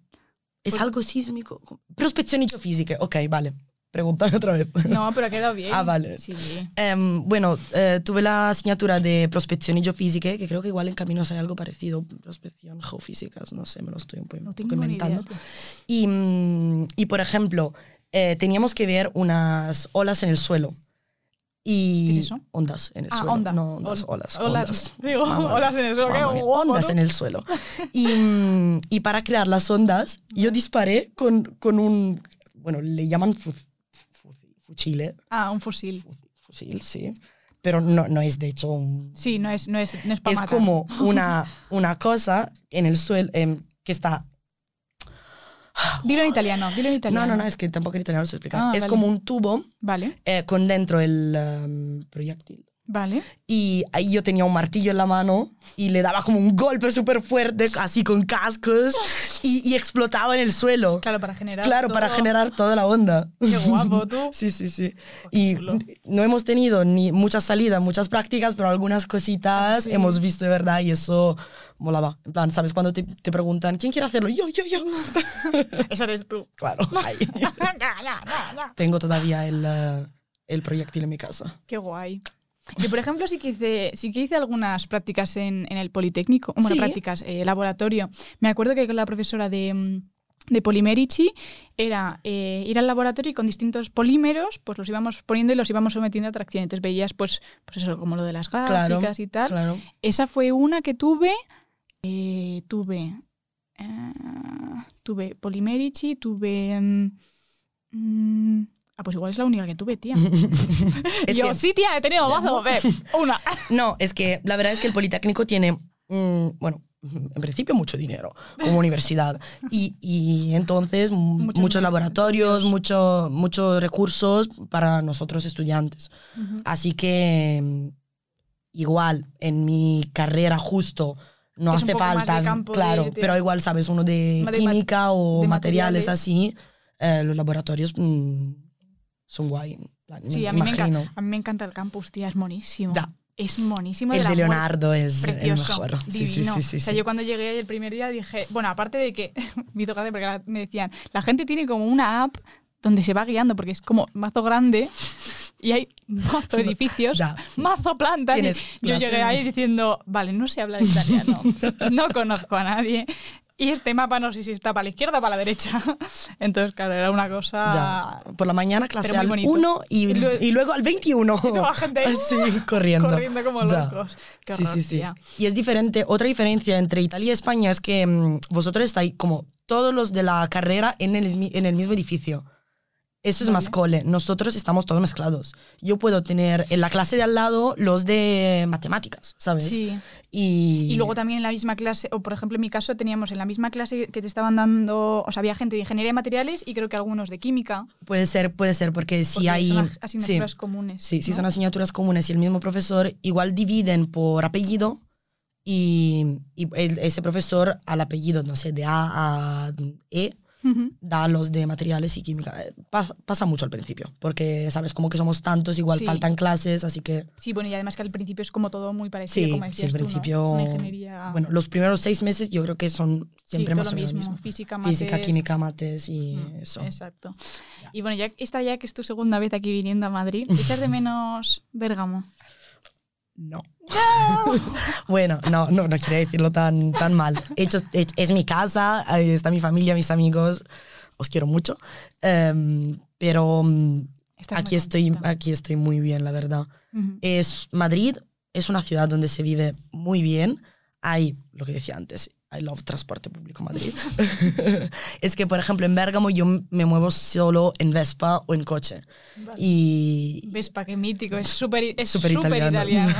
es 0.63 0.73
Pues- 0.73 0.81
algo 0.81 1.03
sísmico. 1.03 1.61
Prospezioni 1.95 2.47
geofisiche. 2.49 2.97
Ok, 2.99 3.17
vale. 3.29 3.53
Pregúntame 3.91 4.35
otra 4.35 4.53
vez. 4.53 4.67
No, 4.89 5.11
pero 5.13 5.27
ha 5.27 5.29
quedado 5.29 5.53
bien. 5.53 5.69
Ah, 5.73 5.83
vale. 5.83 6.17
Sí. 6.17 6.33
Em, 6.75 7.23
bueno, 7.29 7.55
eh, 7.75 7.99
tuve 8.03 8.23
la 8.23 8.49
asignatura 8.49 8.99
de 8.99 9.27
prospección 9.29 9.83
geofísica, 9.83 10.35
que 10.35 10.47
creo 10.47 10.63
que 10.63 10.69
igual 10.69 10.87
en 10.87 10.95
caminos 10.95 11.31
hay 11.31 11.37
algo 11.37 11.55
parecido. 11.55 12.03
Prospección 12.03 12.81
geofísicas, 12.81 13.53
no 13.53 13.67
sé, 13.67 13.83
me 13.83 13.91
lo 13.91 13.97
estoy 13.97 14.19
un, 14.21 14.27
po- 14.27 14.37
un 14.37 14.45
No 14.45 14.49
poco 14.51 14.67
tengo 14.67 14.73
idea. 14.73 14.85
inventando. 14.85 15.21
tío. 15.23 15.37
Y, 15.85 16.07
mm, 16.07 16.87
y, 16.95 17.05
por 17.05 17.21
ejemplo, 17.21 17.75
eh, 18.11 18.35
teníamos 18.39 18.73
que 18.73 18.87
ver 18.87 19.11
unas 19.13 19.87
olas 19.91 20.23
en 20.23 20.29
el 20.29 20.37
suelo. 20.37 20.75
Y 21.65 22.07
¿Qué 22.13 22.19
es 22.19 22.25
eso? 22.25 22.39
Ondas 22.51 22.91
en 22.93 23.05
el 23.05 23.11
Ah, 23.13 23.17
suelo. 23.17 23.31
onda. 23.33 23.53
No, 23.53 23.75
ondas, 23.75 24.03
Ol- 24.03 24.15
olas. 24.15 24.35
olas. 24.39 24.47
ondas. 24.69 24.93
Digo, 25.01 25.23
olas 25.23 25.73
en 25.75 25.85
el 25.85 25.95
suelo, 25.95 26.09
guapo, 26.33 26.45
Ondas 26.71 26.89
en 26.89 26.99
el 26.99 27.11
suelo. 27.11 27.45
Y, 27.93 28.07
y 28.89 28.99
para 28.99 29.23
crear 29.23 29.47
las 29.47 29.69
ondas, 29.71 30.19
yo 30.29 30.51
disparé 30.51 31.11
con, 31.15 31.43
con 31.59 31.79
un. 31.79 32.21
Bueno, 32.53 32.81
le 32.81 33.07
llaman 33.07 33.33
fu- 33.33 33.53
fu- 34.11 34.29
fuchile. 34.63 35.15
Ah, 35.29 35.51
un 35.51 35.61
fusil. 35.61 36.01
Fu- 36.03 36.13
Fusil, 36.47 36.81
sí. 36.81 37.13
Pero 37.61 37.79
no, 37.79 38.09
no 38.09 38.19
es 38.21 38.39
de 38.39 38.47
hecho 38.47 38.67
un. 38.69 39.13
Sí, 39.15 39.39
no 39.39 39.49
es, 39.49 39.69
no 39.69 39.79
es, 39.79 39.93
no 40.05 40.13
es 40.13 40.19
para 40.19 40.33
es 40.33 40.39
matar. 40.41 40.57
como 40.57 40.85
una, 40.99 41.45
una 41.69 41.97
cosa 41.97 42.51
en 42.71 42.85
el 42.85 42.97
suelo 42.97 43.29
em, 43.33 43.63
que 43.85 43.93
está 43.93 44.25
Dilo 46.03 46.21
en 46.23 46.29
italiano, 46.29 46.69
dilo 46.71 46.87
en 46.89 46.93
No, 46.93 46.97
italiano. 46.97 47.27
no, 47.27 47.35
no, 47.37 47.43
es 47.45 47.57
que 47.57 47.69
tampoco 47.69 47.95
en 47.97 48.01
italiano 48.01 48.21
lo 48.23 48.27
sé 48.27 48.35
explicar. 48.37 48.61
Ah, 48.61 48.71
es 48.75 48.81
vale. 48.81 48.89
como 48.89 49.07
un 49.07 49.21
tubo 49.23 49.63
Vale, 49.81 50.19
eh, 50.25 50.43
con 50.45 50.67
dentro 50.67 50.99
el 50.99 51.35
em, 51.35 52.03
proyectil. 52.09 52.65
Vale. 52.85 53.23
Y 53.47 53.83
ahí 53.91 54.11
yo 54.11 54.23
tenía 54.23 54.45
un 54.45 54.53
martillo 54.53 54.91
en 54.91 54.97
la 54.97 55.05
mano 55.05 55.51
y 55.75 55.89
le 55.89 56.01
daba 56.01 56.23
como 56.23 56.39
un 56.39 56.55
golpe 56.55 56.91
súper 56.91 57.21
fuerte, 57.21 57.65
así 57.79 58.03
con 58.03 58.23
cascos, 58.23 58.95
y, 59.43 59.61
y 59.69 59.75
explotaba 59.75 60.35
en 60.35 60.41
el 60.41 60.51
suelo. 60.53 60.99
Claro, 61.01 61.19
para 61.19 61.33
generar. 61.33 61.65
Claro, 61.65 61.87
todo- 61.87 61.93
para 61.93 62.09
generar 62.09 62.51
toda 62.51 62.75
la 62.75 62.85
onda. 62.85 63.29
Qué 63.39 63.57
guapo, 63.57 64.07
tú. 64.07 64.17
Sí, 64.33 64.51
sí, 64.51 64.69
sí. 64.69 64.93
Oh, 65.25 65.29
Y 65.31 65.55
chulo. 65.55 65.77
no 66.05 66.23
hemos 66.23 66.43
tenido 66.43 66.83
ni 66.85 67.11
muchas 67.11 67.43
salidas, 67.43 67.81
muchas 67.81 68.09
prácticas, 68.09 68.55
pero 68.55 68.69
algunas 68.69 69.05
cositas 69.07 69.83
sí. 69.85 69.91
hemos 69.91 70.19
visto 70.19 70.45
de 70.45 70.51
verdad 70.51 70.79
y 70.81 70.91
eso 70.91 71.37
molaba. 71.77 72.17
En 72.25 72.33
plan, 72.33 72.51
¿sabes? 72.51 72.73
Cuando 72.73 72.93
te, 72.93 73.03
te 73.03 73.31
preguntan, 73.31 73.77
¿quién 73.77 73.91
quiere 73.91 74.05
hacerlo? 74.07 74.29
Yo, 74.29 74.47
yo, 74.49 74.63
yo. 74.69 74.79
Eso 75.89 76.03
eres 76.05 76.25
tú. 76.27 76.47
Claro, 76.55 76.87
ahí. 77.03 77.17
Tengo 78.75 78.99
todavía 78.99 79.45
el, 79.47 79.63
eh, 79.65 80.05
el 80.47 80.61
proyectil 80.61 81.03
en 81.03 81.09
mi 81.09 81.17
casa. 81.17 81.59
Qué 81.67 81.77
guay. 81.77 82.21
Yo, 82.77 82.89
por 82.89 82.97
ejemplo, 82.99 83.27
sí 83.27 83.37
que 83.39 83.49
hice, 83.49 83.91
sí 83.93 84.11
que 84.11 84.21
hice 84.21 84.35
algunas 84.35 84.87
prácticas 84.87 85.35
en, 85.37 85.65
en 85.69 85.77
el 85.77 85.91
Politécnico. 85.91 86.53
Bueno, 86.53 86.69
¿Sí? 86.69 86.75
prácticas, 86.75 87.23
eh, 87.27 87.43
laboratorio. 87.45 88.09
Me 88.39 88.49
acuerdo 88.49 88.73
que 88.75 88.87
con 88.87 88.95
la 88.95 89.05
profesora 89.05 89.49
de, 89.49 90.01
de 90.47 90.61
Polimerici 90.61 91.31
era 91.75 92.19
eh, 92.23 92.63
ir 92.65 92.79
al 92.79 92.87
laboratorio 92.87 93.31
y 93.31 93.33
con 93.33 93.47
distintos 93.47 93.89
polímeros 93.89 94.59
pues 94.63 94.77
los 94.77 94.87
íbamos 94.87 95.23
poniendo 95.23 95.51
y 95.53 95.57
los 95.57 95.69
íbamos 95.69 95.93
sometiendo 95.93 96.29
a 96.29 96.31
tracción. 96.31 96.63
Entonces 96.63 96.81
veías, 96.81 97.13
pues, 97.13 97.41
pues 97.65 97.77
eso, 97.77 97.97
como 97.97 98.15
lo 98.15 98.23
de 98.23 98.31
las 98.33 98.49
gráficas 98.49 98.87
Claro, 98.87 99.13
y 99.23 99.27
tal. 99.27 99.49
Claro. 99.49 99.77
Esa 100.01 100.25
fue 100.27 100.51
una 100.53 100.81
que 100.81 100.93
tuve. 100.93 101.31
eh, 102.03 102.61
tuve. 102.69 103.13
eh, 103.77 104.13
tuve 105.03 105.35
Polimerici, 105.35 106.15
tuve. 106.15 106.79
mm, 107.91 108.63
ah, 108.97 109.03
pues 109.03 109.15
igual 109.15 109.31
es 109.31 109.37
la 109.37 109.45
única 109.45 109.65
que 109.65 109.75
tuve, 109.75 109.97
tía. 109.97 110.15
Yo, 111.33 111.47
que- 111.49 111.55
sí, 111.55 111.73
tía, 111.73 111.97
he 111.97 112.01
tenido 112.01 112.29
mazo. 112.29 112.61
Ve, 112.63 112.79
una. 113.19 113.39
No, 113.69 113.95
es 113.99 114.13
que 114.13 114.41
la 114.43 114.55
verdad 114.57 114.73
es 114.73 114.79
que 114.79 114.87
el 114.87 114.93
Politécnico 114.93 115.45
tiene, 115.45 115.73
mm, 116.07 116.47
bueno, 116.59 116.81
en 117.01 117.41
principio, 117.41 117.75
mucho 117.75 117.97
dinero 117.97 118.33
como 118.61 118.79
universidad. 118.79 119.39
Y, 119.69 119.97
y 119.99 120.53
entonces, 120.55 121.11
Muchos 121.11 121.61
muchos, 121.61 121.81
laboratorios, 121.81 122.63
mucho- 122.63 123.27
muchos 123.29 123.81
recursos 123.81 124.49
para 124.69 125.01
nosotros 125.01 125.43
estudiantes. 125.45 126.11
Así 126.63 126.93
que, 126.93 127.59
mm, 127.61 127.87
igual, 128.73 129.27
en 129.39 129.65
mi 129.65 130.09
carrera 130.13 130.57
justo 130.57 131.17
no 131.55 131.75
es 131.75 131.83
hace 131.83 131.93
falta, 131.95 132.41
de- 132.41 132.63
claro, 132.71 133.03
de- 133.05 133.11
pero 133.11 133.35
igual, 133.37 133.61
¿sabes? 133.61 133.89
Uno 133.89 134.03
de 134.03 134.45
de 134.49 134.57
química 134.57 135.11
o 135.11 135.43
materiales, 135.45 136.07
materiales. 136.07 136.09
así, 136.09 136.55
eh, 136.99 137.21
los 137.23 137.35
laboratorios 137.35 137.93
mm, 137.97 138.51
son 139.25 139.49
guay. 139.49 139.77
Sí, 140.29 140.41
me 140.41 140.47
a 140.49 140.53
mí, 140.53 140.61
me 140.61 140.69
encanta, 140.69 141.11
a 141.15 141.21
mí 141.21 141.27
me 141.29 141.37
encanta 141.37 141.65
el 141.65 141.73
campus, 141.73 142.11
tía, 142.11 142.27
es 142.27 142.35
monísimo. 142.35 142.93
Ya. 142.93 143.09
Es 143.35 143.57
monísimo. 143.57 144.13
El 144.13 144.23
la 144.23 144.29
de 144.29 144.35
muerte. 144.35 144.47
Leonardo 144.51 144.93
es 144.93 145.23
el 145.23 145.33
Precioso, 145.33 145.81
mejor. 145.81 145.99
Sí, 146.11 146.11
sí, 146.27 146.35
divino. 146.35 146.53
sí, 146.53 146.61
sí, 146.61 146.77
o 146.77 146.79
sea, 146.81 146.93
yo 146.93 147.03
cuando 147.03 147.23
llegué 147.23 147.49
ahí 147.49 147.57
el 147.57 147.65
primer 147.65 147.91
día 147.91 148.09
dije, 148.09 148.45
bueno, 148.51 148.69
aparte 148.69 148.99
de 148.99 149.11
que 149.11 149.33
me 149.73 149.83
hizo 149.83 149.95
gracia 149.95 150.11
porque 150.11 150.41
me 150.45 150.59
decían, 150.59 150.91
la 151.13 151.21
gente 151.23 151.45
tiene 151.45 151.65
como 151.65 151.85
una 151.87 152.23
app 152.23 152.37
donde 152.83 153.01
se 153.03 153.13
va 153.13 153.25
guiando 153.25 153.55
porque 153.55 153.71
es 153.71 153.81
como 153.81 154.05
mazo 154.13 154.43
grande 154.43 154.87
y 155.57 155.71
hay 155.71 155.87
mazo 156.05 156.57
edificios, 156.59 157.17
Ya. 157.17 157.35
mazo 157.55 157.97
plantas. 157.97 158.39
yo 158.83 158.97
llegué 158.99 159.23
ahí 159.23 159.43
diciendo, 159.43 159.99
vale, 160.05 160.31
no 160.31 160.47
sé 160.47 160.61
hablar 160.61 160.83
italiano, 160.83 161.41
no 161.91 162.09
conozco 162.09 162.55
a 162.55 162.63
nadie. 162.65 163.07
Y 163.55 163.69
este 163.69 163.93
mapa 163.93 164.19
no 164.19 164.33
sé 164.33 164.43
si 164.43 164.51
está 164.51 164.73
para 164.73 164.83
la 164.83 164.89
izquierda 164.89 165.19
o 165.19 165.21
para 165.21 165.35
la 165.35 165.37
derecha. 165.37 165.79
Entonces, 166.39 166.73
claro, 166.73 166.93
era 166.93 167.11
una 167.11 167.29
cosa... 167.29 167.69
Ya. 168.25 168.31
Por 168.35 168.47
la 168.47 168.53
mañana 168.53 168.87
clase 168.87 169.15
al 169.15 169.27
bonito. 169.27 169.51
1 169.51 169.81
y, 169.89 170.07
Y 170.09 170.13
luego- 170.15 170.37
y 170.43 170.51
luego 170.51 170.73
al 170.73 170.81
21. 170.81 171.39
toda 171.39 171.61
la 171.69 171.73
gente 171.75 172.03
Así, 172.03 172.35
corriendo. 172.67 173.09
corriendo 173.09 173.43
como 173.43 173.65
Ya. 173.67 173.85
locos. 173.85 174.17
Qué 174.43 174.55
sí, 174.55 174.63
horror, 174.63 174.75
sí, 174.75 174.81
sí. 174.81 175.03
Y 175.37 175.45
es 175.45 175.53
diferente, 175.53 176.03
otra 176.07 176.25
diferencia 176.27 176.77
entre 176.79 177.01
Italia 177.01 177.27
y 177.27 177.31
España 177.31 177.69
es 177.69 177.79
que 177.79 178.05
mm, 178.07 178.39
vosotros 178.49 178.85
estáis 178.85 179.13
como 179.17 179.45
todos 179.67 179.93
los 179.93 180.11
de 180.13 180.23
la 180.23 180.47
carrera 180.49 180.95
en 180.97 181.15
el, 181.15 181.51
en 181.55 181.65
el 181.67 181.75
mismo 181.75 181.93
edificio. 181.93 182.45
Eso 183.23 183.45
es 183.45 183.49
más 183.49 183.65
Vale. 183.65 183.71
cole. 183.71 184.03
Nosotros 184.03 184.53
estamos 184.57 184.85
todos 184.85 184.99
mezclados. 184.99 185.53
Yo 185.81 185.97
puedo 185.97 186.23
tener 186.23 186.65
en 186.69 186.81
la 186.81 186.89
clase 186.89 187.15
de 187.15 187.23
al 187.23 187.33
lado 187.33 187.73
los 187.77 188.03
de 188.03 188.65
matemáticas, 188.67 189.33
¿sabes? 189.37 189.63
Sí. 189.63 189.97
Y, 190.29 190.89
Y 190.91 190.95
luego 190.97 191.15
también 191.15 191.37
en 191.37 191.43
la 191.43 191.51
misma 191.51 191.77
clase, 191.77 192.09
o 192.11 192.19
por 192.19 192.33
ejemplo 192.33 192.57
en 192.57 192.61
mi 192.61 192.69
caso 192.69 192.97
teníamos 192.97 193.31
en 193.31 193.37
la 193.37 193.45
misma 193.45 193.71
clase 193.71 194.07
que 194.07 194.21
te 194.21 194.27
estaban 194.27 194.57
dando, 194.57 195.23
o 195.25 195.31
sea, 195.31 195.39
había 195.39 195.55
gente 195.55 195.77
de 195.77 195.79
ingeniería 195.79 196.09
de 196.09 196.13
materiales 196.13 196.63
y 196.65 196.73
creo 196.73 196.89
que 196.89 196.97
algunos 196.97 197.29
de 197.29 197.39
química. 197.39 197.87
Puede 198.05 198.25
ser, 198.25 198.53
puede 198.53 198.73
ser, 198.73 198.91
porque 198.91 199.23
si 199.23 199.35
porque 199.35 199.49
hay... 199.49 199.67
son 199.69 199.85
as- 199.85 199.99
asignaturas 200.01 200.51
sí. 200.51 200.57
comunes. 200.57 201.01
Sí, 201.01 201.21
si 201.21 201.31
¿no? 201.31 201.37
son 201.37 201.45
asignaturas 201.45 201.93
comunes 201.93 202.29
y 202.29 202.33
el 202.33 202.39
mismo 202.39 202.59
profesor, 202.59 203.15
igual 203.21 203.55
dividen 203.55 204.07
por 204.07 204.43
apellido 204.43 204.99
y, 205.63 206.39
y 206.55 206.67
el- 206.75 206.99
ese 206.99 207.21
profesor 207.21 207.79
al 207.85 208.01
apellido, 208.01 208.43
no 208.43 208.57
sé, 208.57 208.73
de 208.73 208.83
A 208.83 209.67
a 209.67 209.71
E, 210.11 210.35
Da 211.01 211.27
los 211.27 211.51
de 211.51 211.67
materiales 211.67 212.15
y 212.17 212.23
química. 212.23 212.55
Eh, 212.61 212.73
pa- 212.89 213.15
Pasa 213.25 213.45
mucho 213.45 213.65
al 213.65 213.71
principio, 213.71 214.13
porque, 214.19 214.69
¿sabes? 214.71 214.93
Como 214.93 215.09
que 215.09 215.17
somos 215.17 215.41
tantos, 215.41 215.77
igual 215.77 215.99
Sí. 215.99 216.05
faltan 216.05 216.35
clases, 216.35 216.83
así 216.83 217.01
que... 217.01 217.25
Sí, 217.37 217.51
bueno, 217.53 217.69
y 217.69 217.73
además 217.73 217.95
que 217.95 218.01
al 218.01 218.11
principio 218.11 218.41
es 218.41 218.51
como 218.51 218.69
todo 218.69 218.93
muy 218.93 219.09
parecido, 219.09 219.45
Sí, 219.47 219.51
como 219.51 219.63
sí, 219.65 219.69
decías 219.69 219.93
al 219.93 219.99
tú, 219.99 220.03
¿no? 220.05 220.09
principio... 220.09 220.49
Una 220.51 220.61
ingeniería... 220.63 221.29
Bueno, 221.33 221.49
los 221.51 221.67
primeros 221.67 221.99
seis 221.99 222.23
meses 222.23 222.49
yo 222.49 222.63
creo 222.63 222.75
que 222.77 222.89
son 222.89 223.29
sí, 223.35 223.43
siempre 223.57 223.73
todo 223.75 223.83
más 223.83 223.87
lo 223.87 223.91
o 223.91 223.95
menos 223.95 224.13
mismo. 224.13 224.31
lo 224.31 224.35
mismo. 224.37 224.43
Física, 224.43 224.77
mates... 224.77 224.97
Física, 224.99 225.21
química, 225.21 225.57
mates 225.57 226.07
y 226.09 226.35
Mm, 226.37 226.55
eso. 226.61 226.81
Exacto. 226.81 227.35
Y 227.91 228.01
bueno, 228.01 228.15
ya 228.17 228.31
esta 228.37 228.61
ya 228.61 228.77
que 228.77 228.85
es 228.87 228.93
tu 228.93 229.03
segunda 229.03 229.39
vez 229.39 229.53
aquí 229.53 229.71
viniendo 229.71 230.05
a 230.07 230.09
Madrid, 230.09 230.47
¿echas 230.49 230.79
de 230.79 230.87
menos 230.87 231.63
Bérgamo? 231.73 232.23
No. 233.35 233.61
bueno, 235.07 235.39
no, 235.51 235.69
no, 235.71 235.87
no 235.87 235.97
quería 235.97 236.19
decirlo 236.19 236.51
tan, 236.51 236.91
tan 236.91 237.13
mal. 237.13 237.39
Hecho, 237.55 237.79
he- 237.91 238.07
es 238.15 238.31
mi 238.31 238.45
casa, 238.45 239.03
está 239.19 239.49
mi 239.51 239.59
familia, 239.59 239.95
mis 239.95 240.11
amigos, 240.11 240.63
os 241.17 241.29
quiero 241.29 241.47
mucho. 241.47 241.77
Em, 242.21 242.99
pero 243.17 243.61
mm, 243.63 244.01
aquí 244.51 244.75
estoy, 244.75 245.05
contenta. 245.05 245.29
aquí 245.29 245.51
estoy 245.51 245.75
muy 245.75 245.99
bien, 245.99 246.23
la 246.23 246.31
verdad. 246.31 246.67
Es, 247.21 247.67
Madrid 247.71 248.17
es 248.53 248.69
una 248.69 248.83
ciudad 248.83 249.07
donde 249.09 249.27
se 249.27 249.41
vive 249.41 249.75
muy 249.91 250.21
bien. 250.21 250.61
Hay, 251.01 251.35
lo 251.53 251.65
que 251.65 251.73
decía 251.73 251.95
antes, 251.97 252.29
I 252.57 252.61
love 252.61 252.83
transporte 252.83 253.29
público 253.29 253.63
Madrid. 253.63 253.93
es 255.21 255.35
que, 255.35 255.47
por 255.47 255.59
ejemplo, 255.59 255.85
en 255.85 255.95
Bérgamo 255.95 256.29
yo 256.29 256.45
me 256.69 256.85
muevo 256.85 257.11
solo 257.11 257.73
en 257.79 257.91
Vespa 257.91 258.41
o 258.45 258.53
en 258.53 258.63
coche. 258.63 259.01
Vale. 259.37 259.53
Y, 259.57 260.43
Vespa, 260.51 260.85
qué 260.85 260.95
mítico, 260.97 261.37
es 261.37 261.47
súper 261.49 261.95
es 261.97 262.09
súper 262.09 262.31
italiano. 262.33 262.77
italiano. 262.83 263.15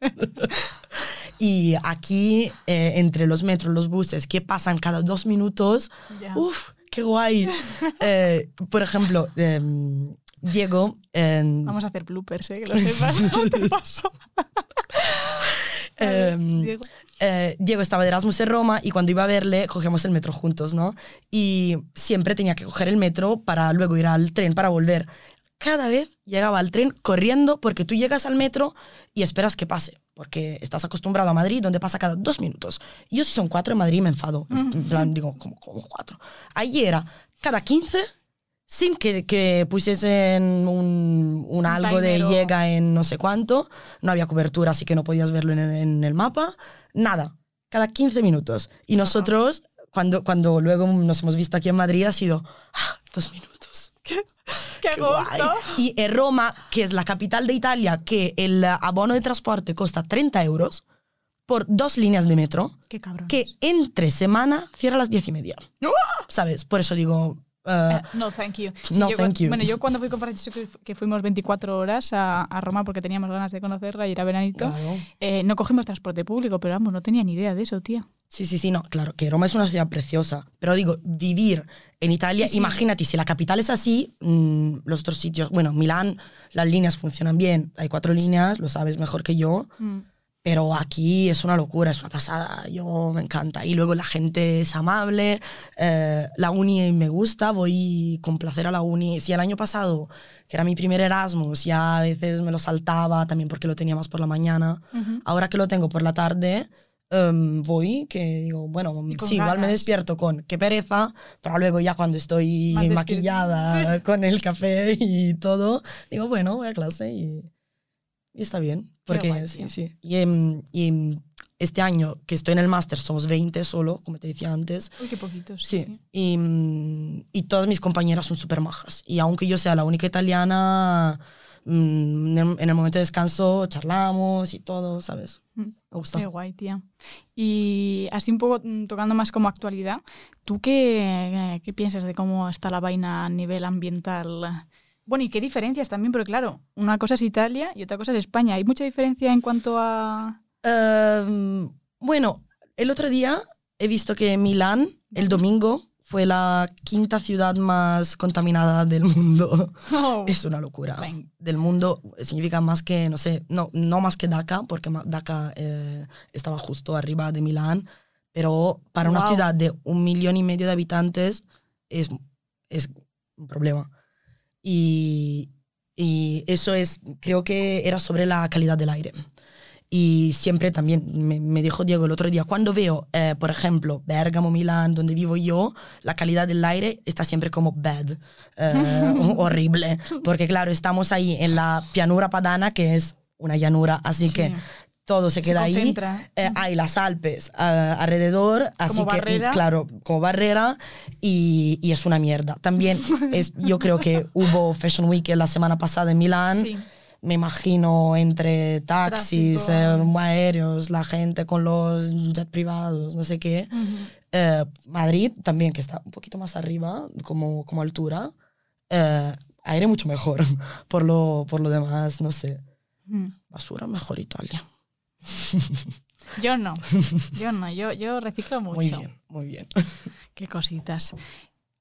Y 1.38 1.74
aquí, 1.84 2.52
eh, 2.66 2.92
entre 2.96 3.26
los 3.26 3.42
metros, 3.42 3.72
los 3.72 3.88
buses 3.88 4.26
que 4.26 4.42
pasan 4.42 4.78
cada 4.78 5.00
dos 5.00 5.24
minutos, 5.24 5.90
Ya. 6.20 6.36
¡uf! 6.36 6.72
¡Qué 6.90 7.02
guay! 7.02 7.48
Eh, 8.00 8.50
por 8.68 8.82
ejemplo, 8.82 9.28
em, 9.36 10.14
Diego, 10.42 10.98
Vamos 11.14 11.82
a 11.84 11.86
hacer 11.86 12.04
bloopers, 12.04 12.50
¿eh? 12.50 12.60
que 12.60 12.66
lo 12.66 12.78
sepas. 12.78 13.32
No 13.32 13.48
te 13.48 13.68
paso. 13.70 14.12
Diego. 15.98 16.82
Eh, 17.20 17.56
Diego 17.58 17.82
estaba 17.82 18.02
de 18.02 18.08
Erasmus 18.08 18.40
en 18.40 18.48
Roma 18.48 18.80
y 18.82 18.90
cuando 18.90 19.12
iba 19.12 19.22
a 19.22 19.26
verle 19.26 19.66
cogíamos 19.66 20.04
el 20.04 20.10
metro 20.10 20.32
juntos, 20.32 20.74
¿no? 20.74 20.94
Y 21.30 21.76
siempre 21.94 22.34
tenía 22.34 22.54
que 22.54 22.64
coger 22.64 22.88
el 22.88 22.96
metro 22.96 23.40
para 23.42 23.72
luego 23.72 23.96
ir 23.96 24.06
al 24.06 24.32
tren 24.32 24.54
para 24.54 24.70
volver. 24.70 25.06
Cada 25.58 25.88
vez 25.88 26.16
llegaba 26.24 26.58
al 26.58 26.70
tren 26.70 26.90
corriendo 27.02 27.60
porque 27.60 27.84
tú 27.84 27.94
llegas 27.94 28.24
al 28.24 28.34
metro 28.34 28.74
y 29.12 29.22
esperas 29.22 29.54
que 29.54 29.66
pase, 29.66 30.00
porque 30.14 30.58
estás 30.62 30.86
acostumbrado 30.86 31.28
a 31.28 31.34
Madrid 31.34 31.62
donde 31.62 31.78
pasa 31.78 31.98
cada 31.98 32.16
dos 32.16 32.40
minutos. 32.40 32.80
Y 33.10 33.18
yo 33.18 33.24
si 33.24 33.32
son 33.32 33.48
cuatro 33.48 33.72
en 33.72 33.78
Madrid 33.78 34.00
me 34.00 34.08
enfado. 34.08 34.46
En 34.50 34.88
plan, 34.88 35.12
digo, 35.12 35.36
como, 35.36 35.60
como 35.60 35.82
cuatro. 35.82 36.18
Allí 36.54 36.84
era 36.84 37.04
cada 37.42 37.60
15 37.60 37.98
sin 38.72 38.94
que, 38.94 39.26
que 39.26 39.66
pusiesen 39.68 40.68
un, 40.68 41.44
un 41.48 41.66
algo 41.66 42.00
de 42.00 42.20
llega 42.20 42.68
en 42.68 42.94
no 42.94 43.02
sé 43.02 43.18
cuánto. 43.18 43.68
No 44.00 44.12
había 44.12 44.26
cobertura, 44.28 44.70
así 44.70 44.84
que 44.84 44.94
no 44.94 45.02
podías 45.02 45.32
verlo 45.32 45.52
en, 45.52 45.58
el- 45.58 45.76
en 45.76 46.04
el 46.04 46.14
mapa. 46.14 46.54
Nada, 46.94 47.34
cada 47.68 47.88
15 47.88 48.22
minutos. 48.22 48.70
Y 48.86 48.94
nosotros, 48.94 49.64
cuando, 49.90 50.22
cuando 50.22 50.60
luego 50.60 50.86
nos 50.86 51.20
hemos 51.22 51.34
visto 51.34 51.56
aquí 51.56 51.68
en 51.68 51.74
Madrid, 51.74 52.04
ha 52.04 52.12
sido 52.12 52.44
"Ah, 52.72 53.00
dos 53.12 53.32
minutos. 53.32 53.92
¡Qué 54.04 54.22
Qué 54.80 55.00
guay. 55.00 55.24
gusto! 55.24 55.52
Y 55.76 55.92
en 56.00 56.14
Roma, 56.14 56.54
que 56.70 56.84
es 56.84 56.92
la 56.92 57.04
capital 57.04 57.48
de 57.48 57.52
Italia, 57.54 58.02
que 58.04 58.34
el 58.36 58.62
abono 58.64 59.14
de 59.14 59.20
transporte 59.20 59.74
cuesta 59.74 60.04
30 60.04 60.44
euros 60.44 60.84
por 61.44 61.66
dos 61.68 61.96
líneas 61.98 62.28
de 62.28 62.36
metro, 62.36 62.70
¡Qué 62.88 63.00
que 63.28 63.46
entre 63.60 64.12
semana 64.12 64.64
cierra 64.76 64.94
a 64.94 64.98
las 65.00 65.10
diez 65.10 65.26
y 65.26 65.32
media. 65.32 65.56
¡Ah! 65.84 65.88
¿Sabes? 66.28 66.64
Por 66.64 66.78
eso 66.78 66.94
digo... 66.94 67.36
eh, 67.70 68.02
No, 68.14 68.30
thank 68.30 68.54
you. 68.58 68.72
No, 68.98 69.10
yo, 69.10 69.16
thank 69.16 69.38
you. 69.38 69.48
Bueno, 69.48 69.64
yo 69.64 69.78
cuando 69.80 69.98
fui 69.98 70.08
con 70.08 70.18
Francisco, 70.20 70.60
que, 70.84 70.94
fuimos 70.94 71.22
24 71.22 71.78
horas 71.78 72.12
a, 72.12 72.42
a 72.42 72.60
Roma 72.60 72.84
porque 72.84 73.00
teníamos 73.00 73.30
ganas 73.30 73.52
de 73.52 73.60
conocerla 73.60 74.06
y 74.08 74.12
ir 74.12 74.20
a 74.20 74.24
veranito, 74.24 74.66
claro. 74.68 74.96
eh, 75.20 75.42
no 75.44 75.56
cogimos 75.56 75.86
transporte 75.86 76.24
público, 76.24 76.58
pero 76.60 76.74
vamos, 76.74 76.92
no 76.92 77.02
tenía 77.02 77.22
ni 77.24 77.34
idea 77.34 77.54
de 77.54 77.62
eso, 77.62 77.80
tía. 77.80 78.02
Sí, 78.28 78.46
sí, 78.46 78.58
sí, 78.58 78.70
no, 78.70 78.82
claro, 78.84 79.12
que 79.14 79.28
Roma 79.28 79.46
es 79.46 79.56
una 79.56 79.66
ciudad 79.66 79.88
preciosa, 79.88 80.46
pero 80.60 80.74
digo, 80.76 80.98
vivir 81.02 81.66
en 81.98 82.12
Italia, 82.12 82.46
Sí, 82.46 82.52
sí. 82.52 82.58
imagínate, 82.58 83.04
si 83.04 83.16
la 83.16 83.24
capital 83.24 83.58
es 83.58 83.70
así, 83.70 84.14
mm, 84.20 84.78
los 84.84 85.00
otros 85.00 85.18
sitios, 85.18 85.50
bueno, 85.50 85.72
Milán, 85.72 86.16
las 86.52 86.68
líneas 86.68 86.96
funcionan 86.96 87.38
bien, 87.38 87.72
hay 87.76 87.88
cuatro 87.88 88.14
líneas, 88.14 88.60
lo 88.60 88.68
sabes 88.68 88.98
mejor 88.98 89.24
que 89.24 89.34
yo, 89.34 89.66
Mm. 89.80 89.98
Pero 90.42 90.74
aquí 90.74 91.28
es 91.28 91.44
una 91.44 91.56
locura, 91.56 91.90
es 91.90 92.00
una 92.00 92.08
pasada, 92.08 92.66
yo 92.68 93.12
me 93.14 93.20
encanta. 93.20 93.66
Y 93.66 93.74
luego 93.74 93.94
la 93.94 94.04
gente 94.04 94.62
es 94.62 94.74
amable, 94.74 95.40
eh, 95.76 96.28
la 96.36 96.50
uni 96.50 96.92
me 96.92 97.08
gusta, 97.08 97.50
voy 97.50 98.18
con 98.22 98.38
placer 98.38 98.66
a 98.66 98.70
la 98.70 98.80
uni. 98.80 99.20
Si 99.20 99.32
el 99.34 99.40
año 99.40 99.56
pasado, 99.56 100.08
que 100.48 100.56
era 100.56 100.64
mi 100.64 100.74
primer 100.74 101.00
Erasmus, 101.00 101.64
ya 101.64 101.98
a 101.98 102.02
veces 102.02 102.40
me 102.40 102.50
lo 102.50 102.58
saltaba 102.58 103.26
también 103.26 103.48
porque 103.48 103.68
lo 103.68 103.76
tenía 103.76 103.94
más 103.94 104.08
por 104.08 104.20
la 104.20 104.26
mañana, 104.26 104.80
ahora 105.24 105.48
que 105.48 105.58
lo 105.58 105.68
tengo 105.68 105.90
por 105.90 106.00
la 106.00 106.14
tarde, 106.14 106.70
em, 107.10 107.62
voy, 107.62 108.06
que 108.08 108.42
digo, 108.44 108.66
bueno, 108.68 108.94
sí, 109.26 109.34
igual 109.34 109.58
me 109.58 109.68
despierto 109.68 110.16
con 110.16 110.42
qué 110.44 110.56
pereza, 110.56 111.12
pero 111.42 111.58
luego 111.58 111.80
ya 111.80 111.94
cuando 111.94 112.16
estoy 112.16 112.74
maquillada 112.94 114.00
con 114.04 114.24
el 114.24 114.40
café 114.40 114.96
y 114.98 115.34
todo, 115.34 115.82
digo, 116.10 116.28
bueno, 116.28 116.56
voy 116.56 116.68
a 116.68 116.72
clase 116.72 117.10
y, 117.12 117.42
y 118.32 118.42
está 118.42 118.58
bien. 118.58 118.92
Porque 119.04 119.28
guay, 119.28 119.48
sí, 119.48 119.68
sí. 119.68 119.96
Y, 120.00 120.16
em, 120.16 120.62
y 120.72 120.88
em, 120.88 121.20
este 121.58 121.82
año 121.82 122.16
que 122.26 122.34
estoy 122.34 122.52
en 122.52 122.58
el 122.58 122.68
máster 122.68 122.98
somos 122.98 123.26
20 123.26 123.64
solo, 123.64 124.00
como 124.04 124.18
te 124.18 124.28
decía 124.28 124.52
antes. 124.52 124.90
Uy, 125.00 125.08
qué 125.08 125.16
poquitos. 125.16 125.62
Sí, 125.62 125.84
sí. 125.84 126.00
Y, 126.10 126.36
mm, 126.38 127.24
y 127.32 127.42
todas 127.42 127.66
mis 127.66 127.80
compañeras 127.80 128.26
son 128.26 128.36
súper 128.36 128.60
majas. 128.60 129.02
Y 129.06 129.18
aunque 129.18 129.46
yo 129.46 129.58
sea 129.58 129.74
la 129.74 129.84
única 129.84 130.06
italiana, 130.06 131.20
mm, 131.66 132.26
en 132.26 132.38
el, 132.38 132.56
en 132.60 132.68
el 132.68 132.74
momento 132.74 132.98
de 132.98 133.02
descanso 133.02 133.66
charlamos 133.66 134.54
y 134.54 134.60
todo, 134.60 135.02
¿sabes? 135.02 135.42
Mm. 135.54 135.62
Me 135.90 135.98
gusta. 135.98 136.18
Qué 136.18 136.26
guay, 136.26 136.54
tía. 136.54 136.80
Y 137.36 138.08
así 138.12 138.30
un 138.30 138.38
poco 138.38 138.60
mm, 138.64 138.84
tocando 138.84 139.14
más 139.14 139.30
como 139.30 139.48
actualidad, 139.48 139.98
¿tú 140.44 140.60
qué, 140.60 141.60
qué 141.62 141.72
piensas 141.74 142.04
de 142.04 142.14
cómo 142.14 142.48
está 142.48 142.70
la 142.70 142.80
vaina 142.80 143.26
a 143.26 143.28
nivel 143.28 143.64
ambiental? 143.64 144.66
Bueno, 145.10 145.24
y 145.24 145.28
qué 145.28 145.40
diferencias 145.40 145.88
también, 145.88 146.12
porque 146.12 146.26
claro, 146.26 146.60
una 146.76 146.96
cosa 146.96 147.14
es 147.14 147.22
Italia 147.22 147.72
y 147.74 147.82
otra 147.82 147.98
cosa 147.98 148.12
es 148.12 148.18
España. 148.18 148.54
¿Hay 148.54 148.62
mucha 148.62 148.84
diferencia 148.84 149.32
en 149.32 149.40
cuanto 149.40 149.76
a...? 149.76 150.40
Em, 150.62 151.68
bueno, 151.98 152.44
El 152.76 152.92
otro 152.92 153.10
día 153.10 153.42
he 153.80 153.88
visto 153.88 154.14
que 154.14 154.38
Milán, 154.38 154.88
el 155.12 155.26
domingo, 155.26 155.82
fue 156.00 156.26
la 156.26 156.68
quinta 156.84 157.18
ciudad 157.18 157.56
más 157.56 158.16
contaminada 158.16 158.84
del 158.84 159.02
mundo. 159.02 159.72
Oh. 159.92 160.24
Es 160.28 160.44
una 160.44 160.60
locura. 160.60 160.96
Del 161.40 161.56
mundo 161.56 162.00
significa 162.20 162.60
más 162.60 162.84
que, 162.84 163.08
no 163.08 163.18
sé, 163.18 163.44
no, 163.48 163.68
no 163.72 164.00
más 164.00 164.16
que 164.16 164.28
Dhaka, 164.28 164.62
porque 164.62 164.90
Dhaka 165.06 165.52
eh, 165.56 166.06
estaba 166.32 166.56
justo 166.56 166.94
arriba 166.94 167.32
de 167.32 167.40
Milán, 167.40 167.88
pero 168.30 168.80
para 168.92 169.10
una 169.10 169.26
ciudad 169.26 169.56
de 169.56 169.72
un 169.82 170.04
millón 170.04 170.36
y 170.36 170.44
medio 170.44 170.66
de 170.66 170.72
habitantes 170.72 171.42
es, 171.88 172.10
es 172.68 172.88
un 173.36 173.48
problema. 173.48 173.90
Y, 174.62 175.50
y 175.96 176.44
eso 176.46 176.74
es, 176.74 177.00
creo 177.20 177.44
que 177.44 177.86
era 177.88 177.98
sobre 177.98 178.26
la 178.26 178.48
calidad 178.48 178.76
del 178.78 178.90
aire. 178.90 179.12
Y 179.92 180.32
siempre 180.38 180.70
también 180.70 181.02
me, 181.26 181.40
me 181.40 181.62
dijo 181.62 181.84
Diego 181.84 182.06
el 182.06 182.12
otro 182.12 182.30
día, 182.30 182.44
cuando 182.44 182.72
veo, 182.72 183.08
eh, 183.12 183.34
por 183.40 183.50
ejemplo, 183.50 184.02
Bergamo, 184.06 184.50
Milán, 184.52 184.94
donde 184.94 185.14
vivo 185.16 185.36
yo, 185.36 185.74
la 186.02 186.14
calidad 186.14 186.46
del 186.46 186.64
aire 186.64 187.00
está 187.06 187.24
siempre 187.24 187.50
como 187.50 187.72
bad, 187.72 188.12
eh, 188.56 189.14
horrible. 189.36 189.98
Porque 190.22 190.46
claro, 190.46 190.70
estamos 190.70 191.10
ahí 191.10 191.36
en 191.40 191.56
la 191.56 191.82
pianura 191.92 192.30
padana, 192.30 192.70
que 192.70 192.94
es 192.94 193.16
una 193.36 193.56
llanura, 193.56 194.00
así 194.04 194.28
Sí. 194.28 194.34
que 194.34 194.54
todo 195.10 195.28
se 195.28 195.42
Se 195.42 195.48
queda 195.50 195.62
ahí. 195.64 195.92
Eh, 196.36 196.50
hay 196.54 196.76
las 196.76 196.96
Alpes 196.96 197.50
alrededor, 197.56 198.72
así 198.78 198.98
Como 198.98 199.10
que, 199.10 199.16
barrera. 199.16 199.50
claro, 199.50 199.88
como 200.04 200.20
barrera, 200.20 200.78
y, 201.20 201.80
y 201.82 201.90
es 201.90 202.06
una 202.06 202.20
mierda. 202.20 202.56
También 202.60 203.00
es, 203.32 203.52
yo 203.56 203.80
creo 203.80 203.98
que 203.98 204.28
hubo 204.34 204.72
Fashion 204.72 205.08
Week 205.08 205.26
la 205.34 205.48
semana 205.48 205.78
pasada 205.78 206.12
en 206.12 206.18
Milán. 206.18 206.62
Sí. 206.62 206.76
Me 207.22 207.34
imagino 207.34 208.16
entre 208.16 208.82
taxis, 208.82 209.68
eh, 209.68 209.98
aéreos, 210.16 210.90
la 210.90 211.02
gente 211.02 211.44
con 211.44 211.64
los 211.64 212.12
jet 212.32 212.48
privados, 212.48 213.16
no 213.16 213.24
sé 213.24 213.40
qué. 213.40 213.68
Eh, 214.30 214.64
Madrid 214.86 215.32
también, 215.42 215.72
que 215.72 215.80
está 215.80 216.02
un 216.04 216.12
poquito 216.12 216.38
más 216.38 216.54
arriba, 216.54 217.08
como, 217.24 217.66
como 217.66 217.82
altura. 217.82 218.30
Eh, 218.88 219.32
aire 219.64 219.86
mucho 219.88 220.06
mejor. 220.06 220.44
Por 220.88 221.02
lo, 221.02 221.46
por 221.50 221.60
lo 221.60 221.68
demás, 221.68 222.20
no 222.20 222.30
sé. 222.30 222.60
Mm. 223.06 223.26
Basura, 223.48 223.88
mejor 223.88 224.20
Italia. 224.20 224.62
Yo 226.42 226.56
no, 226.56 226.74
yo 227.32 227.50
no, 227.50 227.72
yo, 227.72 227.92
yo 227.92 228.20
reciclo 228.20 228.60
mucho. 228.60 228.76
Muy 228.76 228.90
bien, 228.90 229.20
muy 229.28 229.46
bien. 229.46 229.66
Qué 230.34 230.46
cositas. 230.46 231.14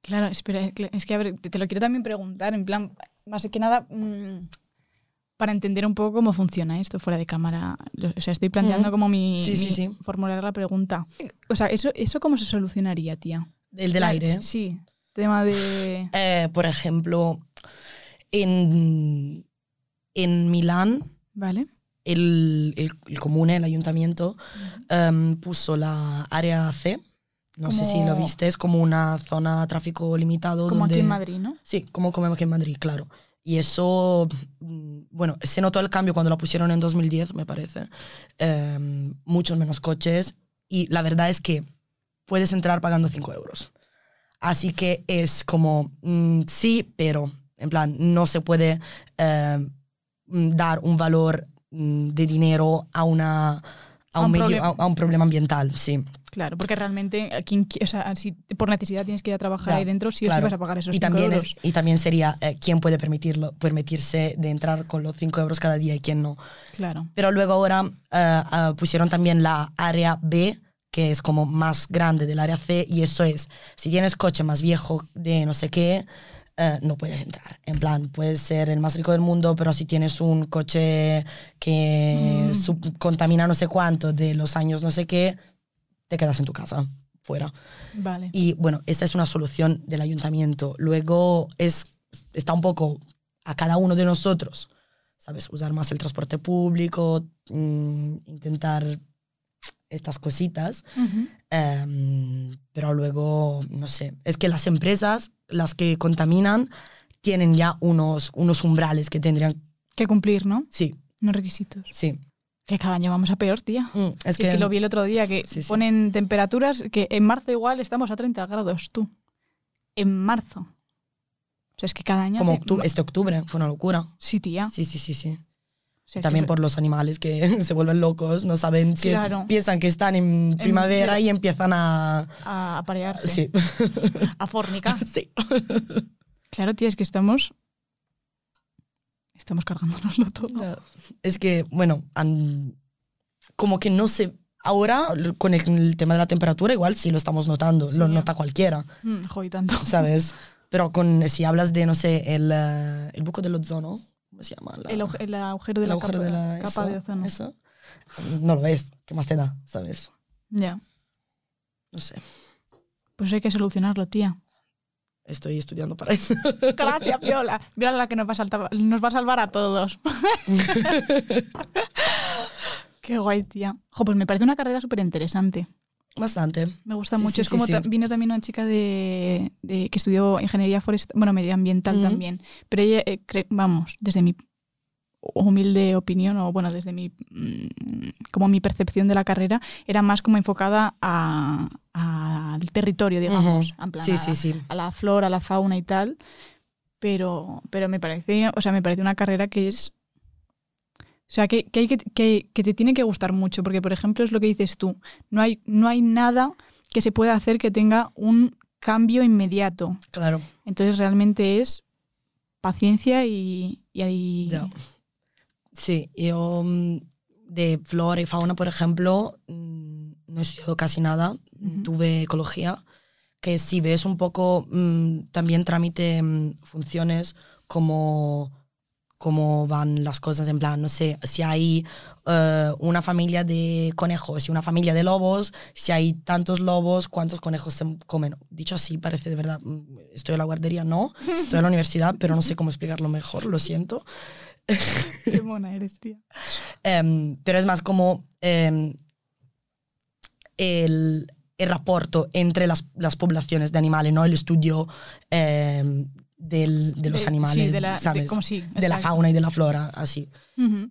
Claro, 0.01 0.25
espera, 0.27 0.71
es 0.91 1.05
que 1.05 1.13
a 1.13 1.17
ver, 1.19 1.37
te 1.39 1.59
lo 1.59 1.67
quiero 1.67 1.81
también 1.81 2.01
preguntar, 2.01 2.53
en 2.55 2.65
plan, 2.65 2.93
más 3.27 3.47
que 3.51 3.59
nada, 3.59 3.85
mm, 3.91 4.47
para 5.37 5.51
entender 5.51 5.85
un 5.85 5.93
poco 5.93 6.13
cómo 6.13 6.33
funciona 6.33 6.79
esto 6.79 6.99
fuera 6.99 7.17
de 7.19 7.25
cámara. 7.27 7.77
O 8.17 8.19
sea, 8.21 8.31
estoy 8.31 8.49
planteando 8.49 8.89
como 8.89 9.07
mi, 9.07 9.39
Sí, 9.39 9.55
sí, 9.55 9.69
sí. 9.71 9.89
formular 10.03 10.43
la 10.43 10.51
pregunta. 10.51 11.05
O 11.47 11.55
sea, 11.55 11.67
¿eso, 11.67 11.91
¿eso 11.93 12.19
cómo 12.19 12.35
se 12.37 12.45
solucionaría, 12.45 13.17
tía? 13.17 13.47
El 13.77 13.91
del 13.93 14.01
La- 14.01 14.07
aire. 14.09 14.41
Sí, 14.41 14.79
tema 15.13 15.43
de... 15.43 16.09
Eh, 16.13 16.49
por 16.53 16.65
ejemplo, 16.65 17.39
en, 18.31 19.45
en 20.15 20.49
Milán, 20.51 21.03
¿Vale? 21.33 21.67
El, 22.12 22.74
el, 22.78 22.91
el 23.07 23.20
comune, 23.20 23.55
el 23.57 23.64
ayuntamiento, 23.64 24.36
em, 24.89 25.36
puso 25.38 25.78
la 25.78 26.24
área 26.30 26.72
C. 26.72 26.99
No 27.57 27.72
sé 27.72 27.84
si 27.84 27.97
lo 27.99 28.10
Como- 28.14 28.16
viste, 28.24 28.47
es 28.47 28.55
como 28.57 28.80
una 28.80 29.18
zona 29.18 29.66
tráfico 29.68 30.16
limitado. 30.18 30.68
Como 30.70 30.82
donde, 30.82 30.95
aquí 30.95 31.01
en 31.01 31.07
Madrid, 31.07 31.38
¿no? 31.39 31.57
Sí, 31.64 31.86
como 31.91 32.12
comemos 32.12 32.36
aquí 32.38 32.43
en 32.43 32.49
Madrid, 32.49 32.78
claro. 32.80 33.07
Y 33.43 33.57
eso, 33.57 34.28
mm, 34.60 34.99
bueno, 35.12 35.38
se 35.41 35.60
notó 35.62 35.80
el 35.80 35.89
cambio 35.89 36.14
cuando 36.14 36.30
la 36.30 36.38
pusieron 36.38 36.72
en 36.72 36.80
2010, 36.80 37.34
me 37.34 37.45
parece. 37.45 37.88
Em, 38.38 39.14
muchos 39.26 39.57
menos 39.57 39.80
coches. 39.80 40.36
Y 40.70 40.88
la 40.88 41.01
verdad 41.01 41.30
es 41.30 41.41
que 41.41 41.64
puedes 42.26 42.53
entrar 42.53 42.80
pagando 42.80 43.10
5 43.10 43.34
euros. 43.34 43.72
Así 44.39 44.72
que 44.72 45.03
es 45.07 45.43
como, 45.43 45.91
mm, 46.01 46.43
sí, 46.47 46.93
pero 46.95 47.32
en 47.57 47.70
plan, 47.70 47.95
no 47.99 48.26
se 48.26 48.39
puede 48.39 48.80
mm, 49.18 50.49
dar 50.51 50.80
un 50.80 50.95
valor 50.95 51.47
de 51.72 52.26
dinero 52.26 52.88
a, 52.93 53.03
una, 53.03 53.61
a, 54.13 54.20
un, 54.22 54.32
medio, 54.32 54.45
problema. 54.45 54.67
a, 54.78 54.86
un 54.86 54.95
problema 54.95 55.24
ambiental, 55.24 55.76
sí. 55.76 56.03
Claro, 56.32 56.57
porque 56.57 56.76
realmente, 56.76 57.34
a 57.34 57.41
quien, 57.41 57.67
qui- 57.67 57.84
o 57.84 57.88
sea, 57.88 58.15
si 58.15 58.34
por 58.34 58.70
necesidad 58.70 59.03
tienes 59.03 59.24
que 59.24 59.32
ir 59.32 59.36
a 59.36 59.39
trabajar 59.39 59.70
Ya, 59.70 59.76
ahí 59.78 59.86
dentro, 59.86 60.11
sí 60.11 60.26
o 60.26 60.28
sí 60.28 60.28
claro. 60.28 60.43
vas 60.45 60.53
a 60.53 60.57
pagar 60.59 60.78
esos 60.78 60.95
y 60.95 60.99
5 60.99 61.07
también, 61.07 61.34
euros. 61.34 61.55
es, 61.57 61.63
y 61.63 61.72
también 61.72 61.97
sería 61.97 62.38
eh, 62.41 62.55
quién 62.59 62.80
puede 62.80 62.97
permitirlo, 62.97 63.53
permitirse 63.53 64.36
de 64.38 64.49
entrar 64.51 64.86
con 64.86 65.01
los 65.03 65.15
5 65.17 65.41
euros 65.41 65.59
cada 65.59 65.78
día 65.78 65.95
y 65.95 65.99
quién 65.99 66.22
no. 66.22 66.38
Claro. 66.76 67.07
Pero 67.15 67.32
luego 67.32 67.53
ahora 67.53 67.84
eh, 68.11 68.43
eh, 68.51 68.74
pusieron 68.78 69.09
también 69.09 69.41
la 69.43 69.72
área 69.78 70.20
B, 70.22 70.59
que 70.91 71.11
es 71.11 71.22
como 71.22 71.45
más 71.45 71.88
grande 71.88 72.26
del 72.26 72.39
área 72.39 72.57
C, 72.57 72.86
y 72.89 73.03
eso 73.03 73.24
es, 73.24 73.49
si 73.76 73.89
tienes 73.91 74.15
coche 74.15 74.43
más 74.43 74.61
viejo 74.61 75.07
de 75.13 75.45
no 75.45 75.53
sé 75.53 75.70
qué, 75.70 76.05
eh, 76.62 76.78
no 76.82 76.97
puedes 76.97 77.22
entrar. 77.22 77.60
En 77.66 77.80
plan, 77.80 78.10
puedes 78.10 78.41
ser 78.41 78.70
el 78.70 78.80
más 78.82 78.95
rico 78.95 79.12
del 79.14 79.22
mundo, 79.22 79.55
pero 79.55 79.72
si 79.72 79.86
tienes 79.86 80.20
un 80.20 80.43
coche 80.45 81.26
que 81.57 82.51
Mm. 82.51 82.97
contamina 82.97 83.47
no 83.47 83.53
sé 83.55 83.68
cuánto 83.68 84.12
de 84.14 84.34
los 84.36 84.57
años 84.57 84.84
no 84.84 84.91
sé 84.91 85.07
qué, 85.07 85.38
te 86.10 86.18
quedas 86.18 86.39
en 86.39 86.45
tu 86.45 86.51
casa, 86.53 86.86
fuera. 87.22 87.53
Vale. 87.93 88.30
Y 88.34 88.53
bueno, 88.53 88.82
esta 88.86 89.05
es 89.05 89.16
una 89.16 89.26
solución 89.26 89.84
del 89.88 90.01
ayuntamiento. 90.01 90.76
Luego 90.78 91.47
es, 91.57 91.86
está 92.34 92.53
un 92.53 92.62
poco 92.62 92.99
a 93.45 93.55
cada 93.55 93.78
uno 93.78 93.95
de 93.95 94.03
nosotros, 94.05 94.70
¿sabes? 95.18 95.47
Usar 95.51 95.72
más 95.72 95.91
el 95.91 95.97
transporte 95.97 96.38
público, 96.39 97.24
mm, 97.49 98.16
intentar 98.26 98.99
estas 99.89 100.19
cositas. 100.19 100.85
Em, 101.49 102.51
pero 102.73 102.93
luego, 102.93 103.61
no 103.69 103.87
sé, 103.87 104.13
es 104.23 104.37
que 104.37 104.49
las 104.49 104.67
empresas, 104.67 105.31
las 105.47 105.75
que 105.75 105.97
contaminan, 105.97 106.69
tienen 107.21 107.55
ya 107.55 107.77
unos, 107.79 108.31
unos 108.35 108.63
umbrales 108.63 109.09
que 109.09 109.19
tendrían... 109.19 109.61
Que 109.95 110.07
cumplir, 110.07 110.45
¿no? 110.45 110.65
Sí, 110.69 110.95
Unos 111.21 111.35
requisitos. 111.35 111.85
sí. 111.91 112.19
Que 112.65 112.77
cada 112.77 112.93
año 112.93 113.09
vamos 113.09 113.31
a 113.31 113.35
peor, 113.35 113.61
tía. 113.61 113.89
Mm, 113.95 114.09
es, 114.23 114.25
Es 114.25 114.37
que, 114.37 114.57
lo 114.59 114.69
vi 114.69 114.77
el 114.77 114.85
otro 114.85 115.01
día, 115.03 115.25
que 115.25 115.43
Sí, 115.47 115.63
sí. 115.63 115.67
ponen 115.67 116.11
temperaturas 116.11 116.83
que 116.91 117.07
en 117.09 117.23
marzo 117.25 117.51
igual 117.51 117.79
estamos 117.79 118.11
a 118.11 118.15
30 118.15 118.45
grados, 118.45 118.89
tú. 118.91 119.09
En 119.95 120.15
marzo. 120.15 120.59
O 120.59 121.79
sea, 121.79 121.87
es 121.87 121.95
que 121.95 122.03
cada 122.03 122.21
año... 122.21 122.37
como 122.37 122.53
octubre, 122.53 122.85
este 122.85 123.01
octubre, 123.01 123.41
fue 123.47 123.57
una 123.57 123.67
locura. 123.67 124.05
Sí, 124.19 124.39
tía. 124.39 124.69
Sí, 124.71 124.85
sí, 124.85 124.99
sí, 124.99 125.15
sí. 125.15 125.39
Es 126.14 126.22
También 126.24 126.45
por 126.47 126.60
los 126.60 126.78
animales 126.80 127.20
que 127.20 127.62
se 127.64 127.74
vuelven 127.74 128.01
locos, 128.01 128.43
no 128.45 128.57
saben 128.57 128.97
si 128.97 129.10
Claro. 129.10 129.45
piensan 129.47 129.80
que 129.80 129.88
están 129.88 130.16
en 130.16 130.55
primavera 130.57 131.20
y 131.20 131.30
empiezan 131.30 131.72
a... 131.74 132.28
A 132.43 132.80
aparearse. 132.80 133.28
Sí. 133.28 133.51
A 134.39 134.47
fornicar. 134.47 134.97
sí. 135.05 135.32
Claro, 136.51 136.74
tía, 136.74 136.88
es 136.88 136.95
que 136.95 137.03
estamos... 137.03 137.53
Estamos 139.36 139.64
cargándonoslo 139.66 140.32
todo. 140.32 140.49
No. 140.49 140.76
Es 141.24 141.38
que, 141.39 141.64
bueno, 141.72 142.03
han- 142.16 142.76
como 143.55 143.80
que 143.80 143.89
no 143.89 144.07
sé... 144.07 144.36
Ahora, 144.62 145.14
con 145.38 145.53
el, 145.53 145.95
tema 145.95 146.16
de 146.16 146.18
la 146.18 146.28
temperatura, 146.28 146.74
igual 146.74 146.93
sí 146.93 147.12
lo 147.12 147.18
estamos 147.18 147.47
notando, 147.47 147.89
Sí. 147.91 147.97
lo 147.97 148.10
nota 148.10 148.34
cualquiera, 148.34 148.86
Mm, 149.03 149.24
jo, 149.26 149.43
y 149.45 149.49
tanto. 149.49 149.74
¿sabes? 149.86 150.36
Pero 150.70 150.91
con, 150.91 151.30
si 151.30 151.45
hablas 151.45 151.72
de, 151.72 151.86
no 151.86 151.95
sé, 151.95 152.36
el, 152.36 152.51
eh, 152.53 153.10
el 153.14 153.24
buco 153.24 153.41
del 153.41 153.55
ozono, 153.55 154.01
¿cómo 154.39 154.43
se 154.45 154.55
llama? 154.55 154.71
La- 154.77 154.89
El, 154.89 155.01
agu- 155.01 155.17
el 155.19 155.33
agujero 155.35 155.81
de 155.81 155.85
el 155.85 155.89
la 155.89 155.93
agujero 155.95 156.19
capa, 156.19 156.23
de 156.25 156.31
la- 156.31 156.55
capa 156.59 156.67
eso, 156.69 156.85
de 156.85 156.97
ozono. 156.97 157.25
eso. 157.25 157.55
No 158.41 158.55
lo 158.55 158.61
ves, 158.61 158.91
¿qué 159.05 159.13
más 159.13 159.27
te 159.27 159.35
da? 159.35 159.55
¿Sabes? 159.65 160.11
Ya. 160.49 160.79
No 161.91 161.99
sé, 161.99 162.21
Pues 163.15 163.33
hay 163.33 163.41
que 163.41 163.51
solucionarlo, 163.51 164.07
tía. 164.07 164.37
estoy 165.25 165.57
estudiando 165.57 165.97
para 165.97 166.13
eso. 166.13 166.33
Gracias, 166.77 167.19
Viola. 167.19 167.59
Viola 167.75 167.97
la 167.97 168.07
que 168.07 168.15
nos 168.15 168.27
va 168.27 168.31
a, 168.31 168.35
saltar- 168.35 168.71
nos 168.73 169.03
va 169.03 169.09
a 169.09 169.11
salvar 169.11 169.39
a 169.41 169.51
todos. 169.51 169.99
Qué 173.01 173.17
guay, 173.17 173.43
tía. 173.43 173.75
Jo, 173.91 174.05
pues 174.05 174.17
me 174.17 174.27
parece 174.27 174.43
una 174.43 174.55
carrera 174.55 174.81
súper 174.81 174.99
interesante. 174.99 175.67
Bastante. 176.16 176.68
Me 176.84 176.95
gusta 176.95 177.18
Sí, 177.18 177.24
mucho. 177.24 177.36
sí, 177.36 177.41
es 177.41 177.49
como 177.49 177.66
sí. 177.66 177.74
vino 177.86 178.10
también 178.10 178.32
una 178.32 178.41
chica 178.41 178.66
de, 178.66 179.51
de- 179.62 179.89
que 179.89 179.97
estudió 179.99 180.39
ingeniería 180.39 180.82
forestal, 180.82 181.14
bueno, 181.18 181.32
medioambiental 181.34 182.01
también. 182.01 182.41
Pero 182.68 182.84
ella, 182.84 183.03
eh, 183.05 183.20
vamos, 183.49 183.95
desde 184.01 184.22
mi 184.22 184.36
humilde 185.22 185.95
opinión, 185.95 186.38
o 186.38 186.51
bueno, 186.51 186.72
desde 186.72 186.91
mi 186.93 187.12
mm, 187.30 188.10
como 188.32 188.47
mi 188.47 188.62
percepción 188.62 189.07
de 189.07 189.16
la 189.16 189.24
carrera, 189.24 189.62
era 189.86 190.01
más 190.01 190.22
como 190.22 190.38
enfocada 190.38 190.95
a- 191.01 191.70
al 191.93 192.72
territorio, 192.72 193.20
digamos. 193.20 193.72
Ujú. 193.72 193.84
en 193.84 193.91
plan, 193.91 194.05
Sí, 194.05 194.12
a- 194.14 194.18
sí, 194.18 194.36
sí. 194.36 194.55
a 194.68 194.76
la 194.76 194.91
flora, 194.91 195.28
a 195.28 195.30
la 195.30 195.39
fauna 195.41 195.78
y 195.78 195.82
tal. 195.84 196.18
Pero, 196.99 197.62
pero 197.70 197.88
me 197.88 197.99
parece, 197.99 198.49
o 198.55 198.62
sea, 198.62 198.72
me 198.74 198.82
parece 198.82 199.01
una 199.01 199.16
carrera 199.16 199.47
que 199.47 199.70
es. 199.70 199.93
O 201.30 201.32
sea, 201.32 201.47
que, 201.47 201.65
que 201.65 201.82
hay 201.82 201.88
que, 201.88 201.97
que, 201.97 202.49
que 202.53 202.63
te 202.63 202.73
tiene 202.73 202.95
que 202.95 203.03
gustar 203.03 203.34
mucho, 203.34 203.61
porque, 203.61 203.84
por 203.84 203.93
ejemplo, 203.93 204.25
es 204.25 204.32
lo 204.32 204.39
que 204.39 204.47
dices 204.47 204.77
tú. 204.77 204.97
No 205.30 205.41
hay, 205.41 205.61
no 205.65 205.88
hay 205.88 206.01
nada 206.01 206.51
que 206.91 207.01
se 207.01 207.11
pueda 207.11 207.36
hacer 207.36 207.59
que 207.59 207.69
tenga 207.69 208.11
un 208.15 208.57
cambio 208.80 209.21
inmediato. 209.21 209.95
Claro. 210.09 210.41
Entonces, 210.65 210.97
realmente 210.97 211.61
es 211.61 211.84
paciencia 212.61 213.27
y. 213.27 213.84
y. 213.93 214.49
Sí, 215.73 216.09
yo 216.15 216.63
mm, 216.65 216.97
de 217.47 217.80
flora 217.86 218.21
y 218.21 218.25
fauna, 218.25 218.55
por 218.55 218.67
ejemplo, 218.67 219.39
mm, 219.47 220.11
no 220.25 220.39
he 220.39 220.41
estudiado 220.41 220.75
casi 220.75 220.99
nada, 220.99 221.36
tuve 221.84 222.23
ecología, 222.23 222.84
que 223.39 223.59
si 223.59 223.82
ves 223.82 224.03
un 224.03 224.17
poco 224.17 224.65
mm, 224.71 225.27
también 225.32 225.63
trámite 225.63 226.23
mm, 226.23 226.59
funciones 226.63 227.36
como 227.67 228.51
cómo 229.20 229.67
van 229.67 230.05
las 230.05 230.22
cosas, 230.22 230.47
en 230.47 230.59
plan, 230.59 230.82
no 230.82 230.88
sé, 230.88 231.20
si 231.24 231.43
hay 231.43 231.86
eh, 232.26 232.72
una 232.80 233.01
familia 233.01 233.43
de 233.43 233.91
conejos 233.97 234.47
y 234.47 234.51
una 234.51 234.61
familia 234.61 234.93
de 234.93 235.03
lobos, 235.03 235.53
si 235.74 235.91
hay 235.91 236.13
tantos 236.13 236.61
lobos, 236.61 237.09
cuántos 237.09 237.41
conejos 237.41 237.74
se 237.74 237.97
comen. 238.07 238.38
Dicho 238.49 238.76
así, 238.76 238.97
parece 238.97 239.30
de 239.30 239.36
verdad, 239.36 239.59
mm, 239.61 239.99
estoy 240.13 240.36
en 240.36 240.39
la 240.39 240.45
guardería, 240.45 240.86
no, 240.86 241.13
estoy 241.36 241.57
en 241.57 241.63
la 241.63 241.67
universidad, 241.67 242.15
pero 242.17 242.34
no 242.34 242.41
sé 242.41 242.55
cómo 242.55 242.70
explicarlo 242.70 243.09
mejor, 243.09 243.45
lo 243.45 243.59
siento. 243.59 244.05
Qué 245.26 245.41
mona 245.41 245.76
eres, 245.76 245.99
tía. 245.99 246.17
Em, 246.82 247.36
pero 247.43 247.59
es 247.59 247.65
más 247.65 247.82
como 247.82 248.26
em, 248.39 248.93
el, 250.55 251.28
el 251.57 251.70
rapporto 251.70 252.30
entre 252.32 252.67
las, 252.67 252.88
las 252.95 253.17
poblaciones 253.17 253.74
de 253.74 253.80
animales, 253.80 254.13
no 254.13 254.24
el 254.24 254.34
estudio 254.34 254.88
em, 255.30 256.07
del- 256.39 256.93
de 256.95 257.09
los 257.11 257.21
De- 257.21 257.27
animales, 257.27 257.65
sí, 257.65 257.71
de 257.71 257.81
la- 257.81 257.93
de- 257.93 257.99
¿sabes? 257.99 258.27
como 258.27 258.41
sí, 258.41 258.63
de 258.73 258.89
la 258.89 258.97
fauna 258.97 259.29
y 259.29 259.33
de 259.33 259.41
la 259.41 259.49
flora, 259.51 259.87
así. 259.93 260.29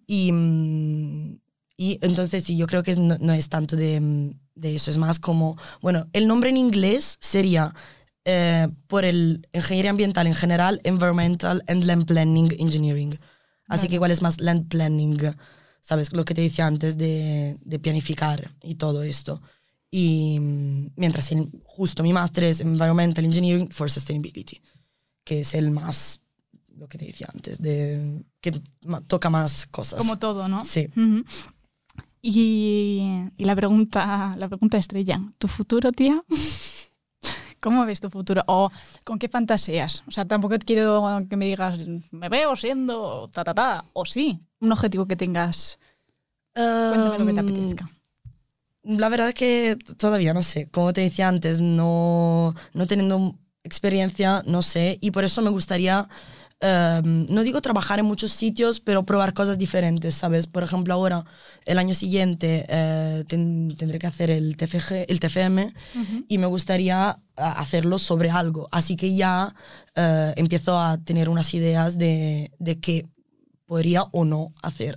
Y, 0.07 0.31
mm, 0.31 1.39
y 1.77 1.99
entonces 2.03 2.45
sí, 2.45 2.57
yo 2.57 2.67
creo 2.67 2.83
que 2.83 2.95
no, 2.95 3.17
no 3.19 3.33
es 3.33 3.49
tanto 3.49 3.75
de, 3.75 3.99
mm, 4.01 4.31
de 4.55 4.75
eso, 4.77 4.91
es 4.91 4.97
más 4.99 5.19
como, 5.19 5.57
bueno, 5.81 6.07
el 6.13 6.27
nombre 6.29 6.51
en 6.51 6.57
inglés 6.59 7.17
sería 7.21 7.75
eh, 8.31 8.69
por 8.89 9.07
el 9.07 9.49
ingeniería 9.55 9.91
ambiental 9.91 10.27
en 10.27 10.35
general, 10.35 10.81
environmental 10.85 11.63
and 11.67 11.85
land 11.85 12.05
planning 12.05 12.55
engineering. 12.59 13.19
Así 13.69 13.83
Vale. 13.83 13.89
que 13.89 13.95
igual 13.95 14.11
es 14.11 14.21
más 14.21 14.39
land 14.39 14.69
planning, 14.69 15.17
¿sabes? 15.81 16.13
Lo 16.13 16.27
que 16.27 16.35
te 16.35 16.43
decía 16.43 16.67
antes 16.67 16.99
de, 16.99 17.57
de 17.65 17.79
planificar 17.79 18.55
y 18.63 18.75
todo 18.75 19.03
esto. 19.03 19.41
Y 19.91 20.39
mm, 20.41 20.91
mientras 20.97 21.33
en, 21.33 21.51
justo 21.65 22.03
mi 22.03 22.13
máster 22.13 22.45
es 22.45 22.61
environmental 22.61 23.25
engineering 23.25 23.71
for 23.71 23.91
sustainability, 23.91 24.61
que 25.29 25.41
es 25.41 25.55
el 25.55 25.71
más, 25.71 26.23
lo 26.77 26.89
que 26.89 26.97
te 26.97 27.05
decía 27.05 27.29
antes, 27.35 27.61
de, 27.61 28.23
que 28.41 28.63
toca 29.07 29.29
más 29.29 29.67
cosas. 29.67 29.99
Como 29.99 30.19
todo, 30.19 30.49
¿no? 30.49 30.65
Sí. 30.65 30.89
Y, 32.23 33.03
y 33.37 33.45
la 33.45 33.55
pregunta, 33.55 34.35
la 34.39 34.49
pregunta 34.49 34.79
estrella, 34.79 35.21
¿tu 35.39 35.49
futuro, 35.49 35.93
tía? 35.93 36.23
¿Cómo 37.61 37.85
ves 37.85 38.01
tu 38.01 38.09
futuro? 38.09 38.43
¿O 38.47 38.71
con 39.05 39.19
qué 39.19 39.29
fantaseas? 39.29 40.03
O 40.07 40.13
sea, 40.13 40.25
tampoco 40.25 40.57
quiero 40.65 41.19
que 41.29 41.37
me 41.37 41.47
digas, 41.47 41.79
me 42.11 42.29
veo 42.29 42.55
siendo 42.57 43.29
ta, 43.33 43.45
ta, 43.45 43.53
ta. 43.53 43.85
O 43.93 44.05
sí, 44.07 44.41
un 44.61 44.73
objetivo 44.73 45.07
que 45.07 45.17
tengas. 45.17 45.79
Cuéntame 46.55 47.19
lo 47.19 47.27
que 47.27 47.33
te 47.35 47.41
Um, 47.41 47.49
apetezca. 47.49 47.91
La 48.85 49.09
verdad 49.09 49.35
que 49.35 49.77
t- 49.85 49.95
todavía 49.95 50.33
no 50.35 50.43
sé. 50.43 50.69
Como 50.71 50.93
te 50.93 51.01
decía 51.03 51.29
antes, 51.29 51.61
no, 51.61 52.55
no 52.75 52.87
teniendo 52.87 53.37
experiencia, 53.69 54.43
no 54.47 54.63
sé. 54.63 54.99
Y 55.01 55.11
por 55.13 55.23
eso 55.25 55.41
me 55.43 55.51
gustaría, 55.51 56.09
em, 56.61 57.27
no 57.31 57.43
digo 57.43 57.61
trabajar 57.61 57.99
en 58.01 58.07
muchos 58.07 58.33
sitios, 58.33 58.81
pero 58.81 59.05
probar 59.05 59.33
cosas 59.33 59.57
diferentes, 59.59 60.15
¿sabes? 60.17 60.47
Por 60.47 60.63
ejemplo, 60.65 60.93
ahora, 60.95 61.25
el 61.65 61.79
año 61.79 61.95
siguiente, 61.95 62.67
eh, 62.69 63.25
ten- 63.29 63.75
tendré 63.79 63.99
que 63.99 64.07
hacer 64.09 64.31
el, 64.31 64.57
TFG, 64.57 65.07
el 65.09 65.21
TFM 65.21 65.73
y 66.29 66.39
me 66.39 66.47
gustaría 66.47 67.19
hacerlo 67.37 67.99
sobre 67.99 68.31
algo. 68.31 68.69
Así 68.73 68.97
que 68.97 69.15
ya 69.15 69.55
eh, 69.95 70.33
empiezo 70.37 70.79
a 70.81 70.99
tener 70.99 71.29
unas 71.29 71.55
ideas 71.55 71.97
de, 71.99 72.51
de 72.59 72.81
qué 72.81 73.07
podría 73.67 74.03
o 74.13 74.25
no 74.25 74.53
hacer. 74.63 74.97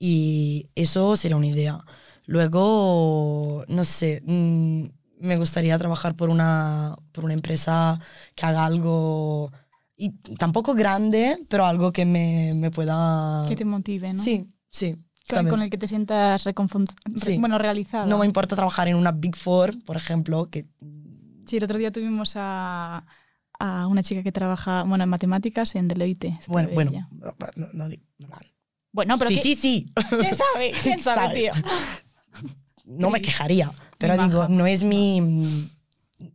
Y 0.00 0.68
eso 0.74 1.14
sería 1.16 1.36
una 1.36 1.46
idea. 1.48 1.78
Luego, 2.26 3.64
no 3.68 3.84
sé, 3.84 4.22
mm, 4.24 4.84
me 5.20 5.36
gustaría 5.36 5.76
trabajar 5.78 6.14
por 6.16 6.30
una, 6.30 6.96
por 7.12 7.24
una 7.24 7.34
empresa 7.34 7.98
que 8.34 8.46
haga 8.46 8.64
algo, 8.64 9.52
y 9.96 10.10
tampoco 10.36 10.74
grande, 10.74 11.38
pero 11.48 11.66
algo 11.66 11.92
que 11.92 12.04
me, 12.04 12.52
me 12.54 12.70
pueda... 12.70 13.44
Que 13.48 13.56
te 13.56 13.64
motive, 13.64 14.12
¿no? 14.12 14.22
Sí, 14.22 14.46
sí. 14.70 14.94
Con, 15.28 15.36
¿sabes? 15.36 15.50
con 15.52 15.62
el 15.62 15.68
que 15.70 15.76
te 15.76 15.86
sientas 15.86 16.42
Sí. 17.16 17.36
bueno, 17.38 17.58
realizado. 17.58 18.06
No 18.06 18.16
me 18.18 18.24
importa 18.26 18.56
trabajar 18.56 18.88
en 18.88 18.94
una 18.96 19.12
Big 19.12 19.36
Four, 19.36 19.82
por 19.84 19.96
ejemplo, 19.96 20.48
que 20.50 20.66
Sí, 21.46 21.56
el 21.58 21.64
otro 21.64 21.78
día 21.78 21.90
tuvimos 21.90 22.32
a, 22.36 23.04
a 23.58 23.86
una 23.88 24.02
chica 24.02 24.22
que 24.22 24.32
trabaja 24.32 24.84
bueno, 24.84 25.04
en 25.04 25.10
matemáticas 25.10 25.74
en 25.74 25.88
Deloitte. 25.88 26.38
Bueno, 26.46 26.68
bueno, 26.72 26.90
bella. 26.92 27.08
no, 27.56 27.68
no, 27.74 27.88
no 28.18 28.36
Bueno, 28.92 29.16
pero 29.18 29.30
sí, 29.30 29.36
¿qué- 29.36 29.42
sí, 29.42 29.54
sí. 29.54 29.92
¿quién 30.20 30.34
sabe? 30.34 30.72
¿Quién 30.82 30.98
sabe, 31.00 31.16
¿Sabes? 31.44 31.50
tío? 31.52 32.48
No 32.84 33.10
me 33.10 33.20
quejaría, 33.20 33.70
pero 33.98 34.16
digo, 34.22 34.48
no 34.48 34.66
es 34.66 34.84
mi... 34.84 35.68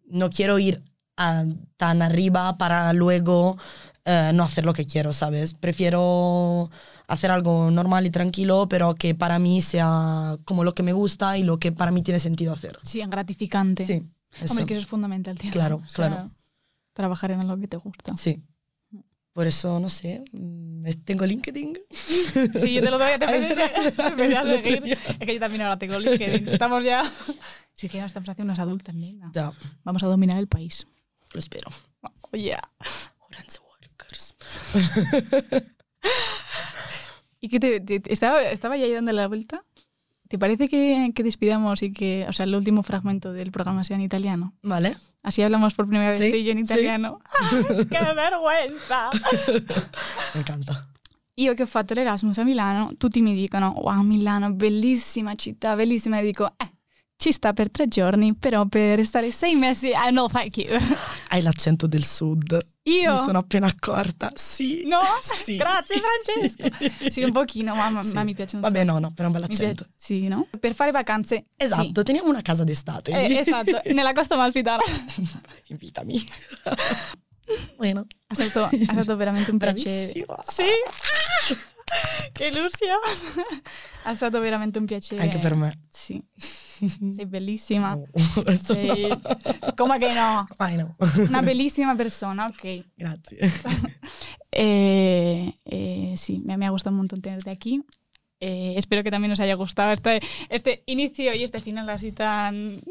No 0.07 0.30
quiero 0.30 0.59
ir 0.59 0.82
a- 1.18 1.45
tan 1.78 2.01
arriba 2.01 2.57
para 2.57 2.93
luego 2.93 3.57
eh, 4.05 4.32
no 4.34 4.43
hacer 4.43 4.66
lo 4.66 4.74
que 4.74 4.86
quiero, 4.86 5.14
¿sabes? 5.14 5.53
Prefiero 5.53 6.70
hacer 7.07 7.32
algo 7.32 7.70
normal 7.72 8.05
y 8.05 8.09
tranquilo, 8.09 8.68
pero 8.70 8.95
que 8.95 9.16
para 9.16 9.39
mí 9.39 9.61
sea 9.61 10.38
como 10.45 10.64
lo 10.64 10.74
que 10.74 10.84
me 10.84 10.93
gusta 10.93 11.38
y 11.38 11.43
lo 11.43 11.57
que 11.59 11.72
para 11.72 11.91
mí 11.91 12.01
tiene 12.01 12.20
sentido 12.20 12.53
hacer. 12.53 12.80
Sí, 12.84 13.01
gratificante. 13.07 13.86
Sí, 13.86 14.03
eso. 14.41 14.53
Hombre, 14.53 14.66
que 14.66 14.74
eso 14.74 14.82
es 14.82 14.88
fundamental, 14.88 15.38
tío. 15.38 15.51
Claro, 15.51 15.78
O 15.86 15.89
sea, 15.89 16.07
claro. 16.09 16.32
Trabajar 16.93 17.32
en 17.32 17.41
algo 17.41 17.57
que 17.57 17.68
te 17.68 17.78
gusta. 17.78 18.16
Sí. 18.18 18.41
Por 19.34 19.48
eso, 19.48 19.80
no 19.80 19.90
sé, 19.90 20.24
mm, 20.32 20.88
tengo 21.06 21.26
LinkedIn. 21.26 21.78
Sí, 22.62 22.74
yo 22.76 22.82
te 22.84 22.92
lo 22.92 22.98
doy, 23.00 23.18
te 23.18 23.26
empecé, 23.26 23.64
a 24.38 24.44
seguir. 24.44 24.98
Es 25.20 25.26
que 25.28 25.34
yo 25.34 25.40
también 25.40 25.64
ahora 25.64 25.78
tengo 25.80 25.98
LinkedIn. 26.00 26.48
Estamos 26.50 26.84
ya... 26.84 27.04
Sí, 27.74 27.90
que 27.90 27.98
ya 27.98 28.06
estamos 28.06 28.30
haciendo 28.30 28.52
unas 28.52 28.60
adultas, 28.60 28.94
nena. 28.94 29.32
Ya, 29.34 29.52
Vamos 29.84 30.04
a 30.04 30.08
dominar 30.08 30.38
el 30.38 30.48
país. 30.48 30.86
lo 31.34 31.40
espero. 31.40 31.70
Oye. 32.32 32.56
Orange 33.20 33.58
Workers. 33.68 34.36
¿Y 37.40 37.50
qué 37.50 37.60
te, 37.60 37.80
te- 37.80 38.00
te- 38.00 38.14
estaba, 38.14 38.42
estaba 38.44 38.78
ya 38.78 38.86
ahí 38.86 38.94
dando 38.94 39.12
la 39.12 39.28
vuelta? 39.28 39.66
¿Te 40.34 40.40
parece 40.40 40.68
que, 40.68 41.12
que 41.14 41.22
despidamos 41.22 41.84
y 41.84 41.94
que, 41.94 42.26
o 42.28 42.34
sea, 42.34 42.46
el 42.46 42.56
último 42.56 42.82
fragmento 42.82 43.34
del 43.34 43.52
programa 43.52 43.84
sea 43.84 43.98
en 43.98 44.02
italiano? 44.02 44.56
¿Vale? 44.64 44.98
Así 45.22 45.44
hablamos 45.44 45.76
por 45.76 45.88
primera 45.88 46.10
vez 46.10 46.18
Sí, 46.18 46.32
tú 46.32 46.38
y 46.38 46.44
yo 46.44 46.54
en 46.54 46.66
sí. 46.66 46.74
italiano. 46.74 47.20
¡Qué 47.88 48.00
vergüenza! 48.16 49.12
Me 50.34 50.40
encanta. 50.40 50.90
Io 51.36 51.54
che 51.54 51.62
ho 51.62 51.68
fatto 51.68 51.94
l'Erasmus 51.94 52.40
a 52.40 52.44
Milano, 52.44 52.94
tutti 52.98 53.22
mi 53.22 53.36
dicono 53.36 53.76
wow 53.78 54.02
Milano, 54.02 54.52
bellissima 54.52 55.36
città, 55.36 55.76
bellissima, 55.76 56.18
e 56.18 56.24
dico 56.24 56.52
eh, 56.58 56.72
ci 57.16 57.32
sta 57.32 57.54
per 57.54 57.70
tre 57.70 57.88
giorni, 57.88 58.34
però 58.34 58.66
per 58.66 59.06
stare 59.06 59.32
sei 59.32 59.54
mesi, 59.54 59.94
ah 59.94 60.10
no 60.10 60.28
thank 60.30 60.58
you. 60.58 60.76
Hai 61.30 61.44
l'accento 61.44 61.86
del 61.86 62.04
sud. 62.06 62.60
Io? 62.86 63.12
Mi 63.12 63.18
sono 63.18 63.38
appena 63.40 63.68
accorta. 63.68 64.32
Sì. 64.36 64.84
No? 64.86 65.00
Sì. 65.22 65.56
Grazie 65.58 66.02
Francesco. 66.02 67.10
Sì, 67.10 67.24
un 67.24 67.32
pochino, 67.32 67.74
ma, 67.76 67.90
ma- 67.90 68.04
Sì. 68.04 68.12
ma 68.14 68.24
mi 68.24 68.34
piace 68.36 68.56
un 68.58 68.62
Vabbè, 68.62 68.80
sacco. 68.80 68.92
no, 68.92 69.00
no, 69.00 69.12
però 69.14 69.28
un 69.30 69.34
Mi 69.36 69.40
bell'accento. 69.40 69.84
piace- 69.86 69.92
Sì, 69.96 70.28
no? 70.28 70.48
Per 70.60 70.74
fare 70.76 70.92
vacanze. 70.92 71.46
Esatto, 71.56 72.04
teniamo 72.04 72.28
una 72.30 72.42
casa 72.42 72.64
d'estate. 72.66 73.12
Sì. 73.14 73.18
Eh, 73.34 73.38
esatto, 73.40 73.80
nella 73.94 74.12
costa 74.14 74.36
malfitana. 74.36 74.82
Invitami. 75.68 76.22
bueno. 77.78 78.06
È 78.28 78.34
stato, 78.34 78.76
è 78.76 78.84
stato 78.84 79.16
veramente 79.16 79.52
un 79.52 79.58
piacere. 79.58 80.12
Bravissima. 80.26 80.44
Sì. 80.46 80.64
che 82.32 82.46
illusione. 82.46 83.62
È 84.04 84.14
stato 84.14 84.39
veramente 84.39 84.80
un 84.80 84.86
piacere. 84.86 85.22
Anche 85.22 85.38
per 85.38 85.56
me. 85.56 85.86
Sì. 85.89 86.22
Sei 86.38 87.26
bellissima. 87.26 87.94
Oh. 87.94 88.08
Sei... 88.62 89.08
Come 89.76 89.98
che 90.00 90.14
no? 90.14 90.48
I 90.60 90.74
know. 90.76 90.96
Una 91.28 91.41
bellissima 91.41 91.96
persona, 91.96 92.46
ok. 92.48 92.86
Grazie. 92.96 93.38
Eh, 94.50 95.60
eh, 95.64 96.14
sí, 96.16 96.39
me, 96.46 96.58
me 96.58 96.68
ha 96.68 96.70
gustado 96.70 96.94
un 96.94 96.98
montón 96.98 97.22
tenerte 97.22 97.50
aquí. 97.50 97.84
Eh, 98.46 98.74
espero 98.78 99.04
que 99.04 99.10
también 99.10 99.32
os 99.32 99.39
haya 99.39 99.54
gustado 99.54 99.94
este, 99.94 100.20
este 100.50 100.84
inicio 100.86 101.34
y 101.34 101.44
este 101.44 101.62
final 101.62 101.89
así 101.89 102.12
tan... 102.12 102.82